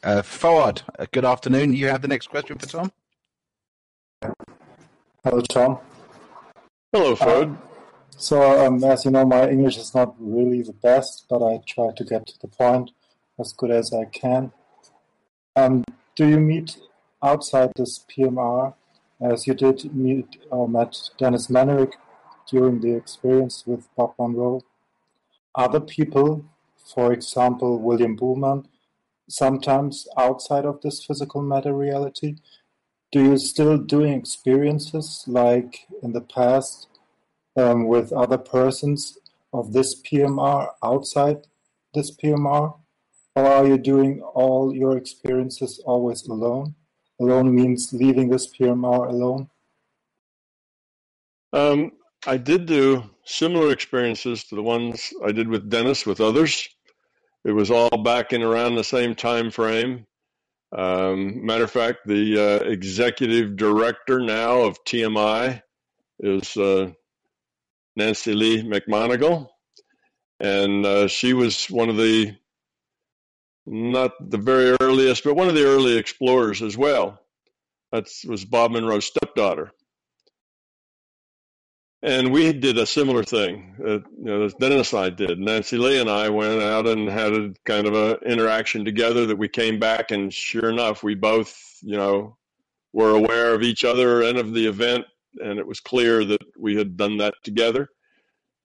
Uh, 0.00 0.22
Fawad, 0.22 0.82
uh, 0.96 1.06
good 1.10 1.24
afternoon. 1.24 1.72
You 1.72 1.88
have 1.88 2.02
the 2.02 2.08
next 2.08 2.28
question 2.28 2.56
for 2.56 2.66
Tom? 2.66 2.92
Hello, 5.24 5.40
Tom. 5.40 5.78
Hello, 6.92 7.16
Fawad. 7.16 7.56
Uh, 7.56 7.60
so, 8.16 8.64
um, 8.64 8.84
as 8.84 9.04
you 9.04 9.10
know, 9.10 9.24
my 9.24 9.50
English 9.50 9.76
is 9.76 9.92
not 9.96 10.14
really 10.20 10.62
the 10.62 10.72
best, 10.72 11.26
but 11.28 11.42
I 11.42 11.60
try 11.66 11.90
to 11.96 12.04
get 12.04 12.28
to 12.28 12.38
the 12.38 12.46
point 12.46 12.92
as 13.40 13.52
good 13.52 13.72
as 13.72 13.92
I 13.92 14.04
can. 14.04 14.52
Um, 15.56 15.82
do 16.14 16.28
you 16.28 16.38
meet 16.38 16.78
outside 17.20 17.72
this 17.74 18.04
PMR, 18.08 18.74
as 19.20 19.48
you 19.48 19.54
did 19.54 19.92
meet 19.92 20.36
or 20.50 20.68
met 20.68 20.96
Dennis 21.18 21.48
Mennerich 21.48 21.94
during 22.48 22.80
the 22.80 22.94
experience 22.94 23.64
with 23.66 23.88
Bob 23.96 24.14
Monroe? 24.16 24.62
Other 25.56 25.80
people, 25.80 26.44
for 26.76 27.12
example, 27.12 27.80
William 27.80 28.16
Buhlman, 28.16 28.66
sometimes 29.28 30.06
outside 30.16 30.64
of 30.64 30.80
this 30.80 31.04
physical 31.04 31.42
matter 31.42 31.72
reality, 31.72 32.36
do 33.12 33.22
you 33.22 33.38
still 33.38 33.78
doing 33.78 34.12
experiences 34.12 35.24
like 35.26 35.86
in 36.02 36.12
the 36.12 36.20
past 36.20 36.88
um, 37.56 37.86
with 37.86 38.12
other 38.12 38.38
persons 38.38 39.18
of 39.52 39.72
this 39.72 40.00
PMR 40.02 40.70
outside 40.82 41.46
this 41.94 42.14
PMR? 42.16 42.76
Or 43.34 43.46
are 43.46 43.66
you 43.66 43.78
doing 43.78 44.20
all 44.20 44.74
your 44.74 44.96
experiences 44.96 45.80
always 45.84 46.26
alone? 46.26 46.74
Alone 47.20 47.54
means 47.54 47.92
leaving 47.92 48.28
this 48.28 48.46
PMR 48.46 49.08
alone? 49.08 49.48
Um, 51.52 51.92
I 52.26 52.36
did 52.36 52.66
do 52.66 53.04
similar 53.24 53.72
experiences 53.72 54.44
to 54.44 54.54
the 54.54 54.62
ones 54.62 55.12
I 55.24 55.32
did 55.32 55.48
with 55.48 55.70
Dennis 55.70 56.04
with 56.04 56.20
others. 56.20 56.68
It 57.48 57.52
was 57.52 57.70
all 57.70 57.96
back 57.96 58.34
in 58.34 58.42
around 58.42 58.74
the 58.74 58.84
same 58.84 59.14
time 59.14 59.50
frame. 59.50 60.06
Um, 60.70 61.46
matter 61.46 61.64
of 61.64 61.70
fact, 61.70 62.00
the 62.04 62.38
uh, 62.38 62.64
executive 62.68 63.56
director 63.56 64.20
now 64.20 64.60
of 64.60 64.84
TMI 64.84 65.62
is 66.20 66.54
uh, 66.58 66.90
Nancy 67.96 68.34
Lee 68.34 68.62
McMoneagle, 68.62 69.48
and 70.38 70.84
uh, 70.84 71.08
she 71.08 71.32
was 71.32 71.70
one 71.70 71.88
of 71.88 71.96
the 71.96 72.36
not 73.64 74.12
the 74.20 74.36
very 74.36 74.76
earliest, 74.82 75.24
but 75.24 75.32
one 75.32 75.48
of 75.48 75.54
the 75.54 75.64
early 75.64 75.96
explorers 75.96 76.60
as 76.60 76.76
well. 76.76 77.18
That 77.92 78.08
was 78.26 78.44
Bob 78.44 78.72
Monroe's 78.72 79.06
stepdaughter. 79.06 79.72
And 82.02 82.32
we 82.32 82.52
did 82.52 82.78
a 82.78 82.86
similar 82.86 83.24
thing. 83.24 83.74
Uh, 83.80 83.92
you 83.94 84.24
know, 84.24 84.48
Dennis 84.48 84.92
and 84.92 85.02
I 85.02 85.10
did. 85.10 85.40
Nancy 85.40 85.76
Lee 85.76 86.00
and 86.00 86.08
I 86.08 86.28
went 86.28 86.62
out 86.62 86.86
and 86.86 87.08
had 87.08 87.32
a 87.32 87.52
kind 87.64 87.88
of 87.88 87.94
an 87.94 88.18
interaction 88.24 88.84
together 88.84 89.26
that 89.26 89.36
we 89.38 89.48
came 89.48 89.80
back, 89.80 90.12
and 90.12 90.32
sure 90.32 90.70
enough, 90.70 91.02
we 91.02 91.16
both, 91.16 91.58
you 91.82 91.96
know, 91.96 92.36
were 92.92 93.10
aware 93.10 93.52
of 93.52 93.62
each 93.62 93.84
other 93.84 94.22
and 94.22 94.38
of 94.38 94.54
the 94.54 94.66
event, 94.66 95.06
and 95.42 95.58
it 95.58 95.66
was 95.66 95.80
clear 95.80 96.24
that 96.24 96.40
we 96.56 96.76
had 96.76 96.96
done 96.96 97.18
that 97.18 97.34
together. 97.42 97.88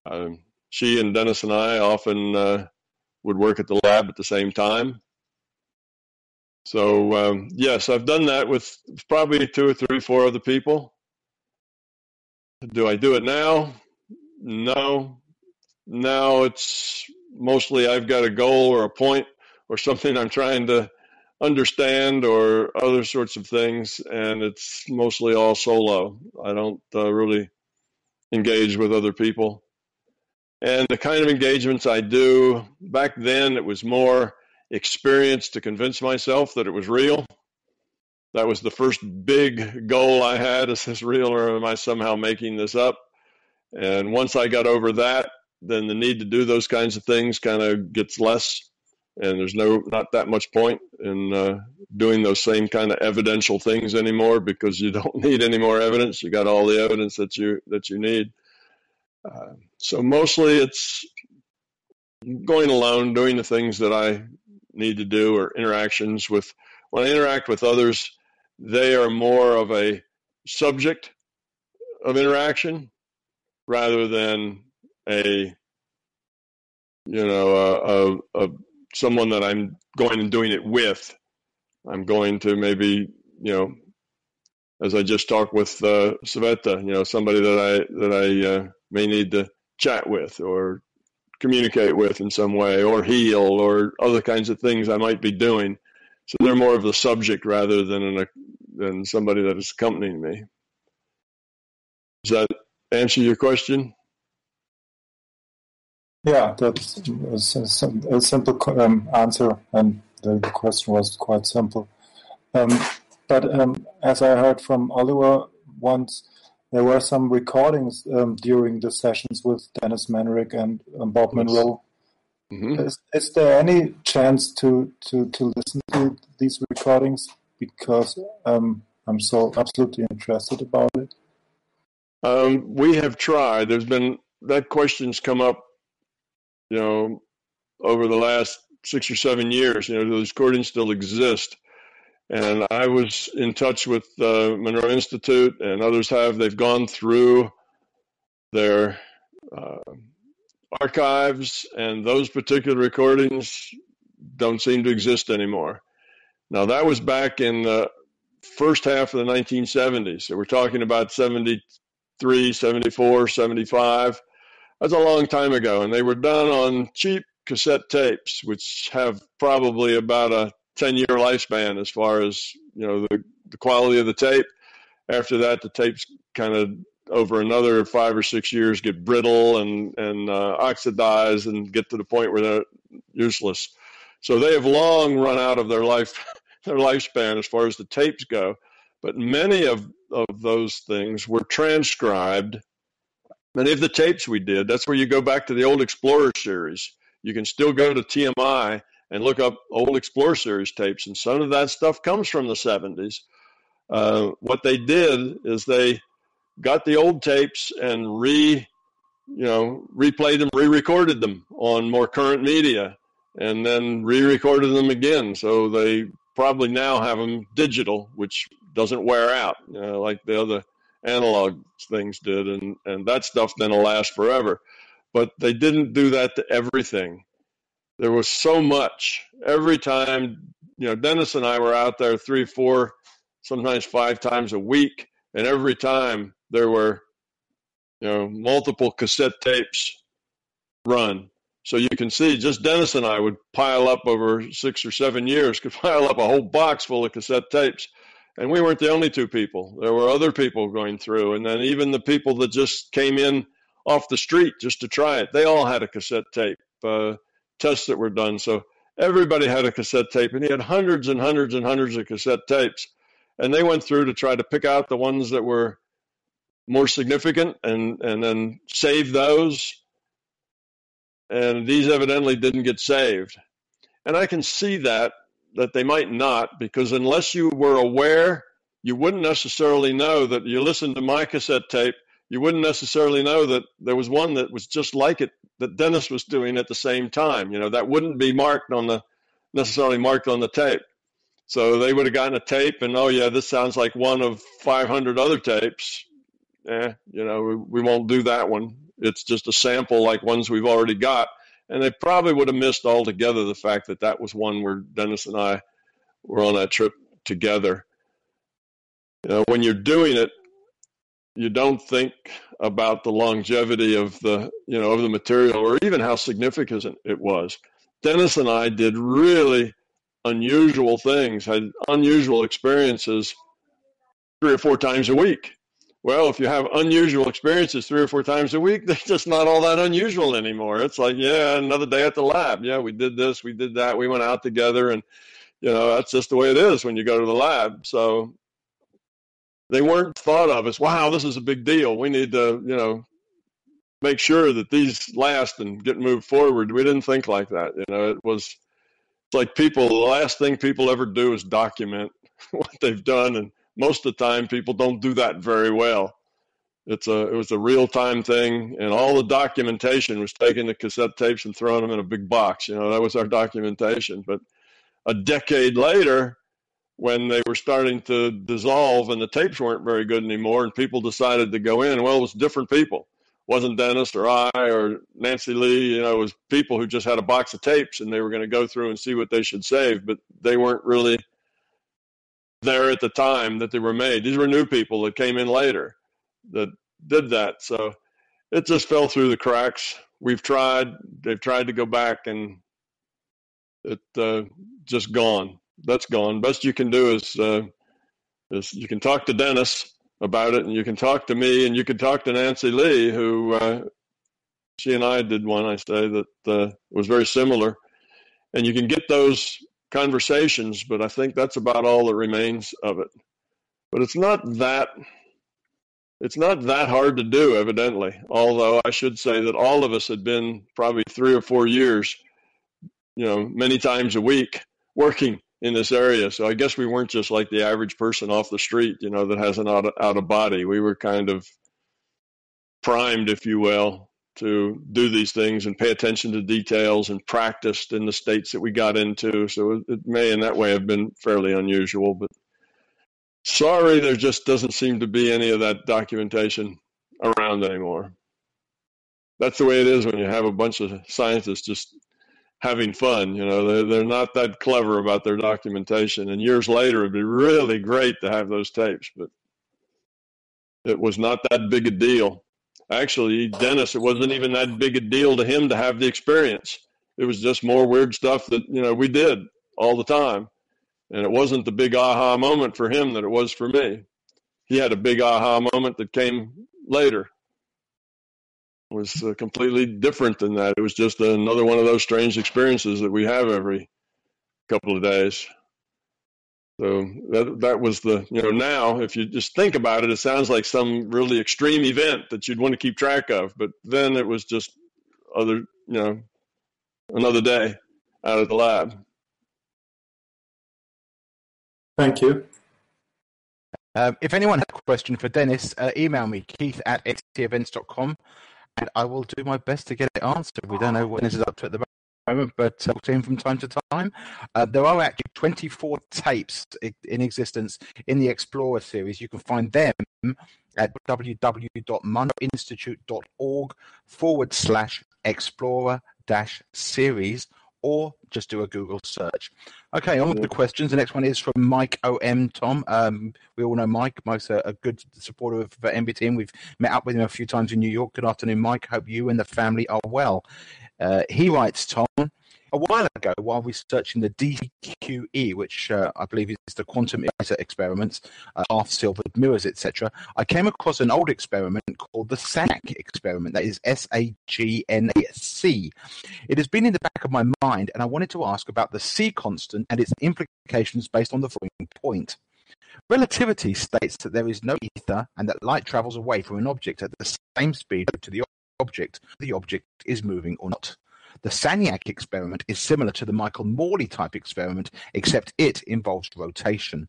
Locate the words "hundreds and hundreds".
260.62-261.54, 261.20-261.96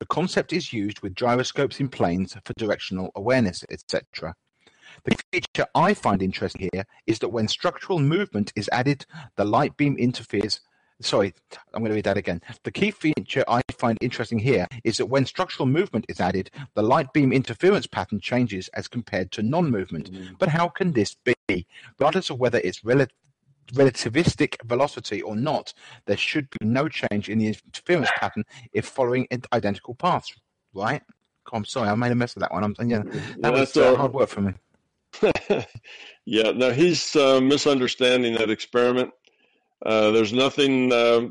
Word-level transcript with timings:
The 0.00 0.06
concept 0.06 0.54
is 0.54 0.72
used 0.72 1.00
with 1.00 1.14
gyroscopes 1.14 1.78
in 1.78 1.90
planes 1.90 2.34
for 2.44 2.54
directional 2.54 3.12
awareness, 3.14 3.64
etc. 3.70 4.34
The 5.04 5.16
feature 5.30 5.66
I 5.74 5.92
find 5.92 6.22
interesting 6.22 6.70
here 6.72 6.84
is 7.06 7.18
that 7.18 7.28
when 7.28 7.46
structural 7.48 7.98
movement 7.98 8.50
is 8.56 8.68
added, 8.72 9.04
the 9.36 9.44
light 9.44 9.76
beam 9.76 9.96
interferes. 9.98 10.60
Sorry, 11.02 11.34
I'm 11.74 11.80
going 11.80 11.90
to 11.90 11.94
read 11.94 12.04
that 12.04 12.16
again. 12.16 12.40
The 12.64 12.70
key 12.70 12.90
feature 12.90 13.44
I 13.46 13.60
find 13.72 13.98
interesting 14.00 14.38
here 14.38 14.66
is 14.84 14.96
that 14.96 15.06
when 15.06 15.26
structural 15.26 15.66
movement 15.66 16.06
is 16.08 16.18
added, 16.18 16.50
the 16.74 16.82
light 16.82 17.12
beam 17.12 17.30
interference 17.30 17.86
pattern 17.86 18.20
changes 18.20 18.68
as 18.68 18.88
compared 18.88 19.30
to 19.32 19.42
non 19.42 19.70
movement. 19.70 20.10
Mm-hmm. 20.10 20.34
But 20.38 20.48
how 20.48 20.68
can 20.68 20.92
this 20.92 21.14
be? 21.14 21.66
Regardless 21.98 22.30
of 22.30 22.38
whether 22.38 22.60
it's 22.64 22.84
relative 22.84 23.16
relativistic 23.72 24.56
velocity 24.64 25.22
or 25.22 25.36
not, 25.36 25.72
there 26.06 26.16
should 26.16 26.48
be 26.50 26.66
no 26.66 26.88
change 26.88 27.28
in 27.28 27.38
the 27.38 27.48
interference 27.48 28.10
pattern 28.16 28.44
if 28.72 28.86
following 28.86 29.26
identical 29.52 29.94
paths, 29.94 30.32
right? 30.74 31.02
Oh, 31.52 31.56
I'm 31.56 31.64
sorry, 31.64 31.88
I 31.88 31.94
made 31.94 32.12
a 32.12 32.14
mess 32.14 32.36
of 32.36 32.40
that 32.40 32.52
one. 32.52 32.64
I'm, 32.64 32.74
yeah, 32.88 33.02
that 33.02 33.38
yeah, 33.42 33.50
was 33.50 33.76
uh, 33.76 33.96
hard 33.96 34.12
work 34.12 34.28
for 34.28 34.42
me. 34.42 34.52
yeah, 36.24 36.52
no, 36.52 36.70
he's 36.70 37.16
uh, 37.16 37.40
misunderstanding 37.40 38.34
that 38.34 38.50
experiment. 38.50 39.10
Uh, 39.84 40.10
there's 40.10 40.32
nothing 40.32 40.92
uh, 40.92 41.28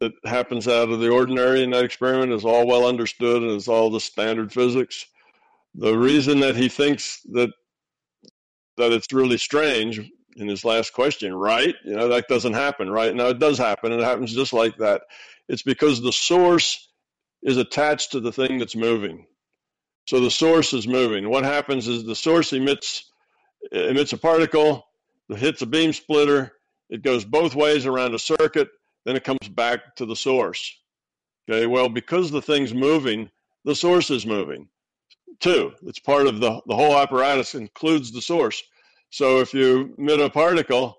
that 0.00 0.12
happens 0.24 0.66
out 0.66 0.88
of 0.88 1.00
the 1.00 1.08
ordinary 1.08 1.62
in 1.62 1.70
that 1.70 1.84
experiment. 1.84 2.32
It's 2.32 2.44
all 2.44 2.66
well 2.66 2.86
understood 2.86 3.42
and 3.42 3.52
it's 3.52 3.68
all 3.68 3.90
the 3.90 4.00
standard 4.00 4.52
physics. 4.52 5.06
The 5.74 5.96
reason 5.96 6.40
that 6.40 6.56
he 6.56 6.68
thinks 6.68 7.20
that 7.32 7.50
that 8.78 8.92
it's 8.92 9.12
really 9.12 9.36
strange 9.36 10.00
in 10.36 10.48
his 10.48 10.64
last 10.64 10.92
question, 10.92 11.34
right? 11.34 11.74
You 11.84 11.96
know, 11.96 12.08
that 12.08 12.28
doesn't 12.28 12.54
happen, 12.54 12.90
right? 12.90 13.14
Now 13.14 13.28
it 13.28 13.38
does 13.38 13.58
happen, 13.58 13.92
and 13.92 14.00
it 14.00 14.04
happens 14.04 14.34
just 14.34 14.52
like 14.52 14.76
that. 14.78 15.02
It's 15.48 15.62
because 15.62 16.00
the 16.00 16.12
source 16.12 16.88
is 17.42 17.56
attached 17.56 18.12
to 18.12 18.20
the 18.20 18.32
thing 18.32 18.58
that's 18.58 18.76
moving. 18.76 19.26
So 20.06 20.20
the 20.20 20.30
source 20.30 20.72
is 20.72 20.86
moving. 20.88 21.28
What 21.28 21.44
happens 21.44 21.88
is 21.88 22.04
the 22.04 22.16
source 22.16 22.52
emits 22.52 23.10
emits 23.70 24.12
a 24.12 24.18
particle, 24.18 24.86
that 25.28 25.38
hits 25.38 25.62
a 25.62 25.66
beam 25.66 25.92
splitter, 25.92 26.52
it 26.90 27.02
goes 27.02 27.24
both 27.24 27.54
ways 27.54 27.86
around 27.86 28.14
a 28.14 28.18
circuit, 28.18 28.68
then 29.04 29.16
it 29.16 29.24
comes 29.24 29.48
back 29.48 29.94
to 29.96 30.04
the 30.04 30.16
source. 30.16 30.76
Okay, 31.48 31.66
well, 31.66 31.88
because 31.88 32.30
the 32.30 32.42
thing's 32.42 32.74
moving, 32.74 33.30
the 33.64 33.74
source 33.74 34.10
is 34.10 34.26
moving 34.26 34.68
too. 35.40 35.72
It's 35.86 35.98
part 35.98 36.26
of 36.26 36.40
the, 36.40 36.60
the 36.66 36.76
whole 36.76 36.96
apparatus 36.96 37.54
includes 37.54 38.12
the 38.12 38.22
source. 38.22 38.62
So 39.12 39.40
if 39.40 39.52
you 39.52 39.94
emit 39.98 40.20
a 40.20 40.30
particle 40.30 40.96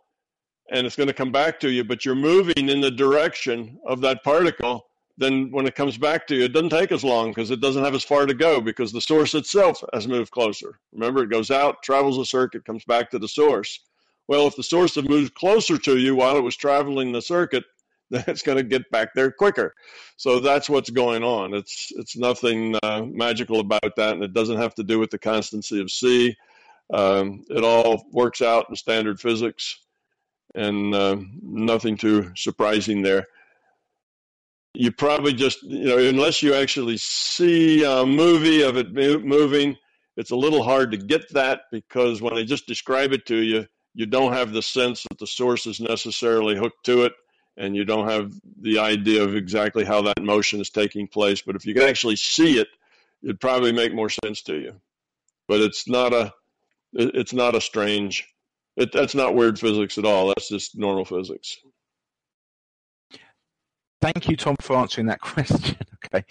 and 0.69 0.85
it's 0.85 0.95
going 0.95 1.07
to 1.07 1.13
come 1.13 1.31
back 1.31 1.59
to 1.61 1.71
you, 1.71 1.83
but 1.83 2.05
you're 2.05 2.13
moving 2.13 2.69
in 2.69 2.79
the 2.79 2.91
direction 2.91 3.79
of 3.87 4.01
that 4.01 4.23
particle, 4.23 4.85
then 5.17 5.49
when 5.49 5.65
it 5.65 5.73
comes 5.73 5.97
back 5.97 6.27
to 6.27 6.35
you, 6.35 6.43
it 6.43 6.53
doesn't 6.53 6.69
take 6.69 6.91
as 6.91 7.03
long 7.03 7.31
because 7.31 7.49
it 7.49 7.59
doesn't 7.59 7.83
have 7.83 7.95
as 7.95 8.03
far 8.03 8.27
to 8.27 8.35
go 8.35 8.61
because 8.61 8.91
the 8.91 9.01
source 9.01 9.33
itself 9.33 9.83
has 9.93 10.07
moved 10.07 10.29
closer. 10.29 10.79
Remember, 10.91 11.23
it 11.23 11.31
goes 11.31 11.49
out, 11.49 11.81
travels 11.81 12.19
a 12.19 12.25
circuit, 12.25 12.65
comes 12.65 12.85
back 12.85 13.09
to 13.09 13.17
the 13.17 13.27
source. 13.27 13.79
Well, 14.27 14.45
if 14.45 14.55
the 14.55 14.61
source 14.61 14.93
had 14.93 15.09
moved 15.09 15.33
closer 15.33 15.79
to 15.79 15.97
you 15.97 16.15
while 16.15 16.37
it 16.37 16.43
was 16.43 16.55
traveling 16.55 17.11
the 17.11 17.21
circuit, 17.21 17.63
then 18.11 18.25
it's 18.27 18.43
going 18.43 18.59
to 18.59 18.63
get 18.63 18.91
back 18.91 19.15
there 19.15 19.31
quicker. 19.31 19.73
So 20.17 20.39
that's 20.39 20.69
what's 20.69 20.91
going 20.91 21.23
on. 21.23 21.55
It's 21.55 21.91
it's 21.95 22.15
nothing 22.15 22.75
uh, 22.83 23.01
magical 23.07 23.59
about 23.59 23.95
that, 23.95 24.13
and 24.13 24.23
it 24.23 24.33
doesn't 24.33 24.57
have 24.57 24.75
to 24.75 24.83
do 24.83 24.99
with 24.99 25.09
the 25.09 25.17
constancy 25.17 25.81
of 25.81 25.89
C. 25.89 26.37
Um, 26.93 27.43
it 27.49 27.63
all 27.63 28.05
works 28.11 28.41
out 28.43 28.67
in 28.69 28.75
standard 28.75 29.19
physics, 29.19 29.79
and 30.53 30.93
uh, 30.93 31.17
nothing 31.41 31.97
too 31.97 32.31
surprising 32.35 33.01
there. 33.01 33.25
You 34.75 34.91
probably 34.91 35.33
just, 35.33 35.63
you 35.63 35.85
know, 35.85 35.97
unless 35.97 36.43
you 36.43 36.53
actually 36.53 36.97
see 36.97 37.83
a 37.83 38.05
movie 38.05 38.61
of 38.61 38.77
it 38.77 38.93
moving, 38.93 39.75
it's 40.17 40.31
a 40.31 40.35
little 40.35 40.61
hard 40.61 40.91
to 40.91 40.97
get 40.97 41.27
that 41.33 41.61
because 41.71 42.21
when 42.21 42.35
they 42.35 42.45
just 42.45 42.67
describe 42.67 43.11
it 43.11 43.25
to 43.25 43.37
you, 43.37 43.65
you 43.95 44.05
don't 44.05 44.33
have 44.33 44.53
the 44.53 44.61
sense 44.61 45.03
that 45.09 45.17
the 45.17 45.27
source 45.27 45.65
is 45.65 45.79
necessarily 45.79 46.55
hooked 46.55 46.85
to 46.85 47.03
it, 47.03 47.13
and 47.57 47.75
you 47.75 47.85
don't 47.85 48.07
have 48.07 48.33
the 48.61 48.77
idea 48.77 49.23
of 49.23 49.35
exactly 49.35 49.83
how 49.83 50.03
that 50.03 50.21
motion 50.21 50.61
is 50.61 50.69
taking 50.69 51.07
place. 51.07 51.41
But 51.41 51.55
if 51.55 51.65
you 51.65 51.73
can 51.73 51.83
actually 51.83 52.17
see 52.17 52.59
it, 52.59 52.67
it'd 53.23 53.41
probably 53.41 53.71
make 53.71 53.95
more 53.95 54.09
sense 54.09 54.43
to 54.43 54.59
you. 54.59 54.75
But 55.47 55.61
it's 55.61 55.87
not 55.87 56.13
a 56.13 56.33
it, 56.93 57.15
it's 57.15 57.33
not 57.33 57.55
a 57.55 57.61
strange. 57.61 58.27
It, 58.75 58.91
that's 58.91 59.15
not 59.15 59.35
weird 59.35 59.59
physics 59.59 59.97
at 59.97 60.05
all. 60.05 60.27
That's 60.27 60.49
just 60.49 60.77
normal 60.77 61.05
physics. 61.05 61.57
Thank 64.01 64.27
you, 64.27 64.35
Tom, 64.35 64.57
for 64.59 64.75
answering 64.75 65.07
that 65.07 65.21
question. 65.21 65.77
okay, 66.05 66.25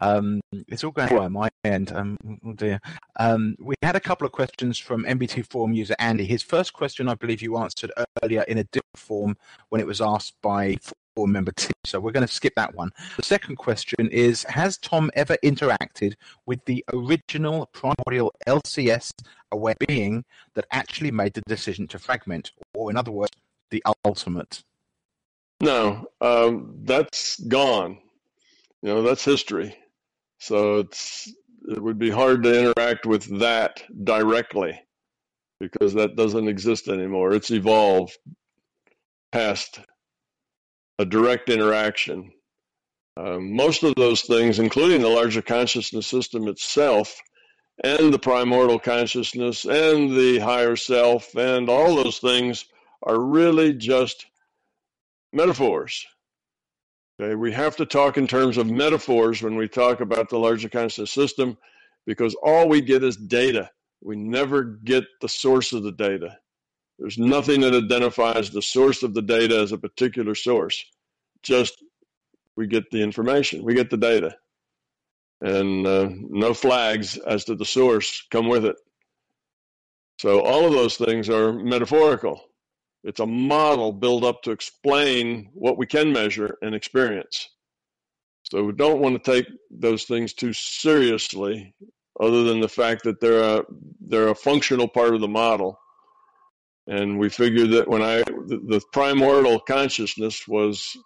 um, 0.00 0.40
it's 0.66 0.82
all 0.82 0.90
going 0.90 1.14
well 1.14 1.28
my 1.28 1.48
end. 1.64 1.92
Um, 1.92 2.16
oh 2.44 2.52
dear. 2.54 2.80
Um, 3.20 3.54
we 3.60 3.76
had 3.82 3.94
a 3.94 4.00
couple 4.00 4.26
of 4.26 4.32
questions 4.32 4.76
from 4.76 5.04
MBT 5.04 5.46
forum 5.48 5.72
user 5.72 5.94
Andy. 6.00 6.24
His 6.24 6.42
first 6.42 6.72
question, 6.72 7.08
I 7.08 7.14
believe, 7.14 7.40
you 7.40 7.56
answered 7.58 7.92
earlier 8.24 8.42
in 8.48 8.58
a 8.58 8.64
different 8.64 8.96
form 8.96 9.36
when 9.68 9.80
it 9.80 9.86
was 9.86 10.00
asked 10.00 10.34
by 10.42 10.76
member 11.16 11.52
Tim. 11.52 11.72
So 11.84 12.00
we're 12.00 12.12
going 12.12 12.26
to 12.26 12.32
skip 12.32 12.54
that 12.56 12.74
one. 12.74 12.90
The 13.16 13.22
second 13.22 13.56
question 13.56 14.08
is: 14.08 14.44
Has 14.44 14.78
Tom 14.78 15.10
ever 15.14 15.36
interacted 15.44 16.14
with 16.46 16.64
the 16.64 16.84
original 16.92 17.68
primordial 17.72 18.32
LCS 18.46 19.12
aware 19.50 19.74
being 19.86 20.24
that 20.54 20.66
actually 20.70 21.10
made 21.10 21.34
the 21.34 21.42
decision 21.42 21.86
to 21.88 21.98
fragment, 21.98 22.52
or 22.74 22.90
in 22.90 22.96
other 22.96 23.12
words, 23.12 23.32
the 23.70 23.82
ultimate? 24.04 24.62
No, 25.60 26.06
um, 26.20 26.74
that's 26.82 27.38
gone. 27.40 27.98
You 28.82 28.88
know, 28.88 29.02
that's 29.02 29.24
history. 29.24 29.76
So 30.38 30.78
it's 30.78 31.32
it 31.68 31.80
would 31.80 31.98
be 31.98 32.10
hard 32.10 32.42
to 32.42 32.58
interact 32.58 33.06
with 33.06 33.38
that 33.38 33.82
directly 34.04 34.80
because 35.60 35.94
that 35.94 36.16
doesn't 36.16 36.48
exist 36.48 36.88
anymore. 36.88 37.32
It's 37.32 37.52
evolved 37.52 38.18
past 39.30 39.78
a 40.98 41.04
direct 41.04 41.48
interaction. 41.48 42.32
Um, 43.16 43.54
most 43.54 43.82
of 43.82 43.94
those 43.96 44.22
things, 44.22 44.58
including 44.58 45.02
the 45.02 45.08
larger 45.08 45.42
consciousness 45.42 46.06
system 46.06 46.48
itself, 46.48 47.20
and 47.84 48.12
the 48.12 48.18
primordial 48.18 48.78
consciousness, 48.78 49.64
and 49.64 50.16
the 50.16 50.38
higher 50.38 50.76
self, 50.76 51.34
and 51.36 51.68
all 51.68 51.96
those 51.96 52.18
things, 52.18 52.64
are 53.02 53.20
really 53.20 53.74
just 53.74 54.26
metaphors. 55.32 56.06
Okay, 57.20 57.34
we 57.34 57.52
have 57.52 57.76
to 57.76 57.86
talk 57.86 58.16
in 58.16 58.26
terms 58.26 58.56
of 58.56 58.66
metaphors 58.66 59.42
when 59.42 59.56
we 59.56 59.68
talk 59.68 60.00
about 60.00 60.28
the 60.28 60.38
larger 60.38 60.68
consciousness 60.68 61.10
system 61.10 61.56
because 62.06 62.34
all 62.42 62.68
we 62.68 62.80
get 62.80 63.02
is 63.02 63.16
data. 63.16 63.70
We 64.02 64.16
never 64.16 64.62
get 64.64 65.04
the 65.20 65.28
source 65.28 65.72
of 65.72 65.82
the 65.82 65.92
data. 65.92 66.38
There's 67.02 67.18
nothing 67.18 67.62
that 67.62 67.74
identifies 67.74 68.50
the 68.50 68.62
source 68.62 69.02
of 69.02 69.12
the 69.12 69.22
data 69.22 69.58
as 69.58 69.72
a 69.72 69.76
particular 69.76 70.36
source. 70.36 70.84
Just 71.42 71.82
we 72.56 72.68
get 72.68 72.92
the 72.92 73.02
information, 73.02 73.64
we 73.64 73.74
get 73.74 73.90
the 73.90 73.96
data, 73.96 74.36
and 75.40 75.84
uh, 75.84 76.10
no 76.12 76.54
flags 76.54 77.18
as 77.18 77.44
to 77.46 77.56
the 77.56 77.64
source 77.64 78.24
come 78.30 78.48
with 78.48 78.64
it. 78.64 78.76
So 80.20 80.42
all 80.42 80.64
of 80.64 80.74
those 80.74 80.96
things 80.96 81.28
are 81.28 81.52
metaphorical. 81.52 82.40
It's 83.02 83.18
a 83.18 83.26
model 83.26 83.90
built 83.90 84.22
up 84.22 84.42
to 84.42 84.52
explain 84.52 85.50
what 85.54 85.78
we 85.78 85.86
can 85.86 86.12
measure 86.12 86.56
and 86.62 86.72
experience. 86.72 87.48
So 88.44 88.62
we 88.62 88.74
don't 88.74 89.00
want 89.00 89.20
to 89.20 89.32
take 89.32 89.48
those 89.72 90.04
things 90.04 90.34
too 90.34 90.52
seriously, 90.52 91.74
other 92.20 92.44
than 92.44 92.60
the 92.60 92.68
fact 92.68 93.02
that 93.02 93.20
they're 93.20 93.58
a 93.58 93.64
they're 94.00 94.28
a 94.28 94.36
functional 94.36 94.86
part 94.86 95.16
of 95.16 95.20
the 95.20 95.26
model. 95.26 95.80
And 96.86 97.18
we 97.18 97.28
figured 97.28 97.70
that 97.70 97.88
when 97.88 98.02
I 98.02 98.18
the, 98.22 98.60
the 98.66 98.82
primordial 98.92 99.60
consciousness 99.60 100.46
was 100.48 100.96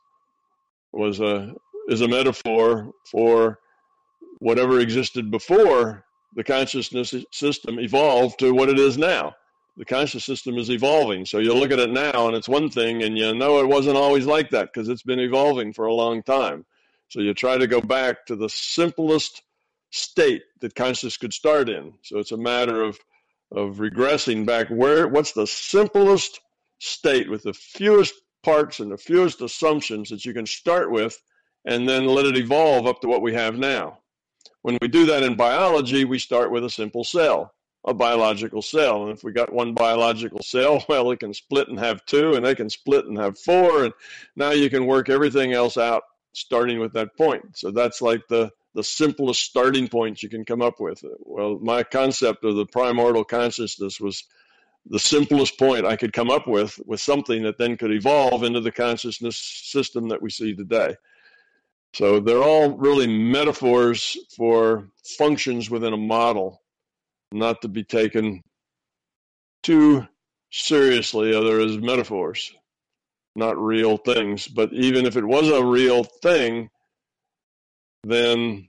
was 0.92 1.20
a 1.20 1.54
is 1.88 2.00
a 2.00 2.08
metaphor 2.08 2.92
for 3.10 3.58
whatever 4.38 4.80
existed 4.80 5.30
before 5.30 6.04
the 6.34 6.44
consciousness 6.44 7.14
system 7.32 7.78
evolved 7.78 8.38
to 8.38 8.52
what 8.52 8.68
it 8.68 8.78
is 8.78 8.98
now. 8.98 9.34
The 9.78 9.84
conscious 9.84 10.24
system 10.24 10.56
is 10.56 10.70
evolving. 10.70 11.26
So 11.26 11.38
you 11.38 11.52
look 11.52 11.70
at 11.70 11.78
it 11.78 11.90
now 11.90 12.26
and 12.26 12.36
it's 12.36 12.48
one 12.48 12.70
thing, 12.70 13.02
and 13.02 13.16
you 13.16 13.34
know 13.34 13.60
it 13.60 13.68
wasn't 13.68 13.96
always 13.96 14.24
like 14.24 14.50
that 14.50 14.72
because 14.72 14.88
it's 14.88 15.02
been 15.02 15.20
evolving 15.20 15.72
for 15.72 15.86
a 15.86 15.94
long 15.94 16.22
time. 16.22 16.64
So 17.08 17.20
you 17.20 17.34
try 17.34 17.58
to 17.58 17.66
go 17.66 17.80
back 17.80 18.26
to 18.26 18.36
the 18.36 18.48
simplest 18.48 19.42
state 19.90 20.42
that 20.60 20.74
consciousness 20.74 21.18
could 21.18 21.32
start 21.32 21.68
in. 21.68 21.94
So 22.02 22.18
it's 22.18 22.32
a 22.32 22.38
matter 22.38 22.82
of 22.82 22.98
of 23.52 23.76
regressing 23.76 24.44
back 24.44 24.68
where 24.68 25.08
what's 25.08 25.32
the 25.32 25.46
simplest 25.46 26.40
state 26.78 27.30
with 27.30 27.42
the 27.42 27.54
fewest 27.54 28.14
parts 28.42 28.80
and 28.80 28.90
the 28.90 28.98
fewest 28.98 29.40
assumptions 29.40 30.10
that 30.10 30.24
you 30.24 30.32
can 30.32 30.46
start 30.46 30.90
with 30.90 31.20
and 31.64 31.88
then 31.88 32.06
let 32.06 32.26
it 32.26 32.36
evolve 32.36 32.86
up 32.86 33.00
to 33.00 33.08
what 33.08 33.22
we 33.22 33.34
have 33.34 33.58
now. 33.58 33.98
When 34.62 34.78
we 34.80 34.88
do 34.88 35.06
that 35.06 35.22
in 35.22 35.36
biology, 35.36 36.04
we 36.04 36.18
start 36.18 36.50
with 36.50 36.64
a 36.64 36.70
simple 36.70 37.04
cell, 37.04 37.52
a 37.86 37.94
biological 37.94 38.62
cell. 38.62 39.02
And 39.02 39.12
if 39.12 39.24
we 39.24 39.32
got 39.32 39.52
one 39.52 39.74
biological 39.74 40.42
cell, 40.42 40.84
well, 40.88 41.10
it 41.10 41.20
can 41.20 41.34
split 41.34 41.68
and 41.68 41.78
have 41.78 42.04
two, 42.06 42.34
and 42.34 42.44
they 42.44 42.54
can 42.54 42.70
split 42.70 43.06
and 43.06 43.18
have 43.18 43.38
four. 43.38 43.84
And 43.84 43.92
now 44.36 44.50
you 44.50 44.70
can 44.70 44.86
work 44.86 45.08
everything 45.08 45.52
else 45.52 45.76
out 45.76 46.02
starting 46.34 46.78
with 46.78 46.92
that 46.92 47.16
point. 47.16 47.56
So 47.56 47.70
that's 47.70 48.02
like 48.02 48.22
the 48.28 48.50
the 48.76 48.84
simplest 48.84 49.40
starting 49.40 49.88
point 49.88 50.22
you 50.22 50.28
can 50.28 50.44
come 50.44 50.62
up 50.62 50.78
with. 50.78 51.02
Well, 51.20 51.58
my 51.60 51.82
concept 51.82 52.44
of 52.44 52.56
the 52.56 52.66
primordial 52.66 53.24
consciousness 53.24 53.98
was 53.98 54.22
the 54.84 55.00
simplest 55.00 55.58
point 55.58 55.86
I 55.86 55.96
could 55.96 56.12
come 56.12 56.30
up 56.30 56.46
with, 56.46 56.78
with 56.86 57.00
something 57.00 57.42
that 57.42 57.58
then 57.58 57.76
could 57.76 57.90
evolve 57.90 58.44
into 58.44 58.60
the 58.60 58.70
consciousness 58.70 59.36
system 59.38 60.08
that 60.10 60.22
we 60.22 60.30
see 60.30 60.54
today. 60.54 60.94
So 61.94 62.20
they're 62.20 62.42
all 62.42 62.76
really 62.76 63.06
metaphors 63.06 64.16
for 64.36 64.90
functions 65.18 65.70
within 65.70 65.94
a 65.94 65.96
model, 65.96 66.62
not 67.32 67.62
to 67.62 67.68
be 67.68 67.82
taken 67.82 68.42
too 69.62 70.06
seriously, 70.52 71.34
other 71.34 71.60
as 71.60 71.78
metaphors 71.78 72.52
not 73.36 73.58
real 73.58 73.98
things. 73.98 74.48
But 74.48 74.72
even 74.72 75.06
if 75.06 75.16
it 75.16 75.24
was 75.24 75.48
a 75.48 75.64
real 75.64 76.04
thing, 76.04 76.70
then 78.10 78.68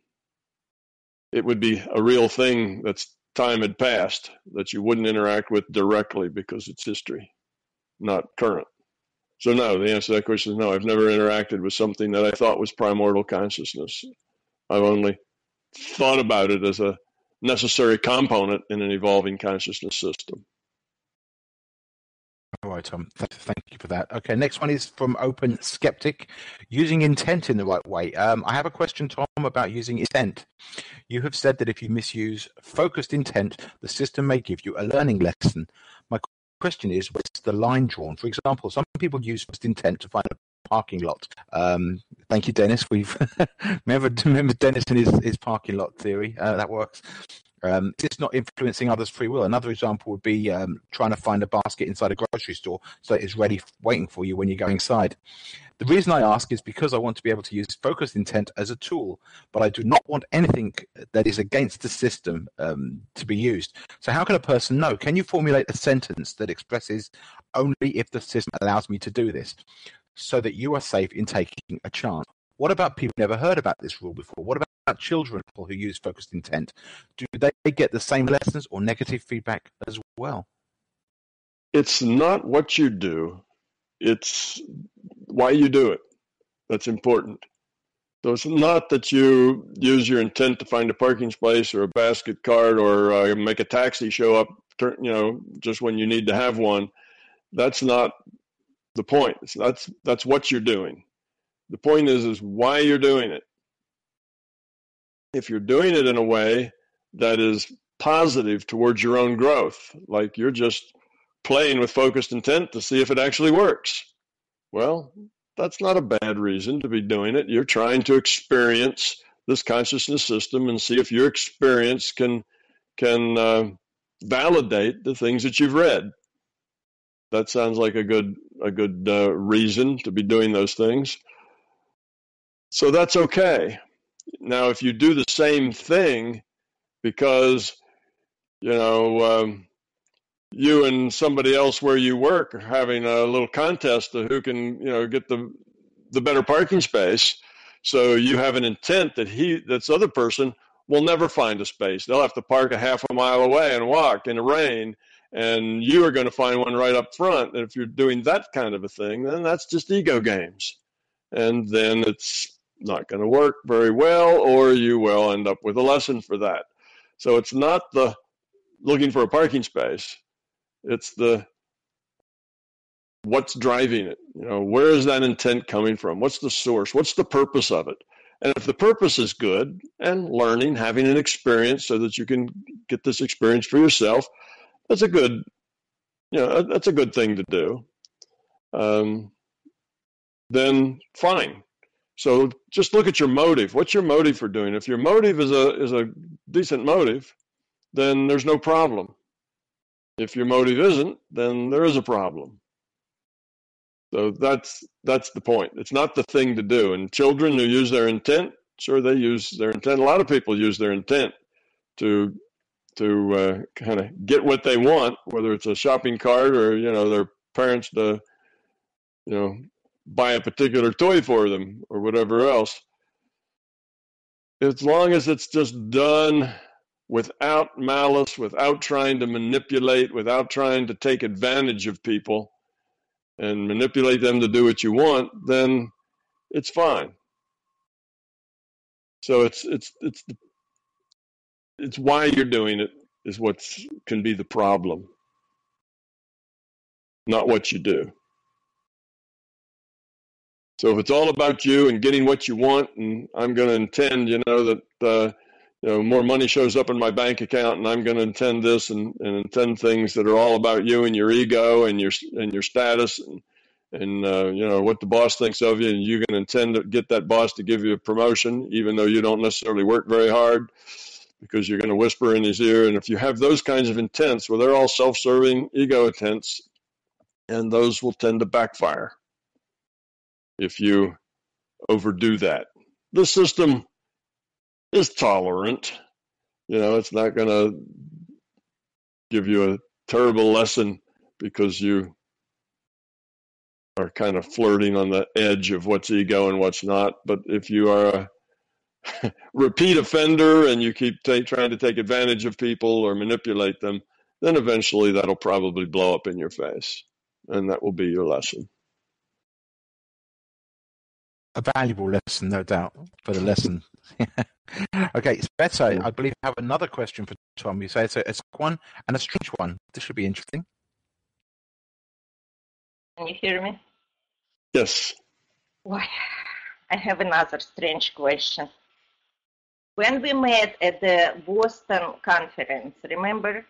it 1.31 1.45
would 1.45 1.59
be 1.59 1.83
a 1.93 2.01
real 2.01 2.27
thing 2.27 2.81
that's 2.83 3.15
time 3.35 3.61
had 3.61 3.77
passed 3.77 4.31
that 4.53 4.73
you 4.73 4.81
wouldn't 4.81 5.07
interact 5.07 5.51
with 5.51 5.71
directly 5.71 6.29
because 6.29 6.67
it's 6.67 6.83
history, 6.83 7.31
not 7.99 8.25
current. 8.39 8.67
So, 9.39 9.53
no, 9.53 9.77
the 9.77 9.93
answer 9.93 10.07
to 10.07 10.13
that 10.13 10.25
question 10.25 10.53
is 10.53 10.57
no. 10.57 10.73
I've 10.73 10.83
never 10.83 11.03
interacted 11.03 11.61
with 11.61 11.73
something 11.73 12.11
that 12.11 12.25
I 12.25 12.31
thought 12.31 12.59
was 12.59 12.71
primordial 12.71 13.23
consciousness. 13.23 14.03
I've 14.69 14.81
only 14.81 15.19
thought 15.77 16.19
about 16.19 16.49
it 16.49 16.63
as 16.63 16.79
a 16.79 16.97
necessary 17.41 17.99
component 17.99 18.63
in 18.71 18.81
an 18.81 18.89
evolving 18.91 19.37
consciousness 19.37 19.95
system. 19.95 20.43
Right, 22.77 22.85
Tom. 22.85 23.07
Thank 23.15 23.63
you 23.71 23.79
for 23.79 23.87
that. 23.87 24.11
Okay, 24.11 24.35
next 24.35 24.61
one 24.61 24.69
is 24.69 24.85
from 24.85 25.17
Open 25.19 25.59
Skeptic. 25.63 26.29
Using 26.69 27.01
intent 27.01 27.49
in 27.49 27.57
the 27.57 27.65
right 27.65 27.83
way. 27.87 28.13
Um, 28.13 28.43
I 28.45 28.53
have 28.53 28.67
a 28.67 28.69
question, 28.69 29.09
Tom, 29.09 29.25
about 29.35 29.71
using 29.71 29.97
intent. 29.97 30.45
You 31.09 31.23
have 31.23 31.33
said 31.33 31.57
that 31.57 31.69
if 31.69 31.81
you 31.81 31.89
misuse 31.89 32.47
focused 32.61 33.15
intent, 33.15 33.57
the 33.81 33.87
system 33.87 34.27
may 34.27 34.39
give 34.39 34.63
you 34.63 34.75
a 34.77 34.83
learning 34.83 35.17
lesson. 35.17 35.65
My 36.11 36.19
question 36.61 36.91
is, 36.91 37.11
where's 37.11 37.41
the 37.43 37.51
line 37.51 37.87
drawn? 37.87 38.15
For 38.15 38.27
example, 38.27 38.69
some 38.69 38.83
people 38.99 39.23
use 39.23 39.43
focused 39.43 39.65
intent 39.65 39.99
to 40.01 40.09
find 40.09 40.25
a 40.29 40.35
parking 40.69 41.01
lot. 41.01 41.27
Um, 41.53 42.01
thank 42.29 42.47
you, 42.47 42.53
Dennis. 42.53 42.89
We've 42.89 43.15
remember, 43.85 44.13
remember 44.25 44.53
Dennis 44.53 44.83
and 44.87 44.99
his, 44.99 45.09
his 45.23 45.37
parking 45.37 45.77
lot 45.77 45.95
theory. 45.97 46.35
Uh, 46.39 46.55
that 46.57 46.69
works. 46.69 47.01
Um, 47.63 47.93
it's 48.01 48.19
not 48.19 48.35
influencing 48.35 48.89
others' 48.89 49.09
free 49.09 49.27
will. 49.27 49.43
Another 49.43 49.71
example 49.71 50.11
would 50.11 50.21
be 50.21 50.51
um, 50.51 50.79
trying 50.91 51.09
to 51.09 51.15
find 51.15 51.41
a 51.41 51.47
basket 51.47 51.87
inside 51.87 52.11
a 52.11 52.15
grocery 52.15 52.53
store 52.53 52.79
so 53.01 53.15
it's 53.15 53.35
ready 53.35 53.61
waiting 53.81 54.07
for 54.07 54.25
you 54.25 54.35
when 54.35 54.47
you 54.47 54.55
go 54.55 54.67
inside. 54.67 55.15
The 55.79 55.85
reason 55.85 56.11
I 56.11 56.21
ask 56.21 56.51
is 56.51 56.61
because 56.61 56.93
I 56.93 56.97
want 56.97 57.17
to 57.17 57.23
be 57.23 57.29
able 57.29 57.43
to 57.43 57.55
use 57.55 57.67
focused 57.83 58.15
intent 58.15 58.49
as 58.57 58.71
a 58.71 58.75
tool, 58.77 59.19
but 59.51 59.61
I 59.61 59.69
do 59.69 59.83
not 59.83 60.01
want 60.09 60.25
anything 60.31 60.73
that 61.11 61.27
is 61.27 61.37
against 61.37 61.81
the 61.81 61.89
system 61.89 62.47
um, 62.57 62.99
to 63.13 63.27
be 63.27 63.35
used. 63.35 63.77
So, 63.99 64.11
how 64.11 64.23
can 64.23 64.35
a 64.35 64.39
person 64.39 64.79
know? 64.79 64.97
Can 64.97 65.15
you 65.15 65.21
formulate 65.21 65.69
a 65.69 65.77
sentence 65.77 66.33
that 66.33 66.49
expresses 66.49 67.11
only 67.53 67.75
if 67.81 68.09
the 68.09 68.21
system 68.21 68.53
allows 68.61 68.89
me 68.89 68.97
to 68.97 69.11
do 69.11 69.31
this 69.31 69.55
so 70.17 70.41
that 70.41 70.55
you 70.55 70.75
are 70.75 70.81
safe 70.81 71.11
in 71.13 71.25
taking 71.25 71.79
a 71.83 71.89
chance? 71.89 72.25
What 72.57 72.71
about 72.71 72.97
people 72.97 73.13
who 73.15 73.21
never 73.21 73.37
heard 73.37 73.57
about 73.57 73.75
this 73.79 74.01
rule 74.01 74.13
before? 74.13 74.43
What 74.43 74.57
about 74.57 74.99
children 74.99 75.41
who 75.55 75.73
use 75.73 75.99
focused 75.99 76.33
intent? 76.33 76.73
Do 77.17 77.25
they 77.39 77.71
get 77.71 77.91
the 77.91 77.99
same 77.99 78.25
lessons 78.25 78.67
or 78.71 78.81
negative 78.81 79.21
feedback 79.21 79.69
as 79.87 79.99
well? 80.17 80.47
It's 81.73 82.01
not 82.01 82.45
what 82.45 82.77
you 82.77 82.89
do, 82.89 83.41
it's 83.99 84.59
why 85.25 85.51
you 85.51 85.69
do 85.69 85.91
it. 85.91 85.99
That's 86.69 86.87
important. 86.87 87.45
So 88.25 88.33
it's 88.33 88.45
not 88.45 88.89
that 88.89 89.11
you 89.11 89.69
use 89.79 90.09
your 90.09 90.19
intent 90.19 90.59
to 90.59 90.65
find 90.65 90.89
a 90.89 90.93
parking 90.93 91.31
space 91.31 91.73
or 91.73 91.83
a 91.83 91.87
basket 91.87 92.41
cart 92.43 92.79
or 92.79 93.13
uh, 93.13 93.35
make 93.35 93.59
a 93.59 93.63
taxi 93.63 94.09
show 94.09 94.35
up, 94.35 94.47
you 94.81 95.11
know, 95.13 95.39
just 95.59 95.81
when 95.81 95.97
you 95.97 96.07
need 96.07 96.27
to 96.27 96.35
have 96.35 96.57
one. 96.57 96.89
That's 97.53 97.83
not 97.83 98.11
the 98.97 99.03
point. 99.03 99.37
That's 99.55 99.89
that's 100.03 100.25
what 100.25 100.51
you're 100.51 100.59
doing. 100.59 101.03
The 101.69 101.77
point 101.77 102.09
is, 102.09 102.25
is 102.25 102.41
why 102.41 102.79
you're 102.79 102.97
doing 102.97 103.31
it. 103.31 103.43
If 105.33 105.49
you're 105.49 105.59
doing 105.59 105.95
it 105.95 106.07
in 106.07 106.17
a 106.17 106.23
way 106.23 106.71
that 107.13 107.39
is 107.39 107.71
positive 107.99 108.67
towards 108.67 109.01
your 109.01 109.17
own 109.17 109.37
growth, 109.37 109.95
like 110.07 110.37
you're 110.37 110.51
just 110.51 110.93
playing 111.43 111.79
with 111.79 111.91
focused 111.91 112.31
intent 112.31 112.73
to 112.73 112.81
see 112.81 113.01
if 113.01 113.11
it 113.11 113.19
actually 113.19 113.51
works, 113.51 114.03
well, 114.71 115.13
that's 115.55 115.81
not 115.81 115.97
a 115.97 116.01
bad 116.01 116.37
reason 116.37 116.81
to 116.81 116.87
be 116.87 117.01
doing 117.01 117.35
it. 117.35 117.49
You're 117.49 117.65
trying 117.65 118.03
to 118.03 118.15
experience 118.15 119.21
this 119.47 119.63
consciousness 119.63 120.23
system 120.23 120.69
and 120.69 120.81
see 120.81 120.99
if 120.99 121.11
your 121.11 121.27
experience 121.27 122.11
can 122.11 122.43
can 122.97 123.37
uh, 123.37 123.69
validate 124.23 125.03
the 125.03 125.15
things 125.15 125.43
that 125.43 125.59
you've 125.59 125.73
read. 125.73 126.11
That 127.31 127.49
sounds 127.49 127.77
like 127.77 127.95
a 127.95 128.03
good 128.03 128.35
a 128.61 128.71
good 128.71 129.07
uh, 129.09 129.31
reason 129.31 129.97
to 129.99 130.11
be 130.11 130.23
doing 130.23 130.51
those 130.51 130.73
things. 130.73 131.17
So 132.69 132.91
that's 132.91 133.15
okay. 133.15 133.79
Now, 134.39 134.69
if 134.69 134.83
you 134.83 134.93
do 134.93 135.13
the 135.13 135.25
same 135.29 135.71
thing 135.71 136.41
because, 137.01 137.75
you 138.61 138.71
know, 138.71 139.21
um, 139.21 139.67
you 140.51 140.85
and 140.85 141.13
somebody 141.13 141.55
else 141.55 141.81
where 141.81 141.97
you 141.97 142.17
work 142.17 142.53
are 142.55 142.59
having 142.59 143.05
a 143.05 143.23
little 143.23 143.47
contest 143.47 144.15
of 144.15 144.27
who 144.27 144.41
can, 144.41 144.79
you 144.79 144.89
know, 144.89 145.07
get 145.07 145.27
the 145.27 145.53
the 146.11 146.21
better 146.21 146.43
parking 146.43 146.81
space. 146.81 147.35
So 147.83 148.15
you 148.15 148.37
have 148.37 148.55
an 148.55 148.63
intent 148.63 149.15
that 149.15 149.27
he, 149.27 149.59
this 149.59 149.89
other 149.89 150.07
person, 150.07 150.53
will 150.87 151.03
never 151.03 151.27
find 151.27 151.59
a 151.59 151.65
space. 151.65 152.05
They'll 152.05 152.21
have 152.21 152.33
to 152.35 152.41
park 152.41 152.71
a 152.71 152.77
half 152.77 153.03
a 153.09 153.13
mile 153.13 153.41
away 153.41 153.75
and 153.75 153.87
walk 153.87 154.27
in 154.27 154.37
the 154.37 154.41
rain, 154.41 154.95
and 155.33 155.83
you 155.83 156.05
are 156.05 156.11
going 156.11 156.25
to 156.25 156.31
find 156.31 156.59
one 156.59 156.73
right 156.73 156.95
up 156.95 157.13
front. 157.15 157.53
And 157.53 157.63
if 157.63 157.75
you're 157.75 157.85
doing 157.85 158.23
that 158.23 158.47
kind 158.53 158.73
of 158.73 158.83
a 158.83 158.89
thing, 158.89 159.23
then 159.23 159.43
that's 159.43 159.65
just 159.65 159.91
ego 159.91 160.19
games, 160.19 160.77
and 161.31 161.67
then 161.67 161.99
it's 161.99 162.59
not 162.79 163.07
going 163.07 163.21
to 163.21 163.27
work 163.27 163.55
very 163.65 163.91
well, 163.91 164.39
or 164.39 164.73
you 164.73 164.99
will 164.99 165.31
end 165.31 165.47
up 165.47 165.57
with 165.63 165.77
a 165.77 165.81
lesson 165.81 166.21
for 166.21 166.37
that. 166.37 166.65
So 167.17 167.37
it's 167.37 167.53
not 167.53 167.81
the 167.93 168.15
looking 168.81 169.09
for 169.11 169.23
a 169.23 169.27
parking 169.27 169.63
space, 169.63 170.15
it's 170.83 171.13
the 171.15 171.45
what's 173.23 173.55
driving 173.55 174.05
it. 174.05 174.19
You 174.35 174.45
know, 174.45 174.61
where 174.61 174.89
is 174.89 175.05
that 175.05 175.23
intent 175.23 175.67
coming 175.67 175.97
from? 175.97 176.19
What's 176.19 176.39
the 176.39 176.49
source? 176.49 176.93
What's 176.93 177.13
the 177.13 177.25
purpose 177.25 177.71
of 177.71 177.87
it? 177.87 177.97
And 178.41 178.53
if 178.55 178.65
the 178.65 178.73
purpose 178.73 179.17
is 179.19 179.33
good 179.33 179.81
and 179.99 180.29
learning, 180.29 180.75
having 180.75 181.07
an 181.07 181.17
experience 181.17 181.87
so 181.87 181.97
that 181.97 182.17
you 182.17 182.25
can 182.25 182.47
get 182.87 183.03
this 183.03 183.19
experience 183.19 183.65
for 183.65 183.79
yourself, 183.79 184.27
that's 184.89 185.01
a 185.01 185.07
good 185.07 185.43
you 186.31 186.39
know, 186.39 186.61
that's 186.61 186.87
a 186.87 186.93
good 186.93 187.13
thing 187.13 187.35
to 187.37 187.43
do. 187.49 187.85
Um, 188.73 189.31
then 190.49 190.99
fine. 191.15 191.63
So 192.17 192.49
just 192.71 192.93
look 192.93 193.07
at 193.07 193.19
your 193.19 193.29
motive. 193.29 193.73
What's 193.73 193.93
your 193.93 194.03
motive 194.03 194.37
for 194.37 194.47
doing? 194.47 194.73
If 194.73 194.87
your 194.87 194.97
motive 194.97 195.39
is 195.39 195.51
a 195.51 195.81
is 195.81 195.93
a 195.93 196.09
decent 196.49 196.83
motive, 196.83 197.33
then 197.93 198.27
there's 198.27 198.45
no 198.45 198.57
problem. 198.57 199.13
If 200.17 200.35
your 200.35 200.45
motive 200.45 200.79
isn't, 200.79 201.17
then 201.31 201.69
there 201.69 201.85
is 201.85 201.95
a 201.95 202.01
problem. 202.01 202.59
So 204.13 204.31
that's 204.31 204.83
that's 205.03 205.29
the 205.31 205.41
point. 205.41 205.73
It's 205.75 205.91
not 205.91 206.15
the 206.15 206.23
thing 206.23 206.55
to 206.55 206.63
do. 206.63 206.93
And 206.93 207.11
children 207.11 207.53
who 207.53 207.65
use 207.65 207.91
their 207.91 208.07
intent, 208.07 208.53
sure 208.79 208.99
they 208.99 209.13
use 209.13 209.51
their 209.51 209.71
intent. 209.71 209.99
A 209.99 210.03
lot 210.03 210.21
of 210.21 210.27
people 210.27 210.59
use 210.59 210.77
their 210.77 210.91
intent 210.91 211.33
to 211.97 212.33
to 212.97 213.33
uh, 213.33 213.61
kind 213.75 213.99
of 213.99 214.25
get 214.25 214.43
what 214.43 214.63
they 214.63 214.77
want, 214.77 215.17
whether 215.25 215.53
it's 215.53 215.65
a 215.65 215.75
shopping 215.75 216.17
cart 216.17 216.55
or 216.55 216.77
you 216.77 216.91
know 216.91 217.09
their 217.09 217.29
parents 217.55 217.89
to 217.91 218.19
you 219.25 219.33
know 219.33 219.57
buy 220.05 220.33
a 220.33 220.41
particular 220.41 220.91
toy 220.91 221.21
for 221.21 221.49
them 221.49 221.83
or 221.89 222.01
whatever 222.01 222.47
else. 222.47 222.79
As 224.61 224.81
long 224.81 225.13
as 225.13 225.27
it's 225.27 225.47
just 225.47 225.89
done 225.89 226.51
without 227.09 227.77
malice, 227.77 228.37
without 228.37 228.81
trying 228.81 229.19
to 229.19 229.27
manipulate, 229.27 230.13
without 230.13 230.49
trying 230.49 230.87
to 230.87 230.93
take 230.93 231.23
advantage 231.23 231.87
of 231.87 232.01
people 232.03 232.51
and 233.37 233.67
manipulate 233.67 234.21
them 234.21 234.41
to 234.41 234.47
do 234.47 234.63
what 234.65 234.83
you 234.83 234.91
want, 234.91 235.29
then 235.45 235.91
it's 236.49 236.69
fine. 236.69 237.11
So 239.21 239.41
it's 239.41 239.65
it's 239.65 239.91
it's 240.01 240.23
it's 241.79 241.99
why 241.99 242.25
you're 242.25 242.45
doing 242.45 242.79
it 242.79 242.91
is 243.25 243.39
what 243.39 243.63
can 244.05 244.23
be 244.23 244.33
the 244.33 244.43
problem, 244.43 245.07
not 247.27 247.47
what 247.47 247.71
you 247.71 247.79
do. 247.79 248.11
So 250.79 250.91
if 250.91 250.99
it's 250.99 251.11
all 251.11 251.29
about 251.29 251.65
you 251.65 251.89
and 251.89 252.01
getting 252.01 252.25
what 252.25 252.47
you 252.47 252.55
want, 252.55 252.89
and 252.97 253.27
I'm 253.35 253.53
going 253.53 253.69
to 253.69 253.75
intend, 253.75 254.29
you 254.29 254.41
know, 254.45 254.63
that 254.63 254.81
uh, 255.01 255.31
you 255.81 255.89
know 255.89 256.03
more 256.03 256.23
money 256.23 256.47
shows 256.47 256.75
up 256.75 256.89
in 256.89 256.99
my 256.99 257.11
bank 257.11 257.41
account, 257.41 257.79
and 257.79 257.87
I'm 257.87 258.03
going 258.03 258.17
to 258.17 258.23
intend 258.23 258.63
this 258.63 258.91
and, 258.91 259.15
and 259.19 259.37
intend 259.37 259.79
things 259.79 260.13
that 260.13 260.27
are 260.27 260.37
all 260.37 260.55
about 260.55 260.85
you 260.85 261.05
and 261.05 261.15
your 261.15 261.31
ego 261.31 261.85
and 261.85 261.99
your 261.99 262.11
and 262.37 262.53
your 262.53 262.61
status 262.61 263.19
and 263.19 263.41
and 263.93 264.25
uh, 264.25 264.47
you 264.47 264.67
know 264.67 264.81
what 264.81 264.99
the 264.99 265.05
boss 265.05 265.37
thinks 265.37 265.61
of 265.61 265.81
you, 265.81 265.89
and 265.89 266.03
you 266.03 266.23
can 266.27 266.35
intend 266.35 266.75
to 266.75 266.83
get 266.83 267.09
that 267.09 267.27
boss 267.27 267.53
to 267.53 267.63
give 267.63 267.83
you 267.83 267.93
a 267.93 267.97
promotion, 267.97 268.67
even 268.71 268.95
though 268.95 269.05
you 269.05 269.21
don't 269.21 269.41
necessarily 269.41 269.83
work 269.83 270.07
very 270.07 270.29
hard, 270.29 270.71
because 271.41 271.67
you're 271.67 271.79
going 271.79 271.89
to 271.89 271.95
whisper 271.95 272.35
in 272.35 272.43
his 272.43 272.59
ear. 272.59 272.87
And 272.87 272.97
if 272.97 273.09
you 273.09 273.17
have 273.17 273.37
those 273.37 273.61
kinds 273.61 273.89
of 273.89 273.97
intents, 273.97 274.49
well, 274.49 274.59
they're 274.59 274.75
all 274.75 274.87
self-serving 274.87 275.69
ego 275.73 276.07
intents, 276.07 276.61
and 277.47 277.71
those 277.71 278.01
will 278.01 278.13
tend 278.13 278.39
to 278.39 278.45
backfire 278.45 279.11
if 280.59 280.79
you 280.79 281.15
overdo 281.89 282.37
that. 282.39 282.67
The 283.13 283.25
system 283.25 283.85
is 284.91 285.13
tolerant. 285.13 285.93
You 286.67 286.79
know, 286.79 286.97
it's 286.97 287.13
not 287.13 287.35
going 287.35 287.47
to 287.47 287.79
give 289.29 289.47
you 289.47 289.73
a 289.73 289.77
terrible 290.07 290.51
lesson 290.51 290.99
because 291.39 291.79
you 291.79 292.15
are 293.97 294.09
kind 294.09 294.37
of 294.37 294.45
flirting 294.45 294.95
on 294.95 295.09
the 295.09 295.27
edge 295.35 295.71
of 295.71 295.85
what's 295.85 296.11
ego 296.11 296.49
and 296.49 296.59
what's 296.59 296.83
not. 296.83 297.13
But 297.25 297.39
if 297.45 297.69
you 297.69 297.89
are 297.91 298.05
a 298.07 298.29
repeat 299.53 299.97
offender 299.97 300.67
and 300.67 300.81
you 300.81 300.93
keep 300.93 301.21
t- 301.23 301.43
trying 301.43 301.71
to 301.71 301.77
take 301.77 301.97
advantage 301.97 302.45
of 302.45 302.57
people 302.57 303.03
or 303.03 303.15
manipulate 303.15 303.79
them, 303.79 304.01
then 304.41 304.55
eventually 304.55 305.11
that'll 305.13 305.35
probably 305.35 305.85
blow 305.85 306.15
up 306.15 306.27
in 306.27 306.37
your 306.37 306.49
face. 306.49 307.03
And 307.47 307.69
that 307.69 307.81
will 307.81 307.93
be 307.93 308.07
your 308.07 308.25
lesson 308.25 308.67
a 311.57 311.71
valuable 311.75 312.09
lesson, 312.09 312.49
no 312.49 312.63
doubt, 312.63 312.93
for 313.23 313.33
the 313.33 313.41
lesson. 313.41 313.83
okay, 315.15 315.41
Beto, 315.59 316.05
I 316.05 316.11
believe 316.11 316.33
I 316.43 316.47
have 316.47 316.53
another 316.57 316.87
question 316.87 317.25
for 317.25 317.33
Tom. 317.57 317.81
You 317.81 317.87
say 317.87 318.05
it's 318.05 318.15
a, 318.15 318.29
it's 318.29 318.41
one 318.57 318.77
and 319.07 319.17
a 319.17 319.19
strange 319.19 319.49
one. 319.57 319.77
This 319.93 320.03
should 320.03 320.15
be 320.15 320.25
interesting. 320.25 320.63
Can 323.17 323.27
you 323.27 323.35
hear 323.41 323.61
me? 323.61 323.81
Yes. 324.73 325.13
Why? 325.81 326.05
I 326.91 326.97
have 326.97 327.21
another 327.21 327.59
strange 327.59 328.13
question. 328.13 328.69
When 329.97 330.21
we 330.21 330.31
met 330.31 330.75
at 330.79 331.01
the 331.01 331.41
Boston 331.47 332.13
conference, 332.21 332.95
remember 333.09 333.65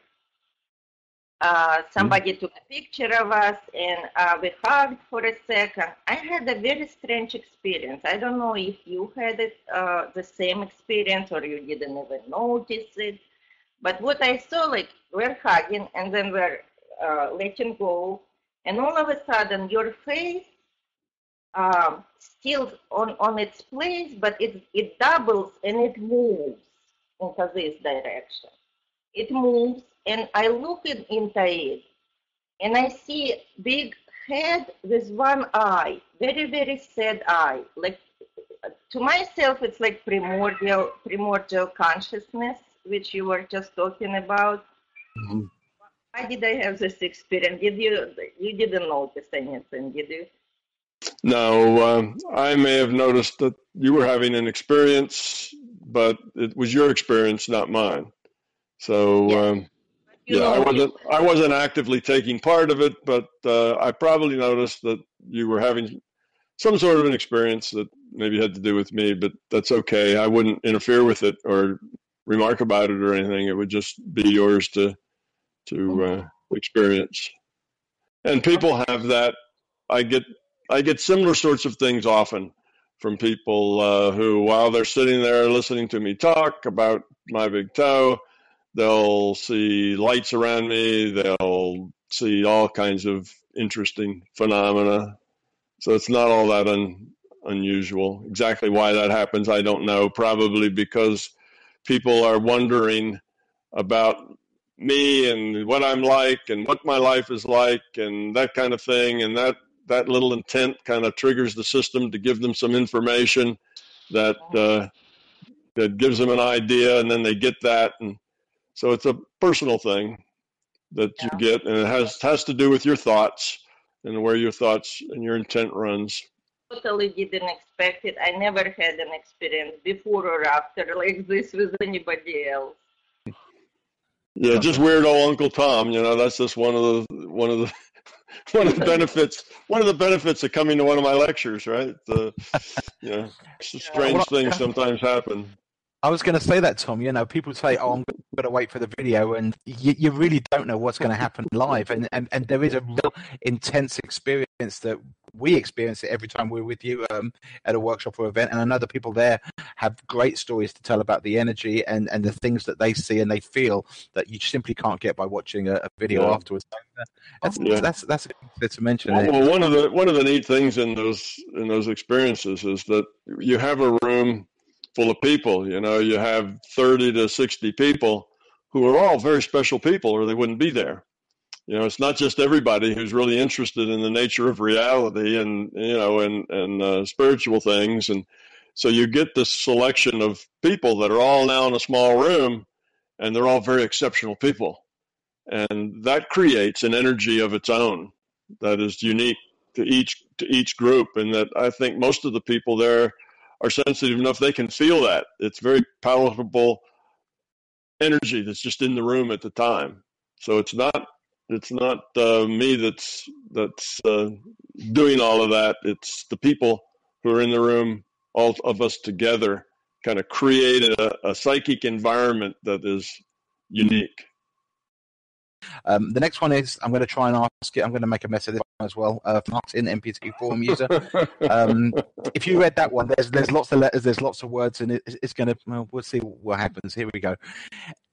uh, 1.39 1.83
somebody 1.89 2.33
mm-hmm. 2.33 2.39
took 2.41 2.51
a 2.51 2.73
picture 2.73 3.13
of 3.21 3.31
us 3.31 3.57
and 3.73 3.99
uh, 4.17 4.37
we 4.41 4.51
hugged 4.61 4.99
for 5.09 5.25
a 5.25 5.37
second. 5.47 5.93
I 6.05 6.15
had 6.15 6.49
a 6.49 6.59
very 6.59 6.85
strange 6.89 7.33
experience. 7.33 8.01
I 8.03 8.17
don't 8.17 8.37
know 8.37 8.57
if 8.57 8.75
you 8.83 9.13
had 9.15 9.39
it, 9.39 9.55
uh, 9.73 10.07
the 10.13 10.21
same 10.21 10.63
experience 10.63 11.31
or 11.31 11.45
you 11.45 11.61
didn't 11.65 11.97
even 11.97 12.21
notice 12.27 12.91
it. 12.97 13.19
But 13.81 14.01
what 14.01 14.21
I 14.21 14.37
saw, 14.37 14.65
like, 14.65 14.89
we're 15.13 15.37
hugging 15.41 15.87
and 15.95 16.13
then 16.13 16.33
we're 16.33 16.59
uh, 17.01 17.29
letting 17.39 17.77
go, 17.77 18.21
and 18.65 18.81
all 18.81 18.97
of 18.97 19.07
a 19.07 19.23
sudden 19.23 19.69
your 19.69 19.93
face 20.03 20.43
um, 21.57 22.03
still 22.19 22.71
on, 22.91 23.15
on 23.19 23.39
its 23.39 23.61
place, 23.61 24.13
but 24.17 24.39
it, 24.39 24.63
it 24.73 24.97
doubles 24.99 25.53
and 25.63 25.77
it 25.77 25.97
moves 25.97 26.61
into 27.19 27.51
this 27.53 27.81
direction. 27.81 28.51
It 29.13 29.31
moves 29.31 29.81
and 30.05 30.29
I 30.35 30.47
look 30.47 30.81
in, 30.85 31.03
into 31.09 31.43
it 31.43 31.83
and 32.61 32.77
I 32.77 32.89
see 32.89 33.41
big 33.61 33.95
head 34.27 34.67
with 34.83 35.09
one 35.09 35.47
eye, 35.53 35.99
very, 36.19 36.49
very 36.49 36.77
sad 36.77 37.23
eye. 37.27 37.63
Like 37.75 37.99
to 38.91 38.99
myself, 38.99 39.63
it's 39.63 39.79
like 39.79 40.05
primordial, 40.05 40.91
primordial 41.05 41.67
consciousness, 41.67 42.59
which 42.85 43.13
you 43.13 43.25
were 43.25 43.43
just 43.43 43.75
talking 43.75 44.15
about. 44.15 44.65
Mm-hmm. 45.17 45.41
Why 46.13 46.25
did 46.27 46.43
I 46.43 46.65
have 46.65 46.77
this 46.77 47.01
experience? 47.01 47.61
Did 47.61 47.77
you, 47.77 48.13
you 48.39 48.57
didn't 48.57 48.87
notice 48.89 49.27
anything, 49.33 49.91
did 49.91 50.09
you? 50.09 50.25
No, 51.23 51.99
um, 51.99 52.17
I 52.33 52.55
may 52.55 52.75
have 52.75 52.91
noticed 52.91 53.39
that 53.39 53.55
you 53.73 53.93
were 53.93 54.05
having 54.05 54.35
an 54.35 54.47
experience, 54.47 55.53
but 55.81 56.17
it 56.35 56.55
was 56.55 56.73
your 56.73 56.89
experience, 56.89 57.49
not 57.49 57.69
mine. 57.69 58.11
So, 58.79 59.29
yeah. 59.29 59.37
um, 59.37 59.69
yeah, 60.27 60.43
I 60.43 60.59
wasn't 60.59 60.93
I 61.09 61.21
wasn't 61.21 61.53
actively 61.53 62.01
taking 62.01 62.39
part 62.39 62.69
of 62.69 62.81
it, 62.81 62.93
but 63.05 63.29
uh, 63.45 63.77
I 63.77 63.91
probably 63.91 64.35
noticed 64.35 64.81
that 64.81 64.99
you 65.29 65.47
were 65.47 65.61
having 65.61 66.01
some 66.57 66.77
sort 66.77 66.97
of 66.97 67.05
an 67.05 67.13
experience 67.13 67.69
that 67.71 67.87
maybe 68.11 68.39
had 68.39 68.53
to 68.55 68.59
do 68.59 68.75
with 68.75 68.91
me, 68.91 69.13
but 69.13 69.31
that's 69.49 69.71
okay. 69.71 70.17
I 70.17 70.27
wouldn't 70.27 70.59
interfere 70.65 71.03
with 71.03 71.23
it 71.23 71.37
or 71.45 71.79
remark 72.25 72.61
about 72.61 72.89
it 72.89 73.01
or 73.01 73.13
anything. 73.13 73.47
It 73.47 73.55
would 73.55 73.69
just 73.69 74.01
be 74.13 74.29
yours 74.29 74.67
to 74.69 74.95
to 75.67 76.03
uh, 76.03 76.27
experience. 76.51 77.29
And 78.23 78.43
people 78.43 78.83
have 78.87 79.03
that. 79.03 79.35
I 79.89 80.03
get 80.03 80.23
I 80.69 80.81
get 80.81 80.99
similar 80.99 81.33
sorts 81.33 81.65
of 81.65 81.77
things 81.77 82.05
often 82.05 82.51
from 82.99 83.17
people 83.17 83.79
uh, 83.79 84.11
who, 84.11 84.43
while 84.43 84.71
they're 84.71 84.85
sitting 84.85 85.21
there 85.21 85.49
listening 85.49 85.87
to 85.89 85.99
me 85.99 86.15
talk 86.15 86.65
about 86.65 87.03
my 87.29 87.47
big 87.47 87.73
toe, 87.73 88.19
They'll 88.77 89.33
see 89.33 89.95
lights 89.95 90.33
around 90.33 90.67
me. 90.67 91.09
They'll 91.09 91.89
see 92.11 92.45
all 92.45 92.69
kinds 92.69 93.05
of 93.05 93.27
interesting 93.55 94.21
phenomena. 94.35 95.17
So 95.81 95.95
it's 95.95 96.09
not 96.09 96.29
all 96.29 96.47
that 96.49 96.67
un, 96.67 97.07
unusual. 97.43 98.23
Exactly 98.29 98.69
why 98.69 98.93
that 98.93 99.09
happens, 99.09 99.49
I 99.49 99.63
don't 99.63 99.87
know. 99.87 100.09
Probably 100.09 100.69
because 100.69 101.31
people 101.87 102.23
are 102.23 102.37
wondering 102.37 103.19
about 103.73 104.17
me 104.77 105.31
and 105.31 105.65
what 105.65 105.83
I'm 105.83 106.03
like 106.03 106.49
and 106.49 106.67
what 106.67 106.85
my 106.85 106.97
life 106.97 107.31
is 107.31 107.45
like 107.45 107.81
and 107.97 108.35
that 108.35 108.53
kind 108.53 108.73
of 108.73 108.81
thing. 108.81 109.23
And 109.23 109.35
that, 109.37 109.55
that 109.87 110.09
little 110.09 110.33
intent 110.33 110.77
kind 110.85 111.05
of 111.05 111.15
triggers 111.15 111.55
the 111.55 111.63
system 111.63 112.11
to 112.11 112.17
give 112.17 112.41
them 112.41 112.53
some 112.53 112.75
information 112.75 113.57
that, 114.11 114.37
uh, 114.55 114.87
that 115.75 115.97
gives 115.97 116.17
them 116.17 116.29
an 116.29 116.39
idea 116.39 116.99
and 116.99 117.09
then 117.09 117.23
they 117.23 117.35
get 117.35 117.55
that 117.61 117.93
and 117.99 118.17
so 118.77 118.91
it's 118.91 119.07
a 119.07 119.17
personal 119.41 119.79
thing 119.79 120.23
that 120.91 121.11
yeah. 121.19 121.29
you 121.31 121.39
get, 121.39 121.65
and 121.65 121.77
it 121.77 121.87
has 121.87 122.21
has 122.21 122.43
to 122.43 122.53
do 122.53 122.69
with 122.69 122.85
your 122.85 122.95
thoughts 122.95 123.57
and 124.03 124.21
where 124.21 124.35
your 124.35 124.51
thoughts 124.51 125.01
and 125.09 125.23
your 125.23 125.35
intent 125.35 125.73
runs. 125.73 126.21
Totally 126.71 127.09
didn't 127.09 127.49
expect 127.49 128.05
it. 128.05 128.15
I 128.21 128.37
never 128.37 128.59
had 128.77 128.99
an 128.99 129.07
experience 129.13 129.77
before 129.83 130.27
or 130.27 130.45
after 130.45 130.93
like 130.97 131.27
this 131.27 131.53
with 131.53 131.75
anybody 131.81 132.49
else. 132.49 132.75
Yeah, 134.35 134.59
just 134.59 134.77
weird 134.77 135.05
old 135.05 135.31
Uncle 135.31 135.49
Tom. 135.49 135.89
You 135.89 136.03
know, 136.03 136.15
that's 136.15 136.37
just 136.37 136.55
one 136.55 136.75
of 136.75 136.83
the 136.83 137.27
one 137.27 137.49
of 137.49 137.57
the 137.57 137.73
one 138.51 138.67
of 138.67 138.77
the 138.77 138.85
benefits 138.85 139.45
one 139.67 139.81
of 139.81 139.87
the 139.87 139.93
benefits 139.93 140.43
of 140.43 140.51
coming 140.51 140.77
to 140.77 140.83
one 140.83 140.97
of 140.97 141.03
my 141.03 141.13
lectures, 141.13 141.67
right? 141.67 141.95
The 142.05 142.33
you 143.01 143.09
know, 143.09 143.29
strange 143.61 144.23
things 144.25 144.55
sometimes 144.55 145.01
happen. 145.01 145.49
I 146.03 146.09
was 146.09 146.21
going 146.21 146.37
to 146.37 146.43
say 146.43 146.59
that, 146.59 146.77
Tom. 146.77 147.01
You 147.01 147.11
know, 147.11 147.25
people 147.25 147.53
say, 147.53 147.75
"Oh, 147.77 147.93
I'm 147.93 148.03
going 148.35 148.43
to 148.43 148.49
wait 148.49 148.71
for 148.71 148.79
the 148.79 148.89
video," 148.97 149.33
and 149.33 149.55
you, 149.65 149.95
you 149.97 150.11
really 150.11 150.41
don't 150.51 150.67
know 150.67 150.77
what's 150.77 150.99
going 150.99 151.09
to 151.09 151.17
happen 151.17 151.47
live. 151.51 151.89
And, 151.89 152.07
and 152.11 152.27
and 152.31 152.47
there 152.47 152.63
is 152.63 152.75
a 152.75 152.81
real 152.81 153.13
intense 153.41 153.97
experience 153.99 154.79
that 154.81 154.99
we 155.37 155.55
experience 155.55 156.03
it 156.03 156.09
every 156.09 156.27
time 156.27 156.49
we're 156.49 156.63
with 156.63 156.83
you 156.83 157.05
um, 157.09 157.31
at 157.65 157.75
a 157.75 157.79
workshop 157.79 158.19
or 158.19 158.27
event. 158.27 158.51
And 158.51 158.59
I 158.59 158.63
know 158.63 158.77
the 158.77 158.87
people 158.87 159.13
there 159.13 159.39
have 159.75 160.05
great 160.07 160.37
stories 160.37 160.73
to 160.73 160.81
tell 160.81 161.01
about 161.01 161.23
the 161.23 161.39
energy 161.39 161.85
and 161.85 162.09
and 162.09 162.23
the 162.23 162.31
things 162.31 162.65
that 162.65 162.79
they 162.79 162.93
see 162.93 163.19
and 163.19 163.29
they 163.29 163.39
feel 163.39 163.85
that 164.13 164.29
you 164.29 164.39
simply 164.39 164.73
can't 164.73 164.99
get 164.99 165.15
by 165.15 165.25
watching 165.25 165.67
a, 165.67 165.75
a 165.75 165.89
video 165.97 166.27
yeah. 166.27 166.33
afterwards. 166.33 166.65
That's, 167.41 167.57
yeah. 167.59 167.79
that's 167.79 168.01
that's 168.01 168.27
that's 168.59 168.77
to 168.77 168.83
mention. 168.83 169.13
Well, 169.13 169.31
well, 169.31 169.49
one 169.49 169.63
of 169.63 169.71
the 169.71 169.89
one 169.89 170.07
of 170.07 170.15
the 170.15 170.23
neat 170.23 170.45
things 170.45 170.77
in 170.77 170.95
those 170.95 171.35
in 171.55 171.67
those 171.67 171.87
experiences 171.87 172.63
is 172.63 172.83
that 172.85 173.05
you 173.39 173.57
have 173.57 173.81
a 173.81 173.97
room 174.03 174.47
full 174.95 175.11
of 175.11 175.21
people. 175.21 175.69
You 175.69 175.81
know, 175.81 175.99
you 175.99 176.17
have 176.17 176.57
30 176.75 177.13
to 177.13 177.29
60 177.29 177.71
people 177.73 178.29
who 178.69 178.87
are 178.87 178.97
all 178.97 179.19
very 179.19 179.41
special 179.41 179.79
people, 179.79 180.11
or 180.11 180.25
they 180.25 180.33
wouldn't 180.33 180.59
be 180.59 180.69
there. 180.69 181.03
You 181.67 181.77
know, 181.77 181.85
it's 181.85 181.99
not 181.99 182.15
just 182.15 182.39
everybody 182.39 182.95
who's 182.95 183.13
really 183.13 183.37
interested 183.37 183.89
in 183.89 184.01
the 184.01 184.09
nature 184.09 184.47
of 184.49 184.61
reality 184.61 185.37
and 185.37 185.69
you 185.73 185.97
know 185.97 186.21
and 186.21 186.49
and 186.49 186.81
uh, 186.81 187.05
spiritual 187.05 187.59
things, 187.59 188.07
and 188.09 188.25
so 188.73 188.87
you 188.87 189.05
get 189.05 189.35
this 189.35 189.53
selection 189.53 190.21
of 190.21 190.39
people 190.61 190.99
that 190.99 191.11
are 191.11 191.19
all 191.19 191.45
now 191.45 191.67
in 191.67 191.75
a 191.75 191.79
small 191.79 192.23
room, 192.23 192.65
and 193.19 193.35
they're 193.35 193.47
all 193.47 193.59
very 193.59 193.83
exceptional 193.83 194.35
people, 194.37 194.85
and 195.45 196.05
that 196.05 196.29
creates 196.29 196.83
an 196.83 196.93
energy 196.93 197.41
of 197.41 197.53
its 197.53 197.69
own 197.69 198.13
that 198.61 198.79
is 198.79 199.03
unique 199.03 199.37
to 199.73 199.83
each 199.83 200.23
to 200.37 200.45
each 200.45 200.77
group, 200.77 201.09
and 201.17 201.33
that 201.33 201.49
I 201.57 201.69
think 201.69 201.97
most 201.97 202.23
of 202.23 202.31
the 202.31 202.41
people 202.41 202.77
there 202.77 203.13
are 203.59 203.69
sensitive 203.69 204.17
enough 204.17 204.39
they 204.39 204.53
can 204.53 204.69
feel 204.69 205.01
that. 205.01 205.25
It's 205.41 205.59
very 205.59 205.83
palatable 206.01 206.79
energy 207.99 208.41
that's 208.41 208.61
just 208.61 208.81
in 208.81 208.95
the 208.95 209.03
room 209.03 209.31
at 209.31 209.41
the 209.41 209.49
time. 209.49 210.03
So 210.39 210.59
it's 210.59 210.73
not 210.73 211.07
it's 211.49 211.71
not 211.71 211.99
uh, 212.15 212.45
me 212.47 212.75
that's 212.75 213.23
that's 213.51 213.99
uh, 214.05 214.29
doing 214.91 215.19
all 215.19 215.41
of 215.41 215.49
that. 215.51 215.77
It's 215.83 216.25
the 216.29 216.37
people 216.37 216.81
who 217.23 217.35
are 217.35 217.41
in 217.41 217.51
the 217.51 217.61
room, 217.61 218.03
all 218.33 218.55
of 218.63 218.81
us 218.81 218.97
together, 218.97 219.65
kind 220.03 220.19
of 220.19 220.27
create 220.29 220.83
a, 220.83 221.29
a 221.29 221.35
psychic 221.35 221.85
environment 221.85 222.55
that 222.63 222.85
is 222.85 223.09
unique. 223.69 224.25
Um, 225.85 226.11
the 226.11 226.19
next 226.19 226.41
one 226.41 226.51
is 226.51 226.77
I'm 226.81 226.91
going 226.91 227.01
to 227.01 227.07
try 227.07 227.27
and 227.29 227.37
ask 227.37 227.75
it. 227.75 227.81
I'm 227.81 227.89
going 227.89 228.01
to 228.01 228.07
make 228.07 228.23
a 228.23 228.27
mess 228.27 228.47
of 228.47 228.53
this 228.53 228.61
one 228.77 228.85
as 228.85 228.95
well. 228.95 229.21
Uh, 229.25 229.41
in 229.73 229.85
MBT 229.85 230.33
forum 230.37 230.63
user. 230.63 230.87
Um, 231.49 231.93
if 232.33 232.45
you 232.45 232.59
read 232.59 232.75
that 232.75 232.91
one, 232.91 233.07
there's 233.07 233.31
there's 233.31 233.51
lots 233.51 233.71
of 233.71 233.79
letters, 233.79 234.03
there's 234.03 234.21
lots 234.21 234.43
of 234.43 234.49
words, 234.49 234.81
and 234.81 234.91
it, 234.91 235.01
it's 235.23 235.33
going 235.33 235.47
to. 235.47 235.55
Well, 235.65 235.87
we'll 235.91 236.03
see 236.03 236.19
what 236.19 236.59
happens. 236.59 236.93
Here 236.93 237.09
we 237.13 237.19
go. 237.19 237.35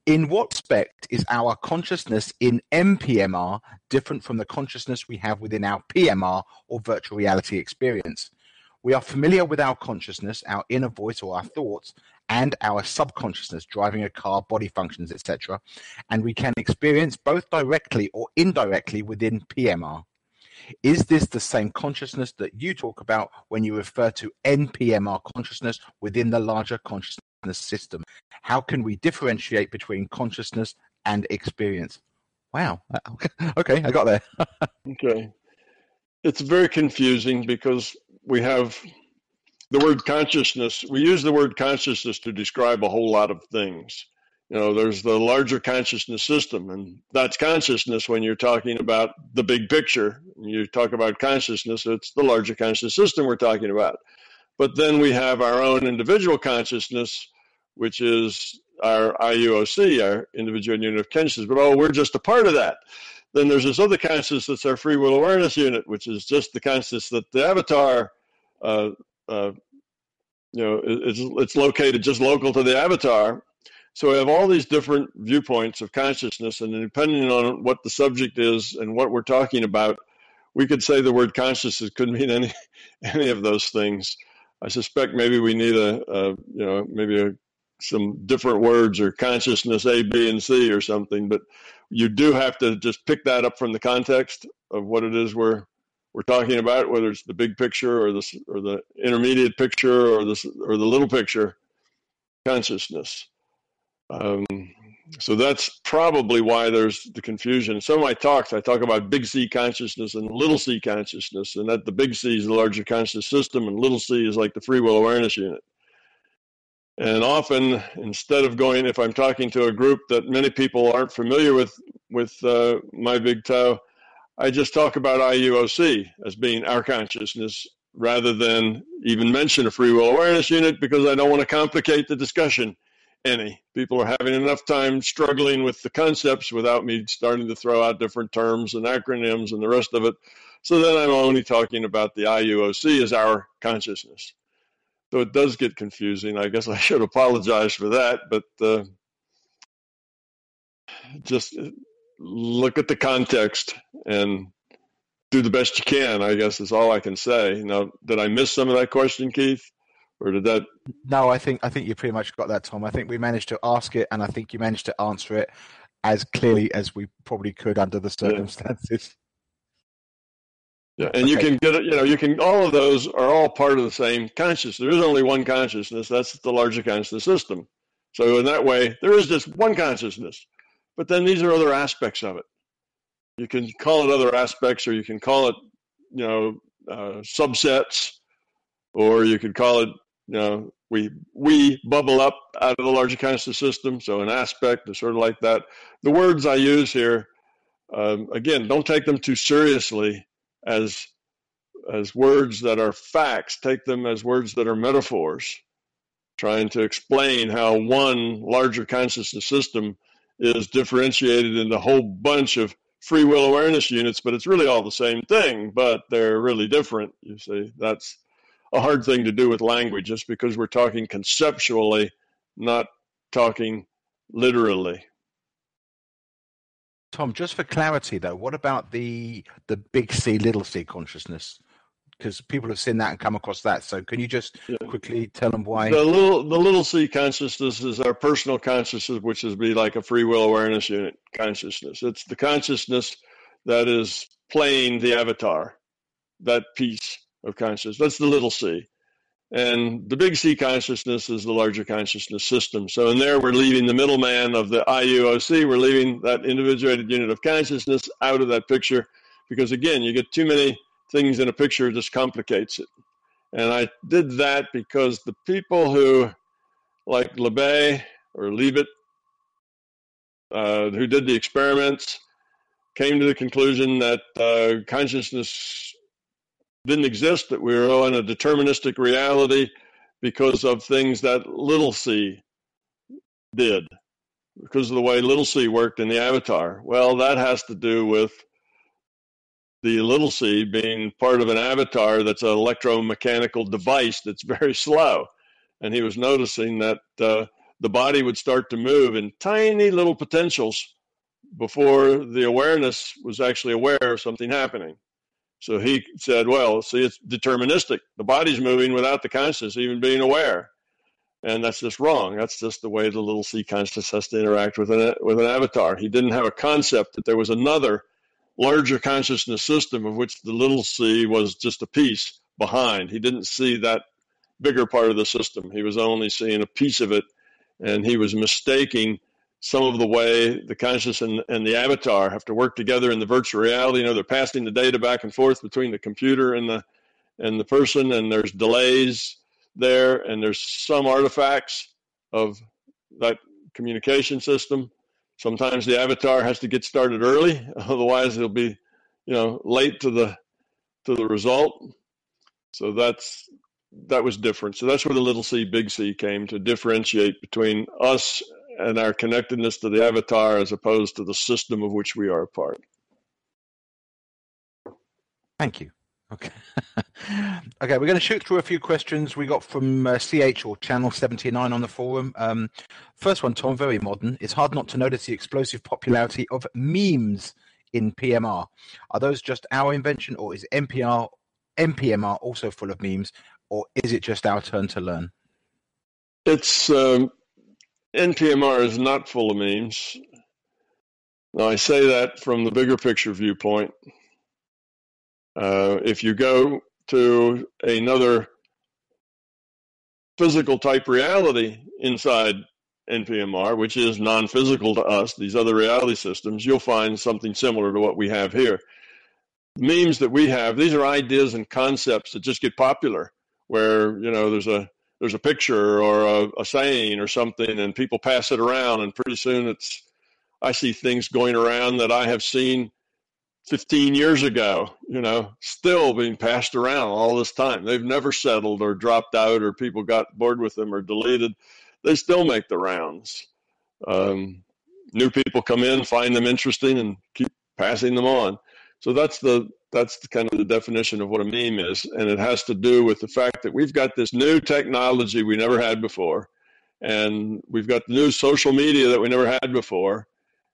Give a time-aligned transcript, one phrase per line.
[0.06, 5.64] In what respect is our consciousness in NPMR different from the consciousness we have within
[5.64, 8.30] our PMR or virtual reality experience?
[8.82, 11.94] We are familiar with our consciousness, our inner voice or our thoughts,
[12.28, 15.58] and our subconsciousness driving a car, body functions, etc.
[16.10, 20.04] And we can experience both directly or indirectly within PMR.
[20.82, 25.80] Is this the same consciousness that you talk about when you refer to NPMR consciousness
[26.00, 28.02] within the larger consciousness system?
[28.42, 30.74] How can we differentiate between consciousness
[31.04, 32.00] and experience?
[32.52, 32.82] Wow.
[33.56, 34.22] Okay, I got there.
[34.92, 35.30] okay.
[36.22, 38.78] It's very confusing because we have
[39.70, 44.06] the word consciousness, we use the word consciousness to describe a whole lot of things.
[44.54, 49.42] You know, there's the larger consciousness system, and that's consciousness when you're talking about the
[49.42, 50.22] big picture.
[50.40, 53.98] You talk about consciousness, it's the larger consciousness system we're talking about.
[54.56, 57.28] But then we have our own individual consciousness,
[57.74, 61.48] which is our IUOC, our individual unit of consciousness.
[61.48, 62.76] But oh, we're just a part of that.
[63.32, 66.60] Then there's this other consciousness that's our free will awareness unit, which is just the
[66.60, 68.12] consciousness that the avatar
[68.62, 68.90] uh,
[69.28, 69.50] uh,
[70.52, 73.42] you know, it's it's located just local to the avatar.
[73.94, 78.38] So we have all these different viewpoints of consciousness, and depending on what the subject
[78.38, 79.98] is and what we're talking about,
[80.52, 82.52] we could say the word consciousness could mean any
[83.04, 84.16] any of those things.
[84.60, 87.34] I suspect maybe we need a, a you know maybe a,
[87.80, 91.42] some different words or consciousness A, B, and C or something, but
[91.88, 95.36] you do have to just pick that up from the context of what it is
[95.36, 95.64] we're
[96.12, 100.24] we're talking about, whether it's the big picture or the or the intermediate picture or
[100.24, 101.56] this or the little picture,
[102.44, 103.28] consciousness.
[104.10, 104.44] Um,
[105.18, 107.76] so that's probably why there's the confusion.
[107.76, 111.56] In some of my talks, I talk about big C consciousness and little C consciousness,
[111.56, 114.54] and that the big C is the larger conscious system, and little C is like
[114.54, 115.62] the free will awareness unit.
[116.98, 121.12] And often, instead of going, if I'm talking to a group that many people aren't
[121.12, 121.74] familiar with
[122.10, 123.78] with uh, my big toe,
[124.38, 129.92] I just talk about IUOC as being our consciousness rather than even mention a free
[129.92, 132.76] will awareness unit because I don't want to complicate the discussion
[133.24, 133.62] any.
[133.74, 137.98] People are having enough time struggling with the concepts without me starting to throw out
[137.98, 140.14] different terms and acronyms and the rest of it.
[140.62, 144.34] So then I'm only talking about the IUOC as our consciousness.
[145.10, 146.36] So it does get confusing.
[146.36, 148.84] I guess I should apologize for that, but uh,
[151.22, 151.56] just
[152.18, 153.74] look at the context
[154.06, 154.48] and
[155.30, 156.22] do the best you can.
[156.22, 157.62] I guess is all I can say.
[157.64, 159.70] Now, did I miss some of that question, Keith?
[160.24, 160.64] Or did that?
[161.04, 162.82] No, I think I think you pretty much got that, Tom.
[162.82, 165.50] I think we managed to ask it, and I think you managed to answer it
[166.02, 169.14] as clearly as we probably could under the circumstances.
[170.96, 171.30] Yeah, and okay.
[171.30, 171.84] you can get it.
[171.84, 172.40] You know, you can.
[172.40, 174.78] All of those are all part of the same consciousness.
[174.78, 176.08] There is only one consciousness.
[176.08, 177.68] That's the larger consciousness system.
[178.12, 180.46] So in that way, there is just one consciousness.
[180.96, 182.44] But then these are other aspects of it.
[183.36, 185.56] You can call it other aspects, or you can call it,
[186.12, 188.12] you know, uh, subsets,
[188.94, 189.88] or you could call it,
[190.26, 194.00] you know, we we bubble up out of the larger consciousness system.
[194.00, 195.64] So an aspect is sort of like that.
[196.02, 197.28] The words I use here,
[197.92, 200.26] um, again, don't take them too seriously
[200.66, 201.06] as
[201.92, 203.58] as words that are facts.
[203.60, 205.56] Take them as words that are metaphors.
[206.36, 209.96] trying to explain how one larger consciousness system
[210.38, 214.82] is differentiated into a whole bunch of free will awareness units, but it's really all
[214.82, 217.14] the same thing, but they're really different.
[217.22, 218.18] You see, that's
[218.74, 222.10] a hard thing to do with language just because we're talking conceptually,
[222.56, 222.86] not
[223.32, 223.86] talking
[224.32, 225.04] literally.
[227.12, 231.60] Tom, just for clarity though, what about the the big C, little c consciousness?
[232.18, 233.82] Because people have seen that and come across that.
[233.82, 234.76] So can you just yeah.
[234.88, 235.90] quickly tell them why?
[235.90, 240.02] The little the little c consciousness is our personal consciousness, which is be like a
[240.02, 242.02] free will awareness unit consciousness.
[242.02, 243.16] It's the consciousness
[243.66, 245.76] that is playing the avatar,
[246.40, 247.98] that piece of consciousness.
[247.98, 248.88] That's the little c.
[249.52, 252.88] And the big C consciousness is the larger consciousness system.
[252.88, 255.68] So in there, we're leaving the middleman of the IUOC.
[255.68, 259.06] We're leaving that individuated unit of consciousness out of that picture
[259.48, 260.76] because, again, you get too many
[261.12, 262.88] things in a picture, it just complicates it.
[263.52, 266.30] And I did that because the people who,
[267.06, 268.02] like Libet
[268.34, 268.88] or Leavitt,
[270.50, 272.18] uh, who did the experiments,
[272.96, 275.94] came to the conclusion that uh, consciousness
[276.86, 279.70] didn't exist, that we were in a deterministic reality
[280.20, 282.42] because of things that little c
[283.54, 283.86] did,
[284.60, 286.80] because of the way little c worked in the avatar.
[286.84, 288.32] Well, that has to do with
[289.82, 295.26] the little c being part of an avatar that's an electromechanical device that's very slow.
[295.80, 297.46] And he was noticing that uh,
[297.80, 300.94] the body would start to move in tiny little potentials
[301.58, 304.96] before the awareness was actually aware of something happening.
[305.64, 308.00] So he said, well, see, it's deterministic.
[308.18, 310.68] The body's moving without the consciousness even being aware.
[311.42, 312.36] And that's just wrong.
[312.36, 315.46] That's just the way the little c consciousness has to interact with an, with an
[315.46, 315.96] avatar.
[315.96, 318.02] He didn't have a concept that there was another
[318.58, 323.10] larger consciousness system of which the little c was just a piece behind.
[323.10, 324.02] He didn't see that
[324.60, 325.70] bigger part of the system.
[325.70, 327.24] He was only seeing a piece of it,
[327.80, 329.18] and he was mistaking
[329.64, 333.18] some of the way the conscious and, and the avatar have to work together in
[333.18, 334.00] the virtual reality.
[334.00, 336.84] You know, they're passing the data back and forth between the computer and the
[337.38, 339.38] and the person, and there's delays
[339.74, 341.88] there, and there's some artifacts
[342.30, 342.60] of
[343.20, 343.38] that
[343.72, 344.90] communication system.
[345.38, 348.76] Sometimes the avatar has to get started early, otherwise he'll be,
[349.24, 350.36] you know, late to the
[351.06, 351.90] to the result.
[352.72, 353.48] So that's
[354.08, 354.76] that was different.
[354.76, 358.42] So that's where the little c, big C came to differentiate between us
[358.78, 362.42] and our connectedness to the avatar as opposed to the system of which we are
[362.42, 362.80] a part.
[365.58, 365.90] Thank you.
[366.32, 366.50] Okay.
[367.82, 370.76] okay, we're going to shoot through a few questions we got from uh, CH or
[370.78, 372.32] Channel 79 on the forum.
[372.36, 372.70] Um,
[373.14, 374.36] first one, Tom, very modern.
[374.40, 377.54] It's hard not to notice the explosive popularity of memes
[377.92, 378.66] in PMR.
[379.12, 381.28] Are those just our invention, or is NPR,
[381.78, 383.30] NPMR also full of memes,
[383.70, 385.30] or is it just our turn to learn?
[386.44, 387.30] It's um,
[388.14, 390.16] NPMR is not full of memes.
[391.52, 393.92] Now, I say that from the bigger picture viewpoint.
[395.56, 398.48] Uh, if you go to another
[400.38, 402.56] physical type reality inside
[403.10, 407.92] NPMR, which is non physical to us, these other reality systems, you'll find something similar
[407.92, 408.80] to what we have here.
[409.78, 413.32] Memes that we have, these are ideas and concepts that just get popular,
[413.66, 414.88] where, you know, there's a
[415.20, 419.14] there's a picture or a, a saying or something, and people pass it around, and
[419.14, 420.02] pretty soon it's
[420.62, 422.90] I see things going around that I have seen
[423.66, 427.84] 15 years ago, you know, still being passed around all this time.
[427.84, 431.54] They've never settled or dropped out or people got bored with them or deleted.
[432.02, 433.46] They still make the rounds.
[434.06, 434.62] Um,
[435.14, 437.48] new people come in, find them interesting, and keep
[437.78, 438.58] passing them on.
[439.00, 442.38] So that's the that's kind of the definition of what a meme is, and it
[442.38, 446.02] has to do with the fact that we've got this new technology we never had
[446.02, 446.48] before,
[447.00, 450.26] and we've got the new social media that we never had before,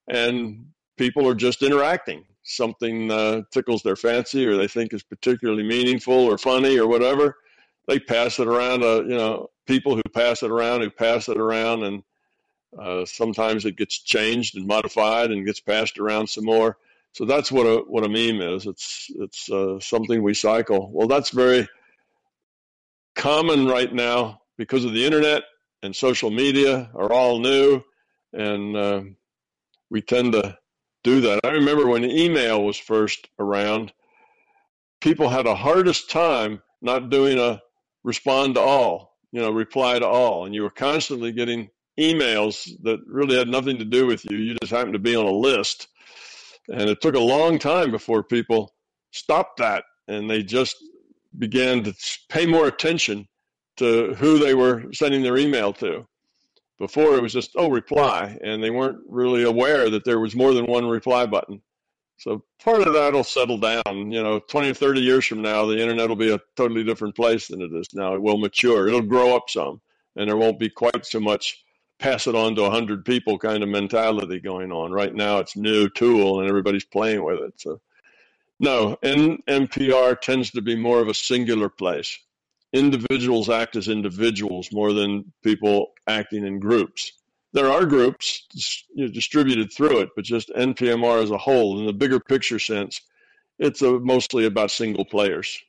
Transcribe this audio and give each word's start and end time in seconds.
and 0.07 0.65
people 0.97 1.27
are 1.27 1.35
just 1.35 1.61
interacting. 1.61 2.25
Something 2.43 3.11
uh, 3.11 3.43
tickles 3.53 3.83
their 3.83 3.95
fancy, 3.95 4.47
or 4.47 4.57
they 4.57 4.67
think 4.67 4.91
is 4.91 5.03
particularly 5.03 5.63
meaningful 5.63 6.15
or 6.15 6.39
funny 6.39 6.79
or 6.79 6.87
whatever. 6.87 7.37
They 7.87 7.99
pass 7.99 8.39
it 8.39 8.47
around. 8.47 8.83
Uh, 8.83 9.03
you 9.03 9.15
know, 9.15 9.51
people 9.67 9.95
who 9.95 10.01
pass 10.13 10.41
it 10.41 10.49
around, 10.49 10.81
who 10.81 10.89
pass 10.89 11.29
it 11.29 11.37
around, 11.37 11.83
and 11.83 12.03
uh, 12.77 13.05
sometimes 13.05 13.65
it 13.65 13.77
gets 13.77 13.99
changed 13.99 14.57
and 14.57 14.65
modified 14.65 15.29
and 15.29 15.45
gets 15.45 15.59
passed 15.59 15.99
around 15.99 16.27
some 16.27 16.45
more 16.45 16.77
so 17.13 17.25
that's 17.25 17.51
what 17.51 17.65
a 17.65 17.83
what 17.87 18.05
a 18.05 18.09
meme 18.09 18.41
is. 18.41 18.65
It's 18.65 19.07
it's 19.15 19.49
uh, 19.49 19.79
something 19.79 20.23
we 20.23 20.33
cycle. 20.33 20.89
Well, 20.91 21.07
that's 21.07 21.31
very 21.31 21.67
common 23.15 23.67
right 23.67 23.93
now 23.93 24.41
because 24.57 24.85
of 24.85 24.93
the 24.93 25.05
internet 25.05 25.43
and 25.83 25.95
social 25.95 26.31
media 26.31 26.89
are 26.95 27.11
all 27.11 27.39
new, 27.39 27.81
and 28.33 28.77
uh, 28.77 29.01
we 29.89 30.01
tend 30.01 30.33
to 30.33 30.57
do 31.03 31.21
that. 31.21 31.41
I 31.43 31.49
remember 31.49 31.87
when 31.87 32.05
email 32.05 32.63
was 32.63 32.77
first 32.77 33.27
around, 33.39 33.91
people 35.01 35.27
had 35.27 35.47
a 35.47 35.55
hardest 35.55 36.09
time 36.09 36.61
not 36.81 37.09
doing 37.09 37.39
a 37.39 37.61
respond 38.03 38.55
to 38.55 38.61
all, 38.61 39.17
you 39.31 39.41
know, 39.41 39.51
reply 39.51 39.99
to 39.99 40.07
all, 40.07 40.45
and 40.45 40.55
you 40.55 40.61
were 40.61 40.69
constantly 40.69 41.33
getting 41.33 41.69
emails 41.99 42.69
that 42.83 42.99
really 43.05 43.37
had 43.37 43.49
nothing 43.49 43.79
to 43.79 43.85
do 43.85 44.07
with 44.07 44.23
you. 44.29 44.37
You 44.37 44.55
just 44.61 44.71
happened 44.71 44.93
to 44.93 44.99
be 44.99 45.15
on 45.15 45.25
a 45.25 45.31
list 45.31 45.87
and 46.69 46.89
it 46.89 47.01
took 47.01 47.15
a 47.15 47.19
long 47.19 47.59
time 47.59 47.91
before 47.91 48.23
people 48.23 48.73
stopped 49.11 49.57
that 49.57 49.83
and 50.07 50.29
they 50.29 50.43
just 50.43 50.75
began 51.37 51.83
to 51.83 51.93
pay 52.29 52.45
more 52.45 52.67
attention 52.67 53.27
to 53.77 54.13
who 54.15 54.37
they 54.37 54.53
were 54.53 54.91
sending 54.93 55.23
their 55.23 55.37
email 55.37 55.73
to. 55.73 56.07
Before 56.77 57.15
it 57.15 57.21
was 57.21 57.33
just, 57.33 57.51
oh, 57.55 57.69
reply, 57.69 58.37
and 58.43 58.63
they 58.63 58.71
weren't 58.71 58.99
really 59.07 59.43
aware 59.43 59.89
that 59.89 60.03
there 60.03 60.19
was 60.19 60.35
more 60.35 60.53
than 60.53 60.65
one 60.65 60.87
reply 60.87 61.27
button. 61.27 61.61
So 62.17 62.43
part 62.63 62.81
of 62.81 62.93
that 62.93 63.13
will 63.13 63.23
settle 63.23 63.59
down. 63.59 64.11
You 64.11 64.23
know, 64.23 64.39
20 64.39 64.71
or 64.71 64.73
30 64.73 65.01
years 65.01 65.25
from 65.25 65.41
now, 65.41 65.65
the 65.65 65.79
internet 65.79 66.09
will 66.09 66.15
be 66.15 66.31
a 66.31 66.39
totally 66.55 66.83
different 66.83 67.15
place 67.15 67.47
than 67.47 67.61
it 67.61 67.71
is 67.73 67.87
now. 67.93 68.15
It 68.15 68.21
will 68.21 68.37
mature. 68.37 68.87
It'll 68.87 69.01
grow 69.01 69.35
up 69.35 69.49
some, 69.49 69.79
and 70.15 70.27
there 70.27 70.37
won't 70.37 70.59
be 70.59 70.69
quite 70.69 71.05
so 71.05 71.19
much 71.19 71.63
pass 72.01 72.27
it 72.27 72.35
on 72.35 72.55
to 72.55 72.63
100 72.63 73.05
people 73.05 73.37
kind 73.37 73.63
of 73.63 73.69
mentality 73.69 74.39
going 74.39 74.71
on. 74.71 74.91
Right 74.91 75.13
now, 75.13 75.37
it's 75.37 75.55
new 75.55 75.89
tool, 75.89 76.39
and 76.39 76.49
everybody's 76.49 76.83
playing 76.83 77.23
with 77.23 77.39
it. 77.39 77.53
So, 77.57 77.79
no, 78.59 78.97
NPR 79.03 80.19
tends 80.19 80.51
to 80.51 80.61
be 80.61 80.75
more 80.75 80.99
of 80.99 81.07
a 81.07 81.13
singular 81.13 81.69
place. 81.69 82.19
Individuals 82.73 83.49
act 83.49 83.75
as 83.75 83.87
individuals 83.87 84.71
more 84.71 84.93
than 84.93 85.31
people 85.43 85.93
acting 86.07 86.45
in 86.45 86.59
groups 86.59 87.13
there 87.53 87.69
are 87.69 87.85
groups 87.85 88.85
you 88.93 89.05
know, 89.05 89.11
distributed 89.11 89.71
through 89.71 89.99
it, 89.99 90.09
but 90.15 90.25
just 90.25 90.49
NPMR 90.49 91.21
as 91.21 91.31
a 91.31 91.37
whole, 91.37 91.79
in 91.79 91.85
the 91.85 91.93
bigger 91.93 92.19
picture 92.19 92.59
sense, 92.59 93.01
it's 93.59 93.81
a, 93.81 93.99
mostly 93.99 94.45
about 94.45 94.71
single 94.71 95.05
players 95.05 95.61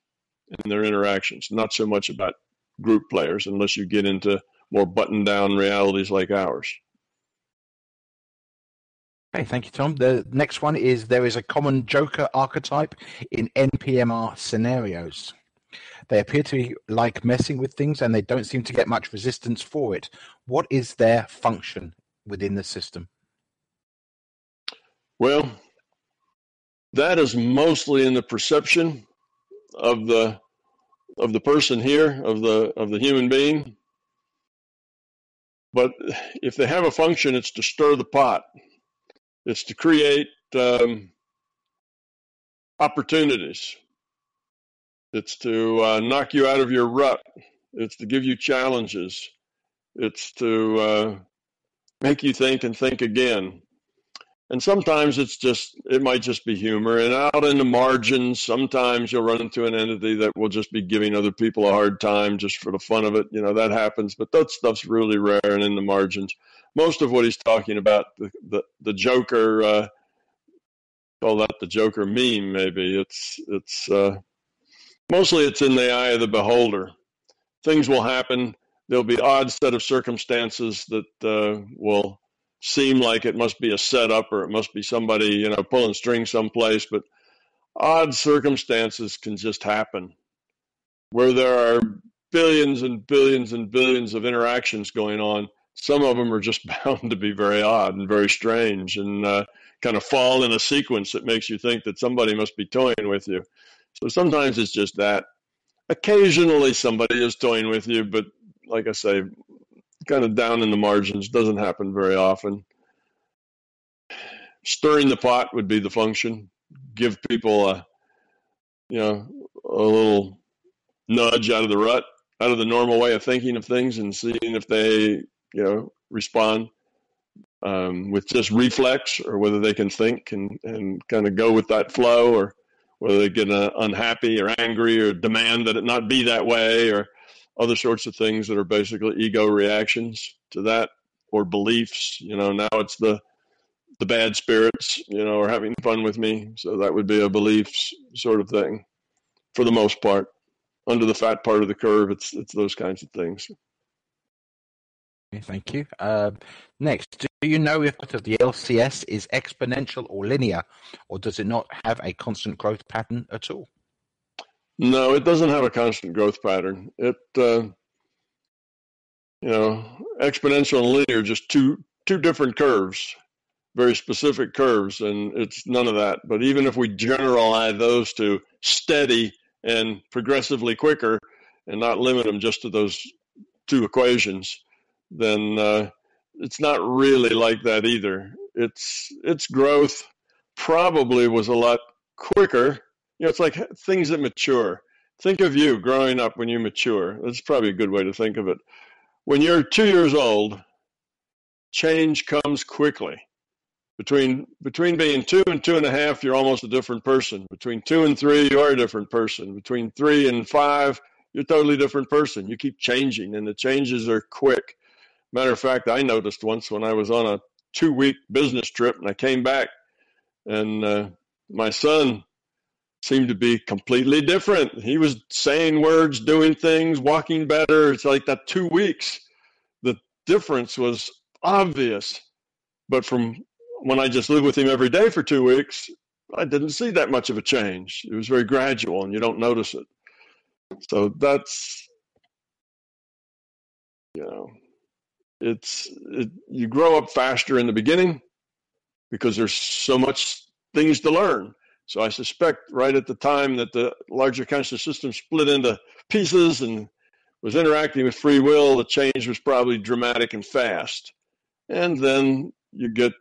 and 0.48 0.70
their 0.70 0.84
interactions, 0.84 1.48
not 1.50 1.72
so 1.72 1.86
much 1.86 2.08
about 2.08 2.34
group 2.80 3.02
players, 3.10 3.46
unless 3.46 3.76
you 3.76 3.84
get 3.84 4.06
into 4.06 4.40
more 4.72 4.86
button 4.86 5.22
down 5.22 5.54
realities 5.54 6.10
like 6.10 6.30
ours. 6.30 6.74
Okay, 9.34 9.44
thank 9.44 9.66
you, 9.66 9.70
Tom. 9.70 9.94
The 9.96 10.26
next 10.32 10.60
one 10.60 10.76
is 10.76 11.06
there 11.06 11.24
is 11.24 11.36
a 11.36 11.42
common 11.42 11.86
Joker 11.86 12.28
archetype 12.34 12.94
in 13.30 13.48
NPMR 13.54 14.36
scenarios. 14.36 15.32
They 16.08 16.18
appear 16.18 16.42
to 16.42 16.56
be 16.56 16.74
like 16.88 17.24
messing 17.24 17.56
with 17.56 17.74
things 17.74 18.02
and 18.02 18.14
they 18.14 18.20
don't 18.20 18.44
seem 18.44 18.62
to 18.64 18.72
get 18.72 18.88
much 18.88 19.12
resistance 19.12 19.62
for 19.62 19.94
it. 19.94 20.10
What 20.46 20.66
is 20.68 20.94
their 20.94 21.26
function 21.28 21.94
within 22.26 22.54
the 22.54 22.64
system? 22.64 23.08
Well, 25.18 25.50
that 26.92 27.18
is 27.18 27.34
mostly 27.34 28.06
in 28.06 28.12
the 28.14 28.22
perception 28.22 29.06
of 29.74 30.06
the 30.06 30.40
of 31.18 31.32
the 31.32 31.40
person 31.40 31.80
here, 31.80 32.22
of 32.24 32.42
the 32.42 32.72
of 32.76 32.90
the 32.90 32.98
human 32.98 33.28
being. 33.28 33.76
But 35.72 35.92
if 36.42 36.56
they 36.56 36.66
have 36.66 36.84
a 36.84 36.90
function, 36.90 37.34
it's 37.34 37.52
to 37.52 37.62
stir 37.62 37.96
the 37.96 38.04
pot. 38.04 38.42
It's 39.46 39.64
to 39.64 39.74
create 39.74 40.28
um, 40.54 41.10
opportunities. 42.78 43.74
It's 45.12 45.36
to 45.38 45.82
uh, 45.82 46.00
knock 46.00 46.34
you 46.34 46.46
out 46.46 46.60
of 46.60 46.70
your 46.70 46.86
rut. 46.86 47.20
It's 47.72 47.96
to 47.96 48.06
give 48.06 48.24
you 48.24 48.36
challenges. 48.36 49.28
It's 49.94 50.32
to 50.32 50.80
uh, 50.80 51.18
make 52.00 52.22
you 52.22 52.32
think 52.32 52.64
and 52.64 52.76
think 52.76 53.02
again. 53.02 53.62
And 54.52 54.62
sometimes 54.62 55.18
it's 55.18 55.36
just, 55.36 55.76
it 55.86 56.02
might 56.02 56.22
just 56.22 56.44
be 56.44 56.54
humor. 56.54 56.98
And 56.98 57.12
out 57.14 57.44
in 57.44 57.58
the 57.58 57.64
margins, 57.64 58.40
sometimes 58.40 59.10
you'll 59.10 59.22
run 59.22 59.40
into 59.40 59.64
an 59.64 59.74
entity 59.74 60.14
that 60.16 60.36
will 60.36 60.50
just 60.50 60.70
be 60.70 60.82
giving 60.82 61.16
other 61.16 61.32
people 61.32 61.66
a 61.66 61.72
hard 61.72 62.00
time 62.00 62.38
just 62.38 62.58
for 62.58 62.70
the 62.70 62.78
fun 62.78 63.04
of 63.04 63.14
it. 63.14 63.26
You 63.30 63.42
know, 63.42 63.54
that 63.54 63.70
happens, 63.70 64.14
but 64.14 64.30
that 64.32 64.50
stuff's 64.50 64.84
really 64.84 65.18
rare 65.18 65.40
and 65.42 65.64
in 65.64 65.74
the 65.74 65.82
margins. 65.82 66.34
Most 66.76 67.02
of 67.02 67.10
what 67.10 67.24
he's 67.24 67.38
talking 67.38 67.78
about, 67.78 68.06
the, 68.18 68.30
the, 68.46 68.62
the 68.82 68.92
Joker, 68.92 69.62
uh, 69.62 69.88
call 71.20 71.38
that 71.38 71.58
the 71.58 71.66
Joker 71.66 72.04
meme, 72.04 72.52
maybe. 72.52 73.00
It's, 73.00 73.40
it's, 73.48 73.90
uh, 73.90 74.18
Mostly 75.10 75.44
it's 75.44 75.60
in 75.60 75.74
the 75.74 75.92
eye 75.92 76.12
of 76.12 76.20
the 76.20 76.26
beholder. 76.28 76.90
Things 77.64 77.86
will 77.86 78.02
happen. 78.02 78.56
There'll 78.88 79.04
be 79.04 79.20
odd 79.20 79.52
set 79.52 79.74
of 79.74 79.82
circumstances 79.82 80.86
that 80.86 81.04
uh, 81.22 81.60
will 81.76 82.18
seem 82.62 83.00
like 83.00 83.24
it 83.24 83.36
must 83.36 83.60
be 83.60 83.74
a 83.74 83.78
setup 83.78 84.32
or 84.32 84.44
it 84.44 84.50
must 84.50 84.72
be 84.72 84.82
somebody, 84.82 85.26
you 85.26 85.50
know, 85.50 85.62
pulling 85.64 85.94
strings 85.94 86.30
someplace, 86.30 86.86
but 86.86 87.02
odd 87.74 88.14
circumstances 88.14 89.16
can 89.16 89.36
just 89.36 89.64
happen 89.64 90.14
where 91.10 91.32
there 91.32 91.76
are 91.76 91.82
billions 92.30 92.82
and 92.82 93.06
billions 93.06 93.52
and 93.52 93.70
billions 93.70 94.14
of 94.14 94.24
interactions 94.24 94.92
going 94.92 95.20
on. 95.20 95.48
Some 95.74 96.02
of 96.04 96.16
them 96.16 96.32
are 96.32 96.40
just 96.40 96.66
bound 96.84 97.10
to 97.10 97.16
be 97.16 97.32
very 97.32 97.62
odd 97.62 97.96
and 97.96 98.08
very 98.08 98.30
strange 98.30 98.96
and 98.96 99.26
uh, 99.26 99.44
kind 99.82 99.96
of 99.96 100.04
fall 100.04 100.44
in 100.44 100.52
a 100.52 100.58
sequence 100.60 101.12
that 101.12 101.26
makes 101.26 101.50
you 101.50 101.58
think 101.58 101.82
that 101.84 101.98
somebody 101.98 102.34
must 102.34 102.56
be 102.56 102.64
toying 102.64 103.08
with 103.08 103.26
you. 103.26 103.42
So 104.00 104.08
sometimes 104.08 104.56
it's 104.56 104.72
just 104.72 104.96
that. 104.96 105.24
Occasionally 105.88 106.74
somebody 106.74 107.22
is 107.22 107.34
toying 107.34 107.68
with 107.68 107.88
you, 107.88 108.04
but 108.04 108.26
like 108.66 108.86
I 108.86 108.92
say, 108.92 109.24
kind 110.04 110.24
of 110.24 110.34
down 110.34 110.62
in 110.62 110.70
the 110.70 110.76
margins 110.76 111.28
doesn't 111.28 111.56
happen 111.56 111.92
very 111.92 112.14
often. 112.14 112.64
Stirring 114.64 115.08
the 115.08 115.16
pot 115.16 115.48
would 115.54 115.68
be 115.68 115.80
the 115.80 115.90
function. 115.90 116.48
Give 116.94 117.18
people 117.28 117.68
a, 117.68 117.86
you 118.88 118.98
know, 118.98 119.26
a 119.64 119.82
little 119.82 120.38
nudge 121.08 121.50
out 121.50 121.64
of 121.64 121.70
the 121.70 121.78
rut, 121.78 122.04
out 122.40 122.50
of 122.50 122.58
the 122.58 122.64
normal 122.64 123.00
way 123.00 123.14
of 123.14 123.22
thinking 123.22 123.56
of 123.56 123.64
things, 123.64 123.98
and 123.98 124.14
seeing 124.14 124.38
if 124.42 124.66
they, 124.66 125.22
you 125.54 125.62
know, 125.62 125.92
respond 126.10 126.68
um, 127.62 128.10
with 128.10 128.26
just 128.26 128.50
reflex 128.50 129.20
or 129.20 129.38
whether 129.38 129.58
they 129.58 129.74
can 129.74 129.88
think 129.88 130.32
and, 130.32 130.58
and 130.64 131.06
kind 131.08 131.26
of 131.26 131.36
go 131.36 131.52
with 131.52 131.68
that 131.68 131.92
flow 131.92 132.34
or 132.34 132.54
whether 132.98 133.18
they 133.18 133.28
get 133.28 133.50
uh, 133.50 133.70
unhappy 133.78 134.40
or 134.40 134.54
angry 134.58 135.00
or 135.00 135.12
demand 135.12 135.66
that 135.66 135.76
it 135.76 135.84
not 135.84 136.08
be 136.08 136.22
that 136.22 136.46
way 136.46 136.90
or 136.90 137.08
other 137.58 137.76
sorts 137.76 138.06
of 138.06 138.16
things 138.16 138.48
that 138.48 138.58
are 138.58 138.64
basically 138.64 139.16
ego 139.16 139.46
reactions 139.46 140.34
to 140.50 140.62
that 140.62 140.90
or 141.30 141.44
beliefs. 141.44 142.20
You 142.20 142.36
know, 142.36 142.52
now 142.52 142.68
it's 142.74 142.96
the 142.96 143.20
the 143.98 144.06
bad 144.06 144.34
spirits, 144.34 145.00
you 145.08 145.24
know, 145.24 145.40
are 145.40 145.48
having 145.48 145.74
fun 145.82 146.02
with 146.02 146.18
me. 146.18 146.52
So 146.56 146.78
that 146.78 146.92
would 146.92 147.06
be 147.06 147.20
a 147.20 147.28
beliefs 147.28 147.94
sort 148.14 148.40
of 148.40 148.48
thing 148.48 148.84
for 149.54 149.64
the 149.64 149.72
most 149.72 150.00
part. 150.00 150.28
Under 150.88 151.06
the 151.06 151.14
fat 151.14 151.44
part 151.44 151.62
of 151.62 151.68
the 151.68 151.74
curve, 151.74 152.10
it's 152.10 152.34
it's 152.34 152.54
those 152.54 152.74
kinds 152.74 153.02
of 153.02 153.10
things. 153.10 153.48
Thank 155.40 155.72
you. 155.72 155.86
Uh, 155.98 156.32
next, 156.78 157.26
do 157.40 157.48
you 157.48 157.58
know 157.58 157.82
if 157.82 157.96
the 157.98 158.36
LCS 158.38 159.04
is 159.08 159.26
exponential 159.32 160.06
or 160.10 160.26
linear, 160.26 160.62
or 161.08 161.18
does 161.18 161.38
it 161.38 161.46
not 161.46 161.66
have 161.84 162.00
a 162.02 162.12
constant 162.12 162.58
growth 162.58 162.86
pattern 162.88 163.26
at 163.30 163.50
all? 163.50 163.68
No, 164.78 165.14
it 165.14 165.24
doesn't 165.24 165.50
have 165.50 165.64
a 165.64 165.70
constant 165.70 166.12
growth 166.12 166.42
pattern. 166.42 166.90
It, 166.98 167.16
uh, 167.36 167.68
you 169.40 169.48
know, 169.48 169.84
exponential 170.20 170.78
and 170.82 170.92
linear 170.92 171.22
just 171.22 171.48
two 171.48 171.82
two 172.06 172.18
different 172.18 172.56
curves, 172.56 173.14
very 173.76 173.94
specific 173.94 174.54
curves, 174.54 175.00
and 175.00 175.36
it's 175.36 175.66
none 175.66 175.86
of 175.86 175.94
that. 175.94 176.20
But 176.24 176.42
even 176.42 176.66
if 176.66 176.76
we 176.76 176.88
generalize 176.88 177.78
those 177.78 178.12
to 178.14 178.40
steady 178.62 179.32
and 179.64 180.00
progressively 180.10 180.74
quicker, 180.74 181.18
and 181.66 181.80
not 181.80 181.98
limit 181.98 182.26
them 182.26 182.40
just 182.40 182.62
to 182.62 182.70
those 182.70 183.04
two 183.66 183.84
equations, 183.84 184.64
then 185.10 185.58
uh, 185.58 185.90
it's 186.34 186.60
not 186.60 186.80
really 186.86 187.30
like 187.30 187.62
that 187.62 187.84
either. 187.84 188.34
Its 188.54 189.08
its 189.24 189.46
growth 189.46 190.02
probably 190.56 191.28
was 191.28 191.48
a 191.48 191.54
lot 191.54 191.80
quicker. 192.16 192.80
Know, 193.22 193.28
it's 193.28 193.38
like 193.38 193.54
things 193.78 194.08
that 194.08 194.20
mature. 194.20 194.82
Think 195.22 195.40
of 195.40 195.54
you 195.54 195.78
growing 195.78 196.18
up 196.18 196.36
when 196.36 196.48
you 196.48 196.58
mature. 196.58 197.20
That's 197.22 197.40
probably 197.40 197.68
a 197.68 197.74
good 197.74 197.90
way 197.90 198.02
to 198.02 198.12
think 198.12 198.36
of 198.36 198.48
it. 198.48 198.58
When 199.24 199.40
you're 199.40 199.62
two 199.62 199.86
years 199.86 200.12
old, 200.12 200.60
change 201.70 202.26
comes 202.26 202.64
quickly. 202.64 203.22
Between 203.96 204.48
between 204.60 204.96
being 204.96 205.22
two 205.22 205.44
and 205.46 205.62
two 205.62 205.76
and 205.76 205.86
a 205.86 205.90
half, 205.90 206.24
you're 206.24 206.34
almost 206.34 206.64
a 206.64 206.68
different 206.68 207.04
person. 207.04 207.46
Between 207.48 207.80
two 207.82 208.02
and 208.02 208.18
three, 208.18 208.48
you 208.50 208.58
are 208.58 208.70
a 208.70 208.76
different 208.76 209.08
person. 209.08 209.54
Between 209.54 209.92
three 209.92 210.28
and 210.28 210.48
five, 210.48 211.00
you're 211.32 211.42
a 211.42 211.46
totally 211.46 211.76
different 211.76 212.10
person. 212.10 212.48
You 212.48 212.56
keep 212.56 212.78
changing, 212.78 213.36
and 213.36 213.46
the 213.46 213.54
changes 213.54 214.08
are 214.08 214.22
quick. 214.22 214.76
Matter 215.32 215.52
of 215.52 215.60
fact, 215.60 215.88
I 215.88 216.02
noticed 216.02 216.42
once 216.42 216.72
when 216.72 216.82
I 216.82 216.94
was 216.94 217.12
on 217.12 217.26
a 217.26 217.40
two 217.72 217.92
week 217.92 218.16
business 218.32 218.68
trip 218.68 218.96
and 218.98 219.08
I 219.08 219.14
came 219.14 219.44
back, 219.44 219.68
and 220.44 220.84
uh, 220.84 221.08
my 221.48 221.70
son 221.70 222.24
seemed 223.02 223.28
to 223.28 223.34
be 223.34 223.58
completely 223.58 224.20
different. 224.20 224.72
He 224.80 224.96
was 224.96 225.24
saying 225.28 225.82
words, 225.82 226.20
doing 226.20 226.54
things, 226.54 227.00
walking 227.00 227.46
better. 227.46 227.92
It's 227.92 228.04
like 228.04 228.24
that 228.26 228.46
two 228.46 228.68
weeks, 228.68 229.20
the 229.82 229.96
difference 230.24 230.78
was 230.78 231.10
obvious. 231.42 232.20
But 232.88 233.04
from 233.04 233.44
when 233.82 233.98
I 233.98 234.08
just 234.08 234.30
lived 234.30 234.46
with 234.46 234.56
him 234.56 234.68
every 234.68 234.88
day 234.88 235.10
for 235.10 235.22
two 235.22 235.42
weeks, 235.42 235.90
I 236.34 236.44
didn't 236.44 236.70
see 236.70 236.90
that 236.92 237.10
much 237.10 237.28
of 237.28 237.38
a 237.38 237.42
change. 237.42 238.06
It 238.10 238.14
was 238.14 238.28
very 238.28 238.44
gradual 238.44 239.04
and 239.04 239.12
you 239.12 239.18
don't 239.18 239.38
notice 239.38 239.74
it. 239.74 239.86
So 240.88 241.08
that's, 241.18 241.88
you 244.14 244.22
know, 244.22 244.50
it's 245.40 245.88
it, 246.12 246.30
you 246.48 246.68
grow 246.68 246.96
up 246.96 247.10
faster 247.10 247.58
in 247.58 247.66
the 247.66 247.72
beginning 247.72 248.20
because 249.10 249.36
there's 249.36 249.52
so 249.52 249.98
much 249.98 250.44
things 250.72 251.00
to 251.00 251.10
learn. 251.10 251.54
So 251.86 252.00
I 252.00 252.08
suspect 252.08 252.70
right 252.70 252.94
at 252.94 253.06
the 253.06 253.14
time 253.14 253.56
that 253.56 253.72
the 253.72 253.94
larger 254.08 254.44
conscious 254.44 254.82
system 254.82 255.12
split 255.12 255.48
into 255.48 255.78
pieces 256.08 256.62
and 256.62 256.88
was 257.42 257.56
interacting 257.56 258.04
with 258.04 258.14
free 258.14 258.38
will, 258.38 258.76
the 258.76 258.84
change 258.84 259.26
was 259.26 259.38
probably 259.40 259.78
dramatic 259.78 260.32
and 260.32 260.44
fast. 260.44 261.12
And 261.68 261.98
then 261.98 262.52
you 262.72 262.88
get, 262.88 263.12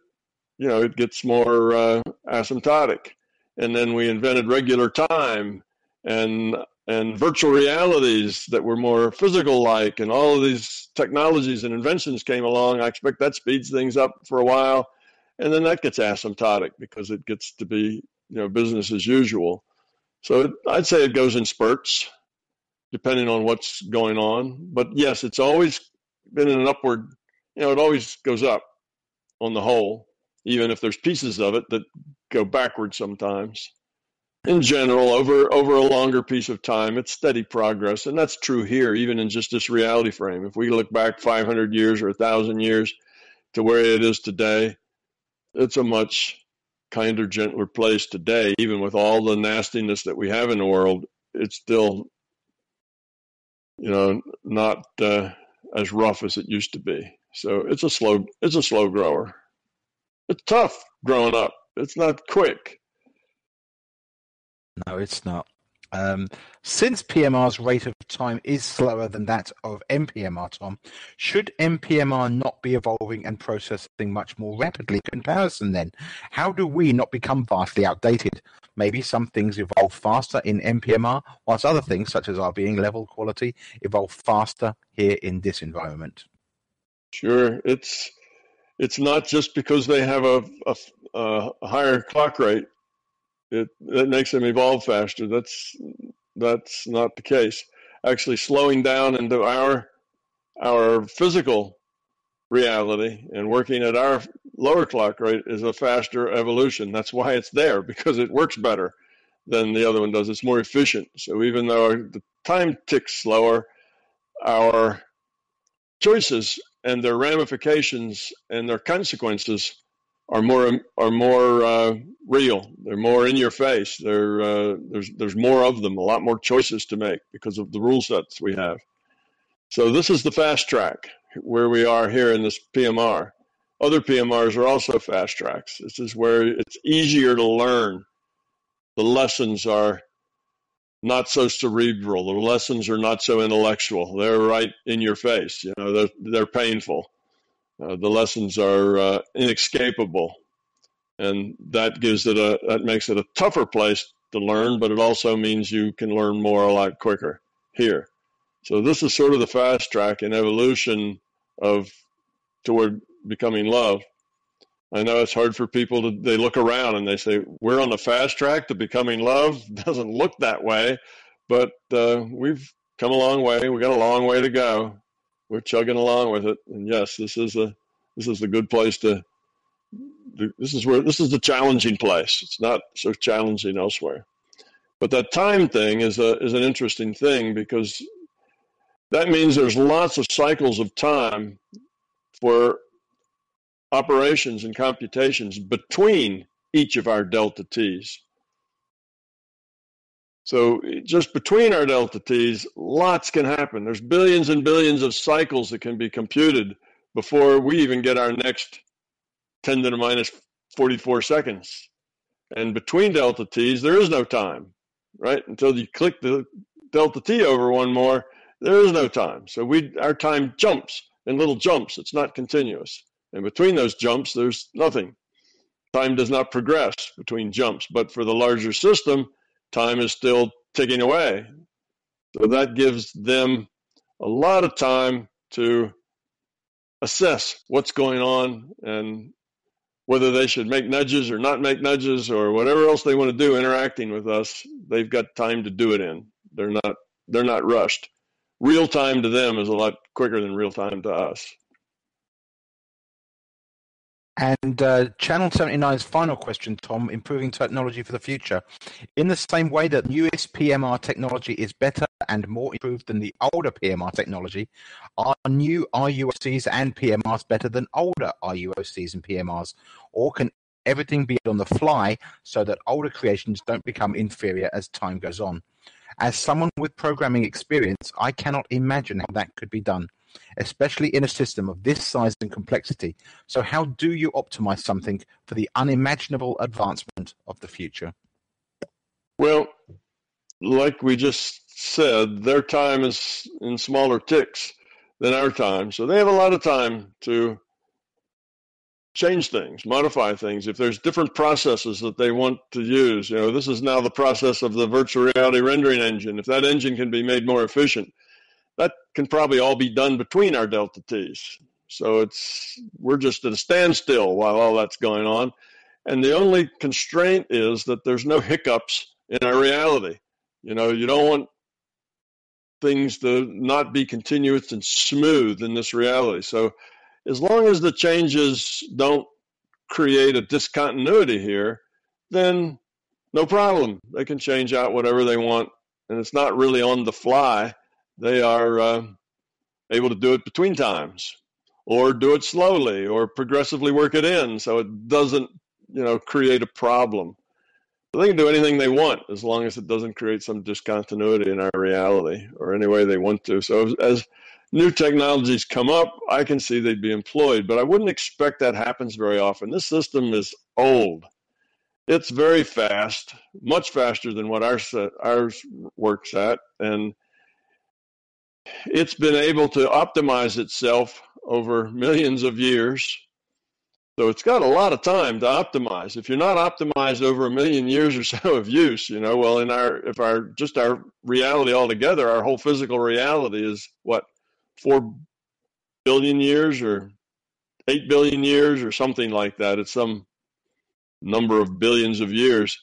you 0.57 0.67
know, 0.67 0.83
it 0.83 0.95
gets 0.95 1.23
more 1.25 1.73
uh, 1.73 2.01
asymptotic. 2.29 3.11
And 3.57 3.75
then 3.75 3.93
we 3.93 4.09
invented 4.09 4.47
regular 4.47 4.89
time 4.89 5.63
and 6.03 6.55
and 6.87 7.17
virtual 7.17 7.51
realities 7.51 8.45
that 8.47 8.63
were 8.63 8.75
more 8.75 9.11
physical 9.11 9.61
like 9.61 9.99
and 9.99 10.11
all 10.11 10.35
of 10.35 10.41
these 10.43 10.89
technologies 10.95 11.63
and 11.63 11.73
inventions 11.73 12.23
came 12.23 12.43
along 12.43 12.81
i 12.81 12.87
expect 12.87 13.19
that 13.19 13.35
speeds 13.35 13.69
things 13.69 13.97
up 13.97 14.15
for 14.27 14.39
a 14.39 14.43
while 14.43 14.87
and 15.37 15.53
then 15.53 15.63
that 15.63 15.81
gets 15.81 15.99
asymptotic 15.99 16.71
because 16.79 17.11
it 17.11 17.23
gets 17.25 17.53
to 17.53 17.65
be 17.65 18.03
you 18.31 18.37
know 18.37 18.49
business 18.49 18.91
as 18.91 19.05
usual. 19.05 19.63
So 20.21 20.41
it, 20.41 20.51
i'd 20.69 20.87
say 20.87 21.03
it 21.03 21.13
goes 21.13 21.35
in 21.35 21.45
spurts 21.45 22.09
depending 22.91 23.29
on 23.29 23.43
what's 23.43 23.81
going 23.81 24.17
on. 24.17 24.57
But 24.73 24.89
yes 24.93 25.23
it's 25.23 25.39
always 25.39 25.79
been 26.33 26.47
in 26.47 26.61
an 26.61 26.67
upward 26.67 27.09
you 27.55 27.63
know 27.63 27.71
it 27.71 27.79
always 27.79 28.15
goes 28.23 28.41
up 28.41 28.63
on 29.39 29.53
the 29.53 29.61
whole 29.61 30.07
even 30.45 30.71
if 30.71 30.81
there's 30.81 30.97
pieces 30.97 31.39
of 31.39 31.53
it 31.55 31.65
that 31.69 31.83
go 32.31 32.43
backward 32.45 32.95
sometimes. 32.95 33.69
In 34.47 34.61
general 34.61 35.09
over 35.09 35.53
over 35.53 35.75
a 35.75 35.81
longer 35.81 36.23
piece 36.23 36.49
of 36.49 36.61
time 36.61 36.97
it's 36.97 37.11
steady 37.11 37.43
progress 37.43 38.07
and 38.07 38.17
that's 38.17 38.37
true 38.37 38.63
here 38.63 38.95
even 38.95 39.19
in 39.19 39.29
just 39.29 39.51
this 39.51 39.69
reality 39.69 40.11
frame. 40.11 40.45
If 40.45 40.55
we 40.55 40.69
look 40.69 40.89
back 40.91 41.19
500 41.19 41.73
years 41.73 42.01
or 42.01 42.07
1000 42.07 42.59
years 42.59 42.93
to 43.53 43.63
where 43.63 43.81
it 43.81 44.03
is 44.03 44.19
today 44.19 44.77
it's 45.53 45.77
a 45.77 45.83
much 45.83 46.40
kinder 46.91 47.25
gentler 47.25 47.65
place 47.65 48.05
today 48.05 48.53
even 48.59 48.79
with 48.81 48.93
all 48.93 49.23
the 49.23 49.35
nastiness 49.35 50.03
that 50.03 50.17
we 50.17 50.29
have 50.29 50.49
in 50.49 50.57
the 50.57 50.65
world 50.65 51.05
it's 51.33 51.55
still 51.55 52.05
you 53.77 53.89
know 53.89 54.21
not 54.43 54.83
uh, 55.01 55.29
as 55.75 55.91
rough 55.91 56.23
as 56.23 56.37
it 56.37 56.47
used 56.47 56.73
to 56.73 56.79
be. 56.79 57.17
So 57.33 57.61
it's 57.67 57.83
a 57.83 57.89
slow 57.89 58.25
it's 58.41 58.55
a 58.55 58.63
slow 58.63 58.89
grower. 58.89 59.33
It's 60.29 60.43
tough 60.45 60.83
growing 61.05 61.35
up. 61.35 61.53
It's 61.75 61.97
not 61.97 62.21
quick. 62.29 62.79
No, 64.87 64.97
it's 64.97 65.25
not. 65.25 65.47
Um, 65.93 66.27
since 66.63 67.03
PMR's 67.03 67.59
rate 67.59 67.85
of 67.85 67.93
time 68.07 68.39
is 68.43 68.63
slower 68.63 69.07
than 69.07 69.25
that 69.25 69.51
of 69.63 69.81
NPMR, 69.89 70.49
Tom, 70.51 70.79
should 71.17 71.51
NPMR 71.59 72.33
not 72.33 72.61
be 72.61 72.75
evolving 72.75 73.25
and 73.25 73.39
processing 73.39 74.13
much 74.13 74.37
more 74.37 74.57
rapidly 74.57 75.01
in 75.05 75.11
comparison 75.11 75.71
then? 75.71 75.91
How 76.31 76.51
do 76.51 76.65
we 76.65 76.93
not 76.93 77.11
become 77.11 77.45
vastly 77.45 77.85
outdated? 77.85 78.41
Maybe 78.75 79.01
some 79.01 79.27
things 79.27 79.59
evolve 79.59 79.93
faster 79.93 80.41
in 80.45 80.61
NPMR, 80.61 81.21
whilst 81.45 81.65
other 81.65 81.81
things, 81.81 82.11
such 82.11 82.29
as 82.29 82.39
our 82.39 82.53
being 82.53 82.77
level 82.77 83.05
quality, 83.05 83.53
evolve 83.81 84.11
faster 84.11 84.75
here 84.93 85.17
in 85.21 85.41
this 85.41 85.61
environment. 85.61 86.25
Sure. 87.11 87.59
It's 87.65 88.09
it's 88.79 88.97
not 88.97 89.27
just 89.27 89.53
because 89.53 89.85
they 89.85 90.01
have 90.01 90.23
a, 90.23 90.43
a, 90.65 90.75
a 91.13 91.67
higher 91.67 92.01
clock 92.01 92.39
rate 92.39 92.65
it 93.51 93.69
that 93.81 94.09
makes 94.09 94.31
them 94.31 94.45
evolve 94.45 94.83
faster. 94.83 95.27
That's 95.27 95.75
that's 96.35 96.87
not 96.87 97.15
the 97.15 97.21
case. 97.21 97.63
Actually, 98.05 98.37
slowing 98.37 98.81
down 98.81 99.15
into 99.15 99.43
our 99.43 99.89
our 100.61 101.05
physical 101.07 101.77
reality 102.49 103.25
and 103.33 103.49
working 103.49 103.83
at 103.83 103.95
our 103.95 104.21
lower 104.57 104.85
clock 104.85 105.19
rate 105.19 105.43
is 105.47 105.63
a 105.63 105.73
faster 105.73 106.31
evolution. 106.31 106.91
That's 106.91 107.13
why 107.13 107.33
it's 107.33 107.49
there 107.49 107.81
because 107.81 108.17
it 108.17 108.31
works 108.31 108.57
better 108.57 108.93
than 109.47 109.73
the 109.73 109.87
other 109.87 110.01
one 110.01 110.11
does. 110.11 110.29
It's 110.29 110.43
more 110.43 110.59
efficient. 110.59 111.07
So 111.17 111.43
even 111.43 111.67
though 111.67 111.95
the 111.95 112.21
time 112.45 112.77
ticks 112.87 113.21
slower, 113.21 113.67
our 114.45 115.01
choices 115.99 116.59
and 116.83 117.03
their 117.03 117.17
ramifications 117.17 118.31
and 118.49 118.67
their 118.67 118.79
consequences 118.79 119.75
are 120.31 120.41
more 120.41 120.79
are 120.97 121.11
more 121.11 121.63
uh, 121.63 121.95
real. 122.27 122.71
They're 122.83 122.97
more 122.97 123.27
in 123.27 123.35
your 123.35 123.51
face. 123.51 123.97
They're, 123.97 124.41
uh, 124.41 124.75
there's 124.89 125.11
there's 125.17 125.35
more 125.35 125.63
of 125.63 125.81
them. 125.81 125.97
A 125.97 126.01
lot 126.01 126.23
more 126.23 126.39
choices 126.39 126.85
to 126.87 126.97
make 126.97 127.19
because 127.31 127.57
of 127.57 127.71
the 127.71 127.81
rule 127.81 128.01
sets 128.01 128.41
we 128.41 128.55
have. 128.55 128.79
So 129.69 129.91
this 129.91 130.09
is 130.09 130.23
the 130.23 130.31
fast 130.31 130.69
track 130.69 131.09
where 131.41 131.69
we 131.69 131.85
are 131.85 132.09
here 132.09 132.33
in 132.33 132.43
this 132.43 132.59
PMR. 132.75 133.31
Other 133.79 134.01
PMRs 134.01 134.57
are 134.57 134.67
also 134.67 134.99
fast 134.99 135.37
tracks. 135.37 135.77
This 135.79 135.99
is 135.99 136.15
where 136.15 136.47
it's 136.47 136.77
easier 136.85 137.35
to 137.35 137.43
learn. 137.43 138.05
The 138.95 139.03
lessons 139.03 139.65
are 139.65 140.01
not 141.01 141.29
so 141.29 141.47
cerebral. 141.47 142.25
The 142.25 142.39
lessons 142.39 142.89
are 142.89 142.97
not 142.97 143.23
so 143.23 143.41
intellectual. 143.41 144.17
They're 144.17 144.39
right 144.39 144.71
in 144.85 145.01
your 145.01 145.15
face. 145.15 145.63
You 145.63 145.73
know, 145.77 145.91
they're, 145.93 146.09
they're 146.19 146.45
painful. 146.45 147.09
Uh, 147.81 147.95
the 147.95 148.09
lessons 148.09 148.57
are 148.57 148.97
uh, 148.99 149.19
inescapable, 149.35 150.35
and 151.19 151.55
that 151.69 151.99
gives 151.99 152.27
it 152.27 152.37
a 152.37 152.59
that 152.67 152.83
makes 152.83 153.09
it 153.09 153.17
a 153.17 153.25
tougher 153.35 153.65
place 153.65 154.13
to 154.33 154.39
learn, 154.39 154.79
but 154.79 154.91
it 154.91 154.99
also 154.99 155.35
means 155.37 155.71
you 155.71 155.93
can 155.93 156.09
learn 156.15 156.41
more 156.41 156.63
a 156.63 156.73
lot 156.73 156.99
quicker 156.99 157.41
here. 157.73 158.07
So 158.63 158.81
this 158.81 159.03
is 159.03 159.13
sort 159.13 159.33
of 159.33 159.39
the 159.39 159.47
fast 159.47 159.91
track 159.91 160.21
in 160.23 160.33
evolution 160.33 161.19
of 161.61 161.91
toward 162.63 163.01
becoming 163.27 163.65
love. 163.65 164.03
I 164.93 165.03
know 165.03 165.19
it's 165.19 165.33
hard 165.33 165.55
for 165.55 165.67
people 165.67 166.03
to 166.03 166.11
they 166.21 166.37
look 166.37 166.57
around 166.57 166.95
and 166.95 167.07
they 167.07 167.17
say 167.17 167.41
we're 167.61 167.81
on 167.81 167.89
the 167.89 167.97
fast 167.97 168.37
track 168.37 168.67
to 168.67 168.75
becoming 168.75 169.21
love. 169.21 169.63
Doesn't 169.73 170.11
look 170.11 170.37
that 170.39 170.63
way, 170.63 170.97
but 171.49 171.71
uh, 171.93 172.23
we've 172.29 172.71
come 172.99 173.11
a 173.11 173.15
long 173.15 173.41
way. 173.41 173.69
We 173.69 173.81
got 173.81 173.91
a 173.91 173.95
long 173.95 174.27
way 174.27 174.41
to 174.41 174.49
go, 174.49 175.00
we're 175.51 175.59
chugging 175.59 175.97
along 175.97 176.31
with 176.31 176.45
it. 176.45 176.57
And 176.71 176.87
yes, 176.87 177.17
this 177.17 177.35
is 177.35 177.57
a 177.57 177.75
this 178.15 178.27
is 178.27 178.41
a 178.41 178.47
good 178.47 178.69
place 178.69 178.97
to. 178.99 179.23
This 180.57 180.73
is 180.73 180.85
where 180.85 181.01
this 181.01 181.19
is 181.19 181.29
the 181.29 181.39
challenging 181.39 181.97
place. 181.97 182.39
It's 182.41 182.61
not 182.61 182.81
so 182.95 183.13
challenging 183.13 183.77
elsewhere. 183.77 184.25
But 185.01 185.11
that 185.11 185.33
time 185.33 185.67
thing 185.67 185.99
is 185.99 186.19
a 186.19 186.37
is 186.37 186.53
an 186.53 186.63
interesting 186.63 187.13
thing 187.13 187.53
because 187.53 188.01
that 189.11 189.27
means 189.27 189.55
there's 189.55 189.75
lots 189.75 190.17
of 190.17 190.25
cycles 190.31 190.79
of 190.79 190.95
time 190.95 191.59
for 192.39 192.79
operations 193.91 194.63
and 194.63 194.73
computations 194.73 195.59
between 195.59 196.47
each 196.71 196.95
of 196.95 197.09
our 197.09 197.25
delta 197.25 197.65
t's. 197.65 198.21
So 200.51 200.81
just 201.05 201.33
between 201.33 201.73
our 201.73 201.85
delta 201.85 202.19
t's, 202.19 202.67
lots 202.75 203.31
can 203.31 203.45
happen. 203.45 203.85
There's 203.85 204.01
billions 204.01 204.49
and 204.49 204.65
billions 204.65 205.01
of 205.01 205.15
cycles 205.15 205.69
that 205.69 205.79
can 205.79 205.97
be 205.97 206.09
computed 206.09 206.75
before 207.15 207.61
we 207.61 207.77
even 207.77 208.01
get 208.01 208.17
our 208.17 208.33
next 208.33 208.81
10 209.63 209.83
to 209.83 209.89
the 209.91 209.95
minus 209.95 210.29
44 210.75 211.21
seconds. 211.21 211.89
And 212.53 212.73
between 212.73 213.13
delta 213.13 213.45
t's, 213.45 213.81
there 213.81 213.97
is 213.97 214.09
no 214.09 214.25
time, 214.25 214.73
right? 215.17 215.41
Until 215.47 215.73
you 215.77 215.87
click 215.87 216.19
the 216.19 216.45
delta 216.91 217.21
t 217.21 217.45
over 217.45 217.71
one 217.71 217.93
more, 217.93 218.25
there 218.59 218.83
is 218.83 218.91
no 218.91 219.07
time. 219.07 219.47
So 219.47 219.63
we 219.63 219.95
our 220.01 220.13
time 220.13 220.53
jumps 220.57 221.01
in 221.27 221.37
little 221.37 221.55
jumps. 221.55 221.97
It's 221.97 222.13
not 222.13 222.35
continuous. 222.35 223.05
And 223.31 223.45
between 223.45 223.75
those 223.75 223.95
jumps, 223.95 224.33
there's 224.33 224.67
nothing. 224.73 225.15
Time 225.93 226.17
does 226.17 226.29
not 226.29 226.51
progress 226.51 226.93
between 227.17 227.53
jumps. 227.53 227.87
But 227.89 228.11
for 228.11 228.25
the 228.25 228.35
larger 228.35 228.73
system, 228.73 229.29
time 229.71 229.99
is 229.99 230.11
still 230.11 230.51
ticking 230.73 231.01
away. 231.01 231.45
So 232.37 232.47
that 232.47 232.75
gives 232.75 233.11
them 233.13 233.67
a 234.21 234.27
lot 234.27 234.63
of 234.63 234.75
time 234.75 235.27
to 235.51 235.91
assess 237.01 237.63
what's 237.67 237.91
going 237.91 238.21
on 238.21 238.71
and 238.83 239.33
whether 240.05 240.31
they 240.31 240.47
should 240.47 240.67
make 240.67 240.85
nudges 240.85 241.31
or 241.31 241.39
not 241.39 241.61
make 241.61 241.81
nudges 241.81 242.29
or 242.29 242.51
whatever 242.51 242.87
else 242.87 243.03
they 243.03 243.15
want 243.15 243.31
to 243.31 243.37
do 243.37 243.57
interacting 243.57 244.11
with 244.11 244.27
us 244.27 244.65
they've 244.87 245.09
got 245.09 245.35
time 245.35 245.63
to 245.63 245.69
do 245.69 245.93
it 245.93 246.01
in. 246.01 246.27
They're 246.53 246.69
not 246.69 246.95
they're 247.27 247.43
not 247.43 247.65
rushed. 247.65 248.09
Real 248.59 248.87
time 248.87 249.23
to 249.23 249.29
them 249.29 249.57
is 249.57 249.69
a 249.69 249.73
lot 249.73 249.95
quicker 250.13 250.39
than 250.39 250.55
real 250.55 250.71
time 250.71 251.01
to 251.01 251.11
us 251.11 251.53
and 254.37 254.81
uh, 254.81 255.09
Channel 255.17 255.49
79's 255.49 256.03
final 256.03 256.35
question, 256.35 256.77
Tom, 256.77 257.09
improving 257.09 257.51
technology 257.51 258.01
for 258.01 258.13
the 258.13 258.19
future. 258.19 258.61
In 259.17 259.27
the 259.27 259.35
same 259.35 259.69
way 259.69 259.87
that 259.89 260.09
newest 260.09 260.53
PMR 260.53 261.01
technology 261.01 261.53
is 261.53 261.73
better 261.73 262.05
and 262.29 262.47
more 262.47 262.73
improved 262.73 263.07
than 263.07 263.19
the 263.19 263.35
older 263.53 263.71
PMR 263.71 264.11
technology, 264.11 264.69
are 265.17 265.35
new 265.47 265.85
IUOCs 265.93 266.67
and 266.71 266.95
PMRs 266.95 267.47
better 267.47 267.67
than 267.67 267.87
older 267.93 268.31
IUOCs 268.43 269.13
and 269.13 269.23
PMRs? 269.23 269.73
Or 270.13 270.31
can 270.31 270.49
everything 270.85 271.25
be 271.25 271.37
on 271.45 271.57
the 271.57 271.65
fly 271.65 272.17
so 272.43 272.63
that 272.63 272.79
older 272.87 273.09
creations 273.09 273.61
don't 273.67 273.83
become 273.83 274.15
inferior 274.15 274.69
as 274.71 274.87
time 274.87 275.19
goes 275.19 275.41
on? 275.41 275.61
As 276.19 276.37
someone 276.37 276.69
with 276.77 276.95
programming 276.95 277.45
experience, 277.45 278.11
I 278.17 278.31
cannot 278.31 278.65
imagine 278.69 279.19
how 279.19 279.33
that 279.33 279.55
could 279.55 279.69
be 279.69 279.81
done 279.81 280.07
especially 280.57 281.09
in 281.09 281.23
a 281.23 281.27
system 281.27 281.69
of 281.69 281.83
this 281.83 282.05
size 282.05 282.35
and 282.41 282.51
complexity. 282.51 283.15
So, 283.47 283.61
how 283.61 283.85
do 283.85 284.13
you 284.13 284.31
optimize 284.31 284.79
something 284.79 285.21
for 285.45 285.55
the 285.55 285.69
unimaginable 285.75 286.57
advancement 286.59 287.33
of 287.47 287.59
the 287.59 287.67
future? 287.67 288.13
Well, 289.37 289.67
like 290.61 291.01
we 291.01 291.15
just 291.15 291.61
said, 291.79 292.43
their 292.43 292.61
time 292.61 293.03
is 293.03 293.47
in 293.61 293.77
smaller 293.77 294.19
ticks 294.19 294.73
than 295.19 295.33
our 295.33 295.49
time. 295.49 295.91
So 295.91 296.05
they 296.05 296.17
have 296.17 296.27
a 296.27 296.31
lot 296.31 296.53
of 296.53 296.63
time 296.63 297.13
to 297.21 297.59
change 299.13 299.49
things, 299.49 299.85
modify 299.85 300.35
things. 300.35 300.67
If 300.67 300.77
there's 300.77 300.99
different 300.99 301.35
processes 301.35 301.99
that 301.99 302.17
they 302.17 302.31
want 302.31 302.59
to 302.71 302.81
use, 302.81 303.29
you 303.29 303.37
know, 303.37 303.51
this 303.51 303.67
is 303.67 303.81
now 303.81 304.01
the 304.01 304.11
process 304.11 304.61
of 304.61 304.73
the 304.73 304.87
virtual 304.87 305.25
reality 305.25 305.59
rendering 305.59 305.99
engine. 305.99 306.39
If 306.39 306.45
that 306.45 306.63
engine 306.63 306.95
can 306.95 307.11
be 307.11 307.23
made 307.23 307.45
more 307.45 307.63
efficient, 307.63 308.13
can 309.15 309.27
probably 309.27 309.59
all 309.59 309.75
be 309.75 309.89
done 309.89 310.17
between 310.17 310.55
our 310.55 310.67
delta 310.67 311.01
t's. 311.07 311.57
So 311.87 312.21
it's 312.21 312.79
we're 312.97 313.17
just 313.17 313.43
at 313.43 313.51
a 313.51 313.57
standstill 313.57 314.35
while 314.35 314.55
all 314.59 314.75
that's 314.75 314.97
going 314.97 315.25
on. 315.25 315.51
And 316.05 316.23
the 316.23 316.35
only 316.35 316.69
constraint 316.79 317.47
is 317.49 317.83
that 317.83 318.03
there's 318.03 318.25
no 318.25 318.39
hiccups 318.39 319.13
in 319.29 319.39
our 319.43 319.59
reality. 319.59 320.17
You 320.63 320.73
know, 320.73 320.89
you 320.89 321.05
don't 321.05 321.27
want 321.27 321.49
things 322.81 323.17
to 323.19 323.45
not 323.53 323.93
be 323.93 324.05
continuous 324.05 324.71
and 324.71 324.83
smooth 324.83 325.61
in 325.61 325.73
this 325.73 325.93
reality. 325.93 326.41
So 326.41 326.71
as 327.27 327.41
long 327.41 327.67
as 327.67 327.81
the 327.81 327.91
changes 327.91 328.83
don't 328.95 329.27
create 329.89 330.35
a 330.35 330.41
discontinuity 330.41 331.39
here, 331.39 331.81
then 332.31 332.79
no 333.33 333.45
problem. 333.45 333.99
They 334.13 334.25
can 334.25 334.39
change 334.39 334.73
out 334.73 334.93
whatever 334.93 335.23
they 335.23 335.37
want, 335.37 335.69
and 336.09 336.19
it's 336.19 336.33
not 336.33 336.57
really 336.57 336.81
on 336.81 337.03
the 337.03 337.13
fly. 337.13 337.73
They 338.21 338.43
are 338.43 338.79
uh, 338.79 339.03
able 339.89 340.09
to 340.09 340.15
do 340.15 340.33
it 340.33 340.45
between 340.45 340.75
times, 340.75 341.35
or 341.87 342.13
do 342.13 342.35
it 342.35 342.43
slowly, 342.43 343.07
or 343.07 343.27
progressively 343.27 343.91
work 343.91 344.13
it 344.13 344.23
in, 344.23 344.59
so 344.59 344.77
it 344.77 345.07
doesn't, 345.07 345.49
you 345.91 346.03
know, 346.03 346.19
create 346.19 346.61
a 346.61 346.67
problem. 346.67 347.35
They 348.13 348.27
can 348.27 348.35
do 348.37 348.47
anything 348.47 348.77
they 348.77 348.89
want 348.89 349.23
as 349.31 349.43
long 349.43 349.63
as 349.63 349.77
it 349.77 349.87
doesn't 349.87 350.17
create 350.17 350.43
some 350.43 350.61
discontinuity 350.61 351.49
in 351.49 351.59
our 351.59 351.71
reality 351.73 352.47
or 352.57 352.75
any 352.75 352.85
way 352.85 353.05
they 353.05 353.17
want 353.17 353.43
to. 353.45 353.59
So 353.61 353.95
as 353.99 354.27
new 354.71 354.91
technologies 354.91 355.65
come 355.65 355.89
up, 355.89 356.15
I 356.29 356.43
can 356.43 356.59
see 356.59 356.79
they'd 356.79 357.01
be 357.01 357.13
employed, 357.13 357.65
but 357.67 357.79
I 357.79 357.83
wouldn't 357.83 358.09
expect 358.09 358.59
that 358.59 358.75
happens 358.75 359.15
very 359.15 359.39
often. 359.39 359.71
This 359.71 359.87
system 359.87 360.33
is 360.33 360.53
old. 360.77 361.25
It's 362.07 362.29
very 362.29 362.63
fast, 362.63 363.33
much 363.61 363.91
faster 363.91 364.33
than 364.33 364.47
what 364.47 364.61
ours, 364.61 364.93
ours 365.23 365.65
works 365.95 366.33
at, 366.33 366.59
and 366.79 367.15
it's 368.85 369.13
been 369.13 369.35
able 369.35 369.67
to 369.69 369.87
optimize 369.87 370.57
itself 370.57 371.21
over 371.43 371.89
millions 371.89 372.43
of 372.43 372.59
years. 372.59 373.17
So 374.19 374.29
it's 374.29 374.43
got 374.43 374.61
a 374.61 374.67
lot 374.67 374.93
of 374.93 375.01
time 375.01 375.39
to 375.39 375.45
optimize. 375.45 376.17
If 376.17 376.29
you're 376.29 376.37
not 376.37 376.57
optimized 376.57 377.21
over 377.21 377.45
a 377.45 377.51
million 377.51 377.87
years 377.87 378.15
or 378.15 378.23
so 378.23 378.55
of 378.55 378.69
use, 378.69 379.09
you 379.09 379.19
know, 379.19 379.37
well, 379.37 379.59
in 379.59 379.71
our 379.71 379.97
if 379.97 380.19
our 380.19 380.41
just 380.41 380.77
our 380.77 381.03
reality 381.23 381.73
altogether, 381.73 382.29
our 382.29 382.43
whole 382.43 382.57
physical 382.57 382.99
reality 382.99 383.65
is 383.65 383.89
what 384.03 384.25
four 384.77 385.15
billion 386.05 386.39
years 386.39 386.81
or 386.81 387.11
eight 387.87 388.09
billion 388.09 388.43
years 388.43 388.83
or 388.83 388.91
something 388.91 389.31
like 389.31 389.57
that. 389.57 389.79
It's 389.79 389.91
some 389.91 390.25
number 391.21 391.59
of 391.59 391.79
billions 391.79 392.19
of 392.19 392.31
years. 392.31 392.79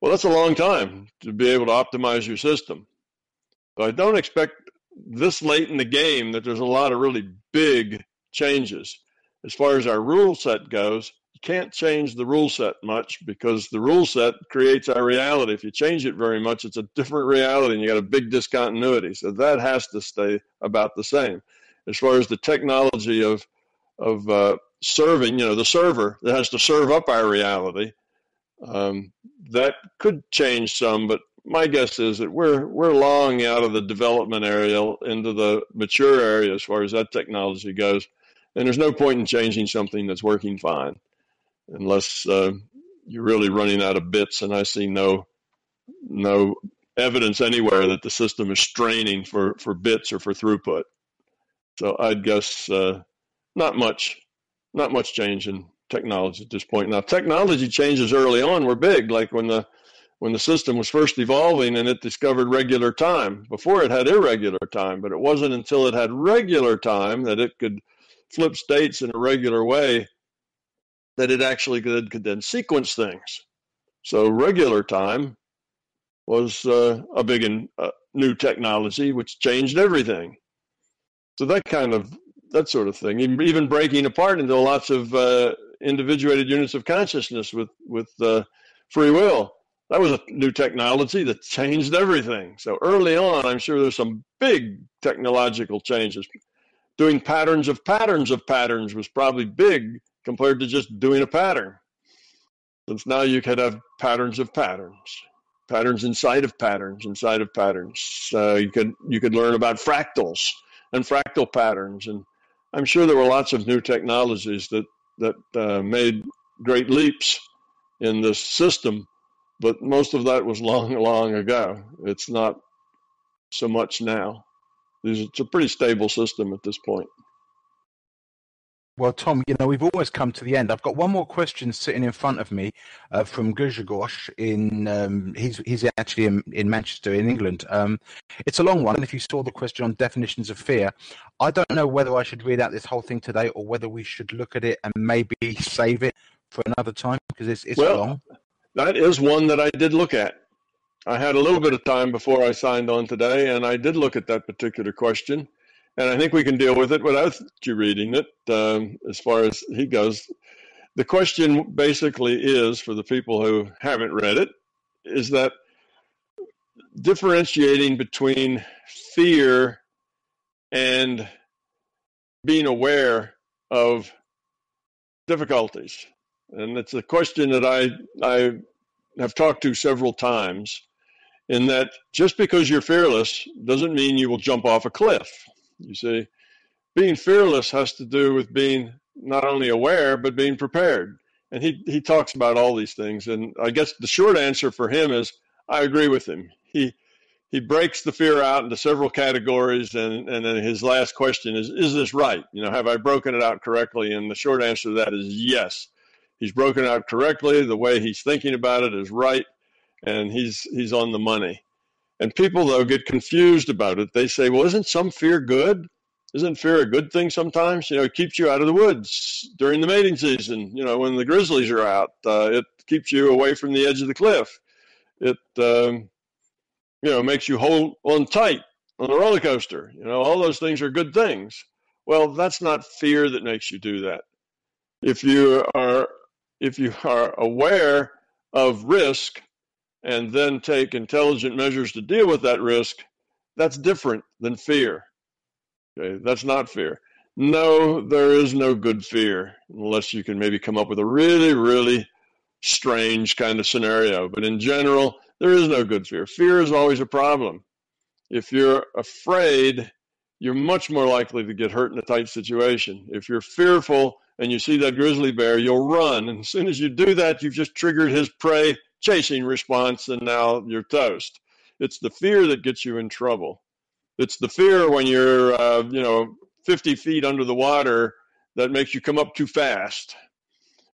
Well, 0.00 0.10
that's 0.10 0.24
a 0.24 0.30
long 0.30 0.54
time 0.54 1.08
to 1.22 1.32
be 1.32 1.50
able 1.50 1.66
to 1.66 1.72
optimize 1.72 2.26
your 2.26 2.36
system. 2.36 2.86
So 3.76 3.84
I 3.84 3.90
don't 3.90 4.16
expect 4.16 4.69
this 4.96 5.42
late 5.42 5.70
in 5.70 5.76
the 5.76 5.84
game 5.84 6.32
that 6.32 6.44
there's 6.44 6.60
a 6.60 6.64
lot 6.64 6.92
of 6.92 7.00
really 7.00 7.28
big 7.52 8.04
changes. 8.32 8.98
As 9.44 9.54
far 9.54 9.76
as 9.76 9.86
our 9.86 10.00
rule 10.00 10.34
set 10.34 10.68
goes, 10.68 11.12
you 11.32 11.40
can't 11.42 11.72
change 11.72 12.14
the 12.14 12.26
rule 12.26 12.48
set 12.48 12.74
much 12.82 13.24
because 13.24 13.68
the 13.68 13.80
rule 13.80 14.04
set 14.04 14.34
creates 14.50 14.88
our 14.88 15.04
reality. 15.04 15.54
If 15.54 15.64
you 15.64 15.70
change 15.70 16.04
it 16.04 16.14
very 16.14 16.40
much, 16.40 16.64
it's 16.64 16.76
a 16.76 16.88
different 16.94 17.26
reality 17.26 17.74
and 17.74 17.82
you 17.82 17.88
got 17.88 17.96
a 17.96 18.02
big 18.02 18.30
discontinuity. 18.30 19.14
So 19.14 19.30
that 19.32 19.60
has 19.60 19.86
to 19.88 20.00
stay 20.00 20.40
about 20.60 20.96
the 20.96 21.04
same. 21.04 21.42
As 21.86 21.96
far 21.96 22.16
as 22.18 22.26
the 22.26 22.36
technology 22.36 23.24
of 23.24 23.46
of 23.98 24.28
uh, 24.28 24.56
serving, 24.82 25.38
you 25.38 25.44
know, 25.44 25.54
the 25.54 25.64
server 25.64 26.18
that 26.22 26.34
has 26.34 26.48
to 26.50 26.58
serve 26.58 26.90
up 26.90 27.08
our 27.08 27.28
reality, 27.28 27.92
um, 28.66 29.12
that 29.50 29.74
could 29.98 30.22
change 30.30 30.74
some. 30.74 31.06
But 31.06 31.20
my 31.44 31.66
guess 31.66 31.98
is 31.98 32.18
that 32.18 32.30
we're 32.30 32.66
we're 32.66 32.92
long 32.92 33.44
out 33.44 33.62
of 33.62 33.72
the 33.72 33.82
development 33.82 34.44
area 34.44 34.80
into 35.02 35.32
the 35.32 35.62
mature 35.74 36.20
area 36.20 36.54
as 36.54 36.62
far 36.62 36.82
as 36.82 36.92
that 36.92 37.12
technology 37.12 37.72
goes, 37.72 38.06
and 38.54 38.66
there's 38.66 38.78
no 38.78 38.92
point 38.92 39.20
in 39.20 39.26
changing 39.26 39.66
something 39.66 40.06
that's 40.06 40.22
working 40.22 40.58
fine 40.58 40.96
unless 41.68 42.26
uh, 42.26 42.52
you're 43.06 43.22
really 43.22 43.48
running 43.48 43.82
out 43.82 43.96
of 43.96 44.10
bits. 44.10 44.42
And 44.42 44.54
I 44.54 44.64
see 44.64 44.86
no 44.86 45.26
no 46.08 46.56
evidence 46.96 47.40
anywhere 47.40 47.86
that 47.86 48.02
the 48.02 48.10
system 48.10 48.50
is 48.50 48.60
straining 48.60 49.24
for 49.24 49.54
for 49.58 49.74
bits 49.74 50.12
or 50.12 50.18
for 50.18 50.32
throughput. 50.32 50.84
So 51.78 51.96
I'd 51.98 52.24
guess 52.24 52.68
uh, 52.68 53.02
not 53.56 53.76
much, 53.76 54.18
not 54.74 54.92
much 54.92 55.14
change 55.14 55.48
in 55.48 55.66
technology 55.88 56.44
at 56.44 56.50
this 56.50 56.64
point. 56.64 56.90
Now 56.90 57.00
technology 57.00 57.68
changes 57.68 58.12
early 58.12 58.42
on 58.42 58.66
were 58.66 58.76
big, 58.76 59.10
like 59.10 59.32
when 59.32 59.46
the 59.46 59.66
when 60.20 60.32
the 60.32 60.38
system 60.38 60.76
was 60.76 60.88
first 60.88 61.18
evolving 61.18 61.76
and 61.76 61.88
it 61.88 62.02
discovered 62.02 62.48
regular 62.48 62.92
time. 62.92 63.46
Before 63.48 63.82
it 63.82 63.90
had 63.90 64.06
irregular 64.06 64.58
time, 64.70 65.00
but 65.00 65.12
it 65.12 65.18
wasn't 65.18 65.54
until 65.54 65.86
it 65.86 65.94
had 65.94 66.12
regular 66.12 66.76
time 66.76 67.22
that 67.24 67.40
it 67.40 67.58
could 67.58 67.80
flip 68.32 68.54
states 68.54 69.02
in 69.02 69.10
a 69.14 69.18
regular 69.18 69.64
way 69.64 70.06
that 71.16 71.30
it 71.30 71.40
actually 71.40 71.80
could, 71.80 72.10
could 72.10 72.22
then 72.22 72.42
sequence 72.42 72.94
things. 72.94 73.46
So 74.02 74.28
regular 74.28 74.82
time 74.82 75.36
was 76.26 76.64
uh, 76.66 77.02
a 77.16 77.24
big 77.24 77.42
and 77.42 77.68
uh, 77.78 77.90
new 78.12 78.34
technology, 78.34 79.12
which 79.12 79.40
changed 79.40 79.78
everything. 79.78 80.36
So 81.38 81.46
that 81.46 81.64
kind 81.64 81.94
of 81.94 82.16
that 82.50 82.68
sort 82.68 82.88
of 82.88 82.96
thing, 82.96 83.20
even 83.20 83.68
breaking 83.68 84.04
apart 84.04 84.40
into 84.40 84.54
lots 84.56 84.90
of 84.90 85.14
uh, 85.14 85.54
individuated 85.80 86.50
units 86.50 86.74
of 86.74 86.84
consciousness 86.84 87.54
with 87.54 87.70
with 87.86 88.10
uh, 88.20 88.44
free 88.90 89.10
will. 89.10 89.54
That 89.90 90.00
was 90.00 90.12
a 90.12 90.20
new 90.28 90.52
technology 90.52 91.24
that 91.24 91.42
changed 91.42 91.94
everything. 91.94 92.54
So 92.58 92.78
early 92.80 93.16
on, 93.16 93.44
I'm 93.44 93.58
sure 93.58 93.80
there's 93.80 93.96
some 93.96 94.24
big 94.38 94.78
technological 95.02 95.80
changes. 95.80 96.28
Doing 96.96 97.20
patterns 97.20 97.66
of 97.66 97.84
patterns 97.84 98.30
of 98.30 98.46
patterns 98.46 98.94
was 98.94 99.08
probably 99.08 99.46
big 99.46 99.98
compared 100.24 100.60
to 100.60 100.66
just 100.66 101.00
doing 101.00 101.22
a 101.22 101.26
pattern. 101.26 101.74
Since 102.88 103.06
now 103.06 103.22
you 103.22 103.42
could 103.42 103.58
have 103.58 103.80
patterns 103.98 104.38
of 104.38 104.54
patterns, 104.54 104.96
patterns 105.68 106.04
inside 106.04 106.44
of 106.44 106.56
patterns, 106.58 107.04
inside 107.04 107.40
of 107.40 107.52
patterns. 107.52 108.30
Uh, 108.32 108.54
you 108.54 108.70
could 108.70 108.92
you 109.08 109.20
could 109.20 109.34
learn 109.34 109.54
about 109.54 109.76
fractals 109.76 110.50
and 110.92 111.04
fractal 111.04 111.52
patterns, 111.52 112.06
and 112.06 112.24
I'm 112.72 112.84
sure 112.84 113.06
there 113.06 113.16
were 113.16 113.24
lots 113.24 113.52
of 113.52 113.66
new 113.66 113.80
technologies 113.80 114.68
that 114.68 114.84
that 115.18 115.36
uh, 115.56 115.82
made 115.82 116.24
great 116.62 116.90
leaps 116.90 117.40
in 118.00 118.20
this 118.20 118.40
system, 118.40 119.06
but 119.60 119.80
most 119.82 120.14
of 120.14 120.24
that 120.24 120.44
was 120.44 120.60
long, 120.60 120.92
long 120.94 121.34
ago. 121.34 121.82
It's 122.04 122.28
not 122.28 122.58
so 123.50 123.68
much 123.68 124.00
now. 124.00 124.44
It's 125.04 125.40
a 125.40 125.44
pretty 125.44 125.68
stable 125.68 126.08
system 126.08 126.52
at 126.52 126.62
this 126.62 126.78
point. 126.78 127.08
Well, 128.98 129.14
Tom, 129.14 129.42
you 129.46 129.56
know, 129.58 129.66
we've 129.66 129.82
almost 129.82 130.12
come 130.12 130.30
to 130.32 130.44
the 130.44 130.56
end. 130.56 130.70
I've 130.70 130.82
got 130.82 130.94
one 130.94 131.10
more 131.10 131.24
question 131.24 131.72
sitting 131.72 132.04
in 132.04 132.12
front 132.12 132.38
of 132.38 132.52
me 132.52 132.70
uh, 133.12 133.24
from 133.24 133.54
Grzegorz 133.54 134.28
in, 134.36 134.86
um, 134.88 135.32
he's, 135.38 135.56
he's 135.64 135.86
actually 135.96 136.26
in, 136.26 136.42
in 136.52 136.68
Manchester 136.68 137.14
in 137.14 137.30
England. 137.30 137.64
Um, 137.70 137.98
it's 138.44 138.58
a 138.58 138.62
long 138.62 138.82
one. 138.82 138.96
And 138.96 139.04
if 139.04 139.14
you 139.14 139.20
saw 139.20 139.42
the 139.42 139.50
question 139.50 139.86
on 139.86 139.94
definitions 139.94 140.50
of 140.50 140.58
fear, 140.58 140.90
I 141.38 141.50
don't 141.50 141.70
know 141.70 141.86
whether 141.86 142.14
I 142.14 142.22
should 142.24 142.42
read 142.42 142.60
out 142.60 142.72
this 142.72 142.84
whole 142.84 143.00
thing 143.00 143.20
today 143.20 143.48
or 143.50 143.64
whether 143.64 143.88
we 143.88 144.02
should 144.02 144.34
look 144.34 144.54
at 144.54 144.64
it 144.64 144.78
and 144.84 144.92
maybe 144.94 145.54
save 145.60 146.02
it 146.02 146.14
for 146.50 146.62
another 146.66 146.92
time 146.92 147.20
because 147.28 147.48
it's, 147.48 147.64
it's 147.64 147.78
well, 147.78 147.96
long. 147.96 148.22
That 148.84 148.96
is 148.96 149.20
one 149.20 149.46
that 149.48 149.60
I 149.60 149.70
did 149.70 149.92
look 149.92 150.14
at. 150.14 150.34
I 151.06 151.18
had 151.18 151.34
a 151.34 151.40
little 151.40 151.60
bit 151.60 151.72
of 151.72 151.84
time 151.84 152.12
before 152.12 152.44
I 152.44 152.52
signed 152.52 152.90
on 152.90 153.06
today, 153.06 153.54
and 153.54 153.64
I 153.64 153.76
did 153.76 153.96
look 153.96 154.16
at 154.16 154.26
that 154.26 154.46
particular 154.46 154.92
question 154.92 155.48
and 155.96 156.08
I 156.08 156.16
think 156.16 156.32
we 156.32 156.44
can 156.44 156.56
deal 156.56 156.74
with 156.74 156.92
it 156.92 157.02
without 157.02 157.38
you 157.64 157.74
reading 157.74 158.14
it. 158.14 158.26
Um, 158.48 158.98
as 159.08 159.18
far 159.18 159.44
as 159.44 159.62
he 159.68 159.86
goes, 159.86 160.30
the 160.96 161.04
question 161.04 161.72
basically 161.74 162.40
is 162.40 162.80
for 162.80 162.94
the 162.94 163.04
people 163.04 163.44
who 163.44 163.68
haven't 163.80 164.14
read 164.14 164.38
it 164.38 164.48
is 165.04 165.30
that 165.30 165.52
differentiating 167.00 167.96
between 167.96 168.64
fear 169.14 169.80
and 170.72 171.28
being 172.44 172.66
aware 172.66 173.34
of 173.70 174.10
difficulties. 175.26 176.06
And 176.50 176.76
it's 176.78 176.94
a 176.94 177.02
question 177.02 177.50
that 177.50 177.64
I, 177.64 177.90
I 178.26 178.60
have 179.20 179.34
talked 179.34 179.62
to 179.62 179.74
several 179.74 180.12
times 180.12 180.82
in 181.48 181.66
that 181.66 181.92
just 182.12 182.36
because 182.36 182.70
you're 182.70 182.80
fearless 182.80 183.46
doesn't 183.64 183.94
mean 183.94 184.18
you 184.18 184.28
will 184.28 184.38
jump 184.38 184.64
off 184.64 184.84
a 184.84 184.90
cliff. 184.90 185.28
You 185.78 185.94
see, 185.94 186.26
being 186.94 187.16
fearless 187.16 187.70
has 187.70 187.92
to 187.94 188.04
do 188.04 188.34
with 188.34 188.52
being 188.52 188.92
not 189.16 189.44
only 189.44 189.68
aware 189.68 190.16
but 190.16 190.36
being 190.36 190.56
prepared. 190.56 191.18
And 191.52 191.62
he 191.62 191.82
he 191.86 192.00
talks 192.00 192.34
about 192.34 192.56
all 192.56 192.76
these 192.76 192.94
things. 192.94 193.26
And 193.26 193.54
I 193.60 193.70
guess 193.70 193.94
the 193.98 194.06
short 194.06 194.38
answer 194.38 194.70
for 194.70 194.88
him 194.88 195.10
is 195.12 195.32
I 195.68 195.82
agree 195.82 196.08
with 196.08 196.26
him. 196.26 196.50
He 196.62 196.94
he 197.50 197.58
breaks 197.58 198.02
the 198.02 198.12
fear 198.12 198.40
out 198.40 198.62
into 198.62 198.76
several 198.76 199.10
categories, 199.10 199.94
and 199.94 200.28
and 200.28 200.44
then 200.44 200.56
his 200.62 200.82
last 200.82 201.16
question 201.16 201.56
is, 201.56 201.68
"Is 201.68 201.92
this 201.92 202.14
right? 202.14 202.44
You 202.52 202.62
know, 202.62 202.70
have 202.70 202.86
I 202.86 202.96
broken 202.96 203.34
it 203.34 203.42
out 203.42 203.62
correctly?" 203.62 204.12
And 204.12 204.30
the 204.30 204.36
short 204.36 204.62
answer 204.62 204.90
to 204.90 204.94
that 204.96 205.12
is 205.12 205.26
yes. 205.26 205.88
He's 206.40 206.52
broken 206.52 206.84
out 206.84 207.06
correctly. 207.06 207.64
The 207.64 207.76
way 207.76 208.00
he's 208.00 208.22
thinking 208.22 208.54
about 208.54 208.82
it 208.82 208.94
is 208.94 209.10
right, 209.10 209.46
and 210.04 210.32
he's 210.32 210.62
he's 210.62 210.92
on 210.92 211.12
the 211.12 211.18
money. 211.18 211.62
And 212.18 212.34
people 212.34 212.66
though 212.66 212.84
get 212.84 213.06
confused 213.06 213.68
about 213.68 213.98
it. 213.98 214.12
They 214.12 214.26
say, 214.26 214.50
"Well, 214.50 214.64
isn't 214.64 214.86
some 214.86 215.10
fear 215.10 215.38
good? 215.38 215.86
Isn't 216.32 216.56
fear 216.56 216.80
a 216.80 216.86
good 216.86 217.12
thing 217.12 217.28
sometimes? 217.28 217.90
You 217.90 217.98
know, 217.98 218.04
it 218.04 218.14
keeps 218.14 218.38
you 218.38 218.50
out 218.50 218.60
of 218.60 218.66
the 218.66 218.72
woods 218.72 219.50
during 219.58 219.80
the 219.80 219.86
mating 219.86 220.16
season. 220.16 220.74
You 220.74 220.84
know, 220.84 220.98
when 220.98 221.16
the 221.16 221.24
grizzlies 221.24 221.70
are 221.70 221.86
out, 221.86 222.10
uh, 222.24 222.50
it 222.52 222.64
keeps 222.86 223.12
you 223.12 223.30
away 223.30 223.54
from 223.54 223.72
the 223.72 223.86
edge 223.86 224.00
of 224.00 224.08
the 224.08 224.14
cliff. 224.14 224.60
It 225.20 225.38
um, 225.58 226.08
you 227.02 227.10
know, 227.10 227.22
makes 227.22 227.48
you 227.48 227.58
hold 227.58 227.96
on 228.04 228.26
tight 228.26 228.60
on 228.98 229.10
a 229.10 229.14
roller 229.14 229.40
coaster. 229.40 229.92
You 229.94 230.04
know, 230.04 230.22
all 230.22 230.38
those 230.38 230.58
things 230.58 230.80
are 230.82 230.90
good 230.90 231.12
things. 231.12 231.64
Well, 232.06 232.32
that's 232.32 232.62
not 232.62 232.84
fear 232.84 233.28
that 233.30 233.44
makes 233.44 233.70
you 233.70 233.78
do 233.78 234.00
that. 234.02 234.22
If 235.02 235.24
you 235.24 235.64
are 235.74 236.08
if 236.60 236.78
you 236.78 236.92
are 237.04 237.34
aware 237.38 238.12
of 238.52 238.84
risk 238.84 239.42
and 240.02 240.32
then 240.32 240.60
take 240.60 240.94
intelligent 240.94 241.56
measures 241.56 241.92
to 241.92 242.02
deal 242.02 242.26
with 242.26 242.42
that 242.42 242.60
risk, 242.60 242.98
that's 243.56 243.76
different 243.76 244.24
than 244.40 244.56
fear. 244.56 245.04
Okay, 245.98 246.20
that's 246.22 246.44
not 246.44 246.68
fear. 246.68 247.00
No, 247.36 248.00
there 248.00 248.30
is 248.30 248.54
no 248.54 248.74
good 248.74 249.04
fear 249.04 249.54
unless 249.70 250.12
you 250.12 250.24
can 250.24 250.38
maybe 250.38 250.58
come 250.58 250.76
up 250.76 250.88
with 250.88 250.98
a 250.98 251.06
really, 251.06 251.54
really 251.54 252.06
strange 252.62 253.36
kind 253.36 253.58
of 253.58 253.66
scenario. 253.66 254.28
But 254.28 254.44
in 254.44 254.60
general, 254.60 255.16
there 255.38 255.52
is 255.52 255.68
no 255.68 255.84
good 255.84 256.06
fear. 256.06 256.26
Fear 256.26 256.60
is 256.60 256.72
always 256.72 257.00
a 257.00 257.06
problem. 257.06 257.64
If 258.30 258.52
you're 258.52 258.86
afraid, 258.96 259.90
you're 260.38 260.54
much 260.54 260.90
more 260.90 261.06
likely 261.06 261.44
to 261.44 261.54
get 261.54 261.70
hurt 261.70 261.92
in 261.92 261.98
a 261.98 262.02
tight 262.02 262.28
situation. 262.28 263.06
If 263.10 263.28
you're 263.28 263.40
fearful 263.40 264.18
and 264.40 264.50
you 264.50 264.58
see 264.58 264.78
that 264.78 264.96
grizzly 264.96 265.32
bear, 265.32 265.58
you'll 265.58 265.86
run. 265.86 266.30
And 266.30 266.40
as 266.40 266.48
soon 266.48 266.66
as 266.66 266.80
you 266.80 266.88
do 266.88 267.14
that, 267.14 267.42
you've 267.42 267.52
just 267.52 267.74
triggered 267.74 268.10
his 268.10 268.30
prey 268.30 268.76
chasing 269.00 269.44
response, 269.44 270.08
and 270.08 270.22
now 270.22 270.64
you're 270.66 270.82
toast. 270.82 271.40
It's 271.78 271.98
the 271.98 272.10
fear 272.10 272.46
that 272.46 272.62
gets 272.62 272.84
you 272.84 272.96
in 272.96 273.10
trouble. 273.10 273.62
It's 274.18 274.38
the 274.38 274.48
fear 274.48 274.90
when 274.90 275.06
you're, 275.06 275.54
uh, 275.54 275.82
you 275.82 276.02
know, 276.02 276.34
50 276.64 276.94
feet 276.96 277.24
under 277.24 277.44
the 277.44 277.54
water 277.54 278.14
that 278.56 278.70
makes 278.70 278.94
you 278.94 279.00
come 279.02 279.18
up 279.18 279.34
too 279.34 279.46
fast 279.46 280.16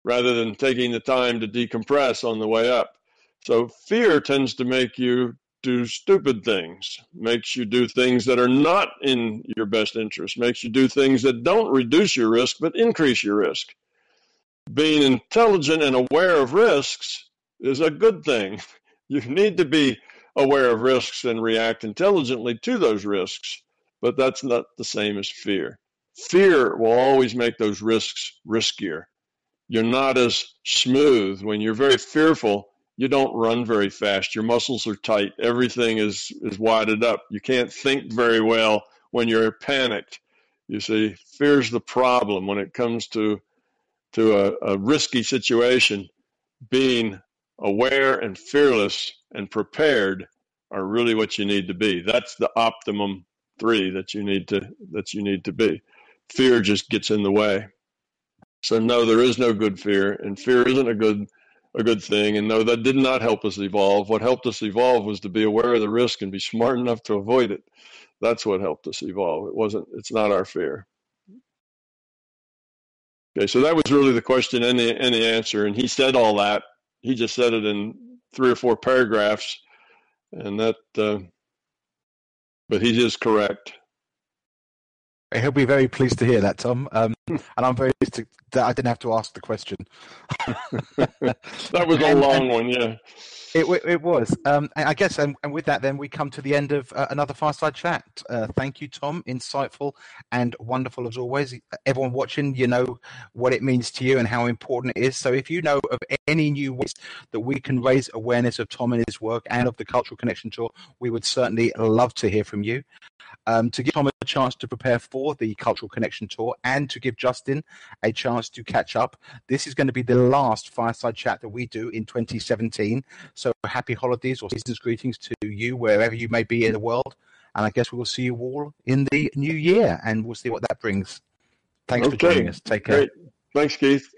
rather 0.04 0.34
than 0.34 0.54
taking 0.54 0.92
the 0.92 1.00
time 1.00 1.40
to 1.40 1.48
decompress 1.48 2.28
on 2.28 2.38
the 2.38 2.48
way 2.48 2.70
up. 2.70 2.92
So 3.46 3.68
fear 3.68 4.20
tends 4.20 4.54
to 4.54 4.64
make 4.64 4.98
you 4.98 5.36
do 5.64 5.86
stupid 5.86 6.44
things, 6.44 7.00
makes 7.14 7.56
you 7.56 7.64
do 7.64 7.88
things 7.88 8.26
that 8.26 8.38
are 8.38 8.48
not 8.48 8.90
in 9.00 9.42
your 9.56 9.64
best 9.64 9.96
interest, 9.96 10.38
makes 10.38 10.62
you 10.62 10.68
do 10.68 10.86
things 10.86 11.22
that 11.22 11.42
don't 11.42 11.72
reduce 11.72 12.16
your 12.16 12.28
risk 12.28 12.58
but 12.60 12.76
increase 12.76 13.24
your 13.24 13.36
risk. 13.36 13.74
Being 14.72 15.02
intelligent 15.02 15.82
and 15.82 15.96
aware 15.96 16.36
of 16.36 16.52
risks 16.52 17.30
is 17.60 17.80
a 17.80 17.90
good 17.90 18.22
thing. 18.24 18.60
You 19.06 19.20
need 19.20 19.58
to 19.58 19.66
be 19.66 19.98
aware 20.34 20.70
of 20.70 20.80
risks 20.80 21.26
and 21.26 21.42
react 21.42 21.84
intelligently 21.84 22.56
to 22.62 22.78
those 22.78 23.04
risks, 23.04 23.62
but 24.00 24.16
that's 24.16 24.42
not 24.42 24.64
the 24.78 24.84
same 24.84 25.18
as 25.18 25.28
fear. 25.28 25.78
Fear 26.16 26.78
will 26.78 26.98
always 26.98 27.34
make 27.34 27.58
those 27.58 27.82
risks 27.82 28.40
riskier. 28.48 29.02
You're 29.68 29.82
not 29.82 30.16
as 30.16 30.42
smooth 30.64 31.42
when 31.42 31.60
you're 31.60 31.74
very 31.74 31.98
fearful 31.98 32.70
you 32.96 33.08
don't 33.08 33.34
run 33.34 33.64
very 33.64 33.90
fast. 33.90 34.34
Your 34.34 34.44
muscles 34.44 34.86
are 34.86 34.94
tight. 34.94 35.32
Everything 35.40 35.98
is, 35.98 36.30
is 36.42 36.58
wadded 36.58 37.02
up. 37.02 37.24
You 37.30 37.40
can't 37.40 37.72
think 37.72 38.12
very 38.12 38.40
well 38.40 38.84
when 39.10 39.28
you're 39.28 39.52
panicked. 39.52 40.20
You 40.68 40.80
see, 40.80 41.16
fear's 41.38 41.70
the 41.70 41.80
problem 41.80 42.46
when 42.46 42.58
it 42.58 42.72
comes 42.72 43.06
to 43.08 43.40
to 44.12 44.38
a, 44.38 44.74
a 44.74 44.78
risky 44.78 45.22
situation. 45.22 46.08
Being 46.70 47.20
aware 47.58 48.18
and 48.18 48.38
fearless 48.38 49.12
and 49.34 49.50
prepared 49.50 50.26
are 50.70 50.84
really 50.84 51.14
what 51.14 51.36
you 51.36 51.44
need 51.44 51.68
to 51.68 51.74
be. 51.74 52.00
That's 52.00 52.36
the 52.36 52.50
optimum 52.56 53.26
three 53.58 53.90
that 53.90 54.14
you 54.14 54.22
need 54.24 54.48
to 54.48 54.68
that 54.92 55.12
you 55.12 55.22
need 55.22 55.44
to 55.44 55.52
be. 55.52 55.82
Fear 56.30 56.60
just 56.60 56.88
gets 56.88 57.10
in 57.10 57.22
the 57.22 57.32
way. 57.32 57.66
So 58.62 58.78
no, 58.78 59.04
there 59.04 59.20
is 59.20 59.38
no 59.38 59.52
good 59.52 59.78
fear, 59.78 60.12
and 60.12 60.38
fear 60.38 60.66
isn't 60.66 60.88
a 60.88 60.94
good 60.94 61.26
a 61.74 61.82
good 61.82 62.02
thing. 62.02 62.36
And 62.36 62.46
no, 62.48 62.62
that 62.62 62.82
did 62.82 62.96
not 62.96 63.22
help 63.22 63.44
us 63.44 63.58
evolve. 63.58 64.08
What 64.08 64.22
helped 64.22 64.46
us 64.46 64.62
evolve 64.62 65.04
was 65.04 65.20
to 65.20 65.28
be 65.28 65.42
aware 65.42 65.74
of 65.74 65.80
the 65.80 65.88
risk 65.88 66.22
and 66.22 66.30
be 66.30 66.38
smart 66.38 66.78
enough 66.78 67.02
to 67.04 67.14
avoid 67.14 67.50
it. 67.50 67.64
That's 68.20 68.46
what 68.46 68.60
helped 68.60 68.86
us 68.86 69.02
evolve. 69.02 69.48
It 69.48 69.54
wasn't, 69.54 69.88
it's 69.94 70.12
not 70.12 70.30
our 70.30 70.44
fear. 70.44 70.86
Okay, 73.36 73.48
so 73.48 73.60
that 73.62 73.74
was 73.74 73.90
really 73.90 74.12
the 74.12 74.22
question 74.22 74.62
and 74.62 74.78
the, 74.78 74.96
and 74.96 75.14
the 75.14 75.26
answer. 75.26 75.66
And 75.66 75.74
he 75.74 75.88
said 75.88 76.14
all 76.14 76.36
that. 76.36 76.62
He 77.00 77.14
just 77.14 77.34
said 77.34 77.52
it 77.52 77.64
in 77.64 77.94
three 78.32 78.50
or 78.50 78.56
four 78.56 78.76
paragraphs. 78.76 79.58
And 80.32 80.58
that, 80.60 80.76
uh, 80.96 81.18
but 82.68 82.82
he 82.82 83.04
is 83.04 83.16
correct. 83.16 83.72
He'll 85.34 85.50
be 85.50 85.64
very 85.64 85.88
pleased 85.88 86.18
to 86.20 86.24
hear 86.24 86.40
that, 86.40 86.58
Tom. 86.58 86.88
Um, 86.92 87.13
and 87.28 87.40
I'm 87.56 87.76
very 87.76 87.92
to, 88.12 88.26
that 88.52 88.64
I 88.64 88.72
didn't 88.72 88.88
have 88.88 88.98
to 89.00 89.14
ask 89.14 89.32
the 89.32 89.40
question. 89.40 89.78
that 90.96 91.84
was 91.86 92.00
a 92.00 92.14
long 92.14 92.48
one, 92.48 92.68
yeah. 92.68 92.96
It, 93.54 93.66
it 93.86 94.02
was. 94.02 94.36
Um, 94.46 94.68
I 94.74 94.94
guess, 94.94 95.20
and, 95.20 95.36
and, 95.44 95.52
with 95.52 95.64
that, 95.66 95.80
then 95.80 95.96
we 95.96 96.08
come 96.08 96.28
to 96.30 96.42
the 96.42 96.56
end 96.56 96.72
of 96.72 96.92
uh, 96.92 97.06
another 97.10 97.34
fireside 97.34 97.76
chat. 97.76 98.04
Uh, 98.28 98.48
thank 98.56 98.80
you, 98.80 98.88
Tom. 98.88 99.22
Insightful 99.28 99.92
and 100.32 100.56
wonderful 100.58 101.06
as 101.06 101.16
always. 101.16 101.54
Everyone 101.86 102.10
watching, 102.10 102.56
you 102.56 102.66
know 102.66 102.98
what 103.32 103.52
it 103.52 103.62
means 103.62 103.92
to 103.92 104.04
you 104.04 104.18
and 104.18 104.26
how 104.26 104.46
important 104.46 104.96
it 104.96 105.04
is. 105.04 105.16
So, 105.16 105.32
if 105.32 105.48
you 105.50 105.62
know 105.62 105.80
of 105.92 106.00
any 106.26 106.50
new 106.50 106.74
ways 106.74 106.94
that 107.30 107.40
we 107.40 107.60
can 107.60 107.80
raise 107.80 108.10
awareness 108.12 108.58
of 108.58 108.68
Tom 108.68 108.92
and 108.92 109.04
his 109.06 109.20
work 109.20 109.46
and 109.48 109.68
of 109.68 109.76
the 109.76 109.84
Cultural 109.84 110.16
Connection 110.16 110.50
Tour, 110.50 110.70
we 110.98 111.10
would 111.10 111.24
certainly 111.24 111.72
love 111.78 112.12
to 112.14 112.28
hear 112.28 112.42
from 112.42 112.64
you. 112.64 112.82
Um, 113.46 113.70
to 113.70 113.82
give 113.82 113.94
Tom 113.94 114.08
a 114.08 114.24
chance 114.24 114.54
to 114.56 114.68
prepare 114.68 114.98
for 114.98 115.34
the 115.34 115.54
Cultural 115.56 115.88
Connection 115.88 116.28
Tour 116.28 116.54
and 116.64 116.88
to 116.90 117.00
give 117.00 117.16
Justin 117.16 117.62
a 118.02 118.12
chance 118.12 118.48
to 118.50 118.64
catch 118.64 118.96
up, 118.96 119.16
this 119.48 119.66
is 119.66 119.74
going 119.74 119.86
to 119.86 119.92
be 119.92 120.02
the 120.02 120.14
last 120.14 120.70
fireside 120.70 121.14
chat 121.14 121.40
that 121.40 121.48
we 121.48 121.66
do 121.66 121.88
in 121.90 122.04
2017. 122.04 123.04
So 123.34 123.52
happy 123.64 123.94
holidays 123.94 124.42
or 124.42 124.50
season's 124.50 124.78
greetings 124.78 125.18
to 125.18 125.34
you 125.42 125.76
wherever 125.76 126.14
you 126.14 126.28
may 126.28 126.42
be 126.42 126.66
in 126.66 126.72
the 126.72 126.78
world. 126.78 127.16
And 127.54 127.64
I 127.64 127.70
guess 127.70 127.92
we 127.92 127.98
will 127.98 128.04
see 128.04 128.22
you 128.22 128.36
all 128.36 128.74
in 128.86 129.06
the 129.10 129.30
new 129.36 129.52
year 129.52 130.00
and 130.04 130.24
we'll 130.24 130.34
see 130.34 130.50
what 130.50 130.62
that 130.62 130.80
brings. 130.80 131.20
Thanks 131.86 132.06
okay. 132.06 132.16
for 132.16 132.20
joining 132.20 132.48
us. 132.48 132.60
Take 132.60 132.84
care. 132.84 132.96
Great. 132.96 133.10
Thanks, 133.54 133.76
Keith. 133.76 134.12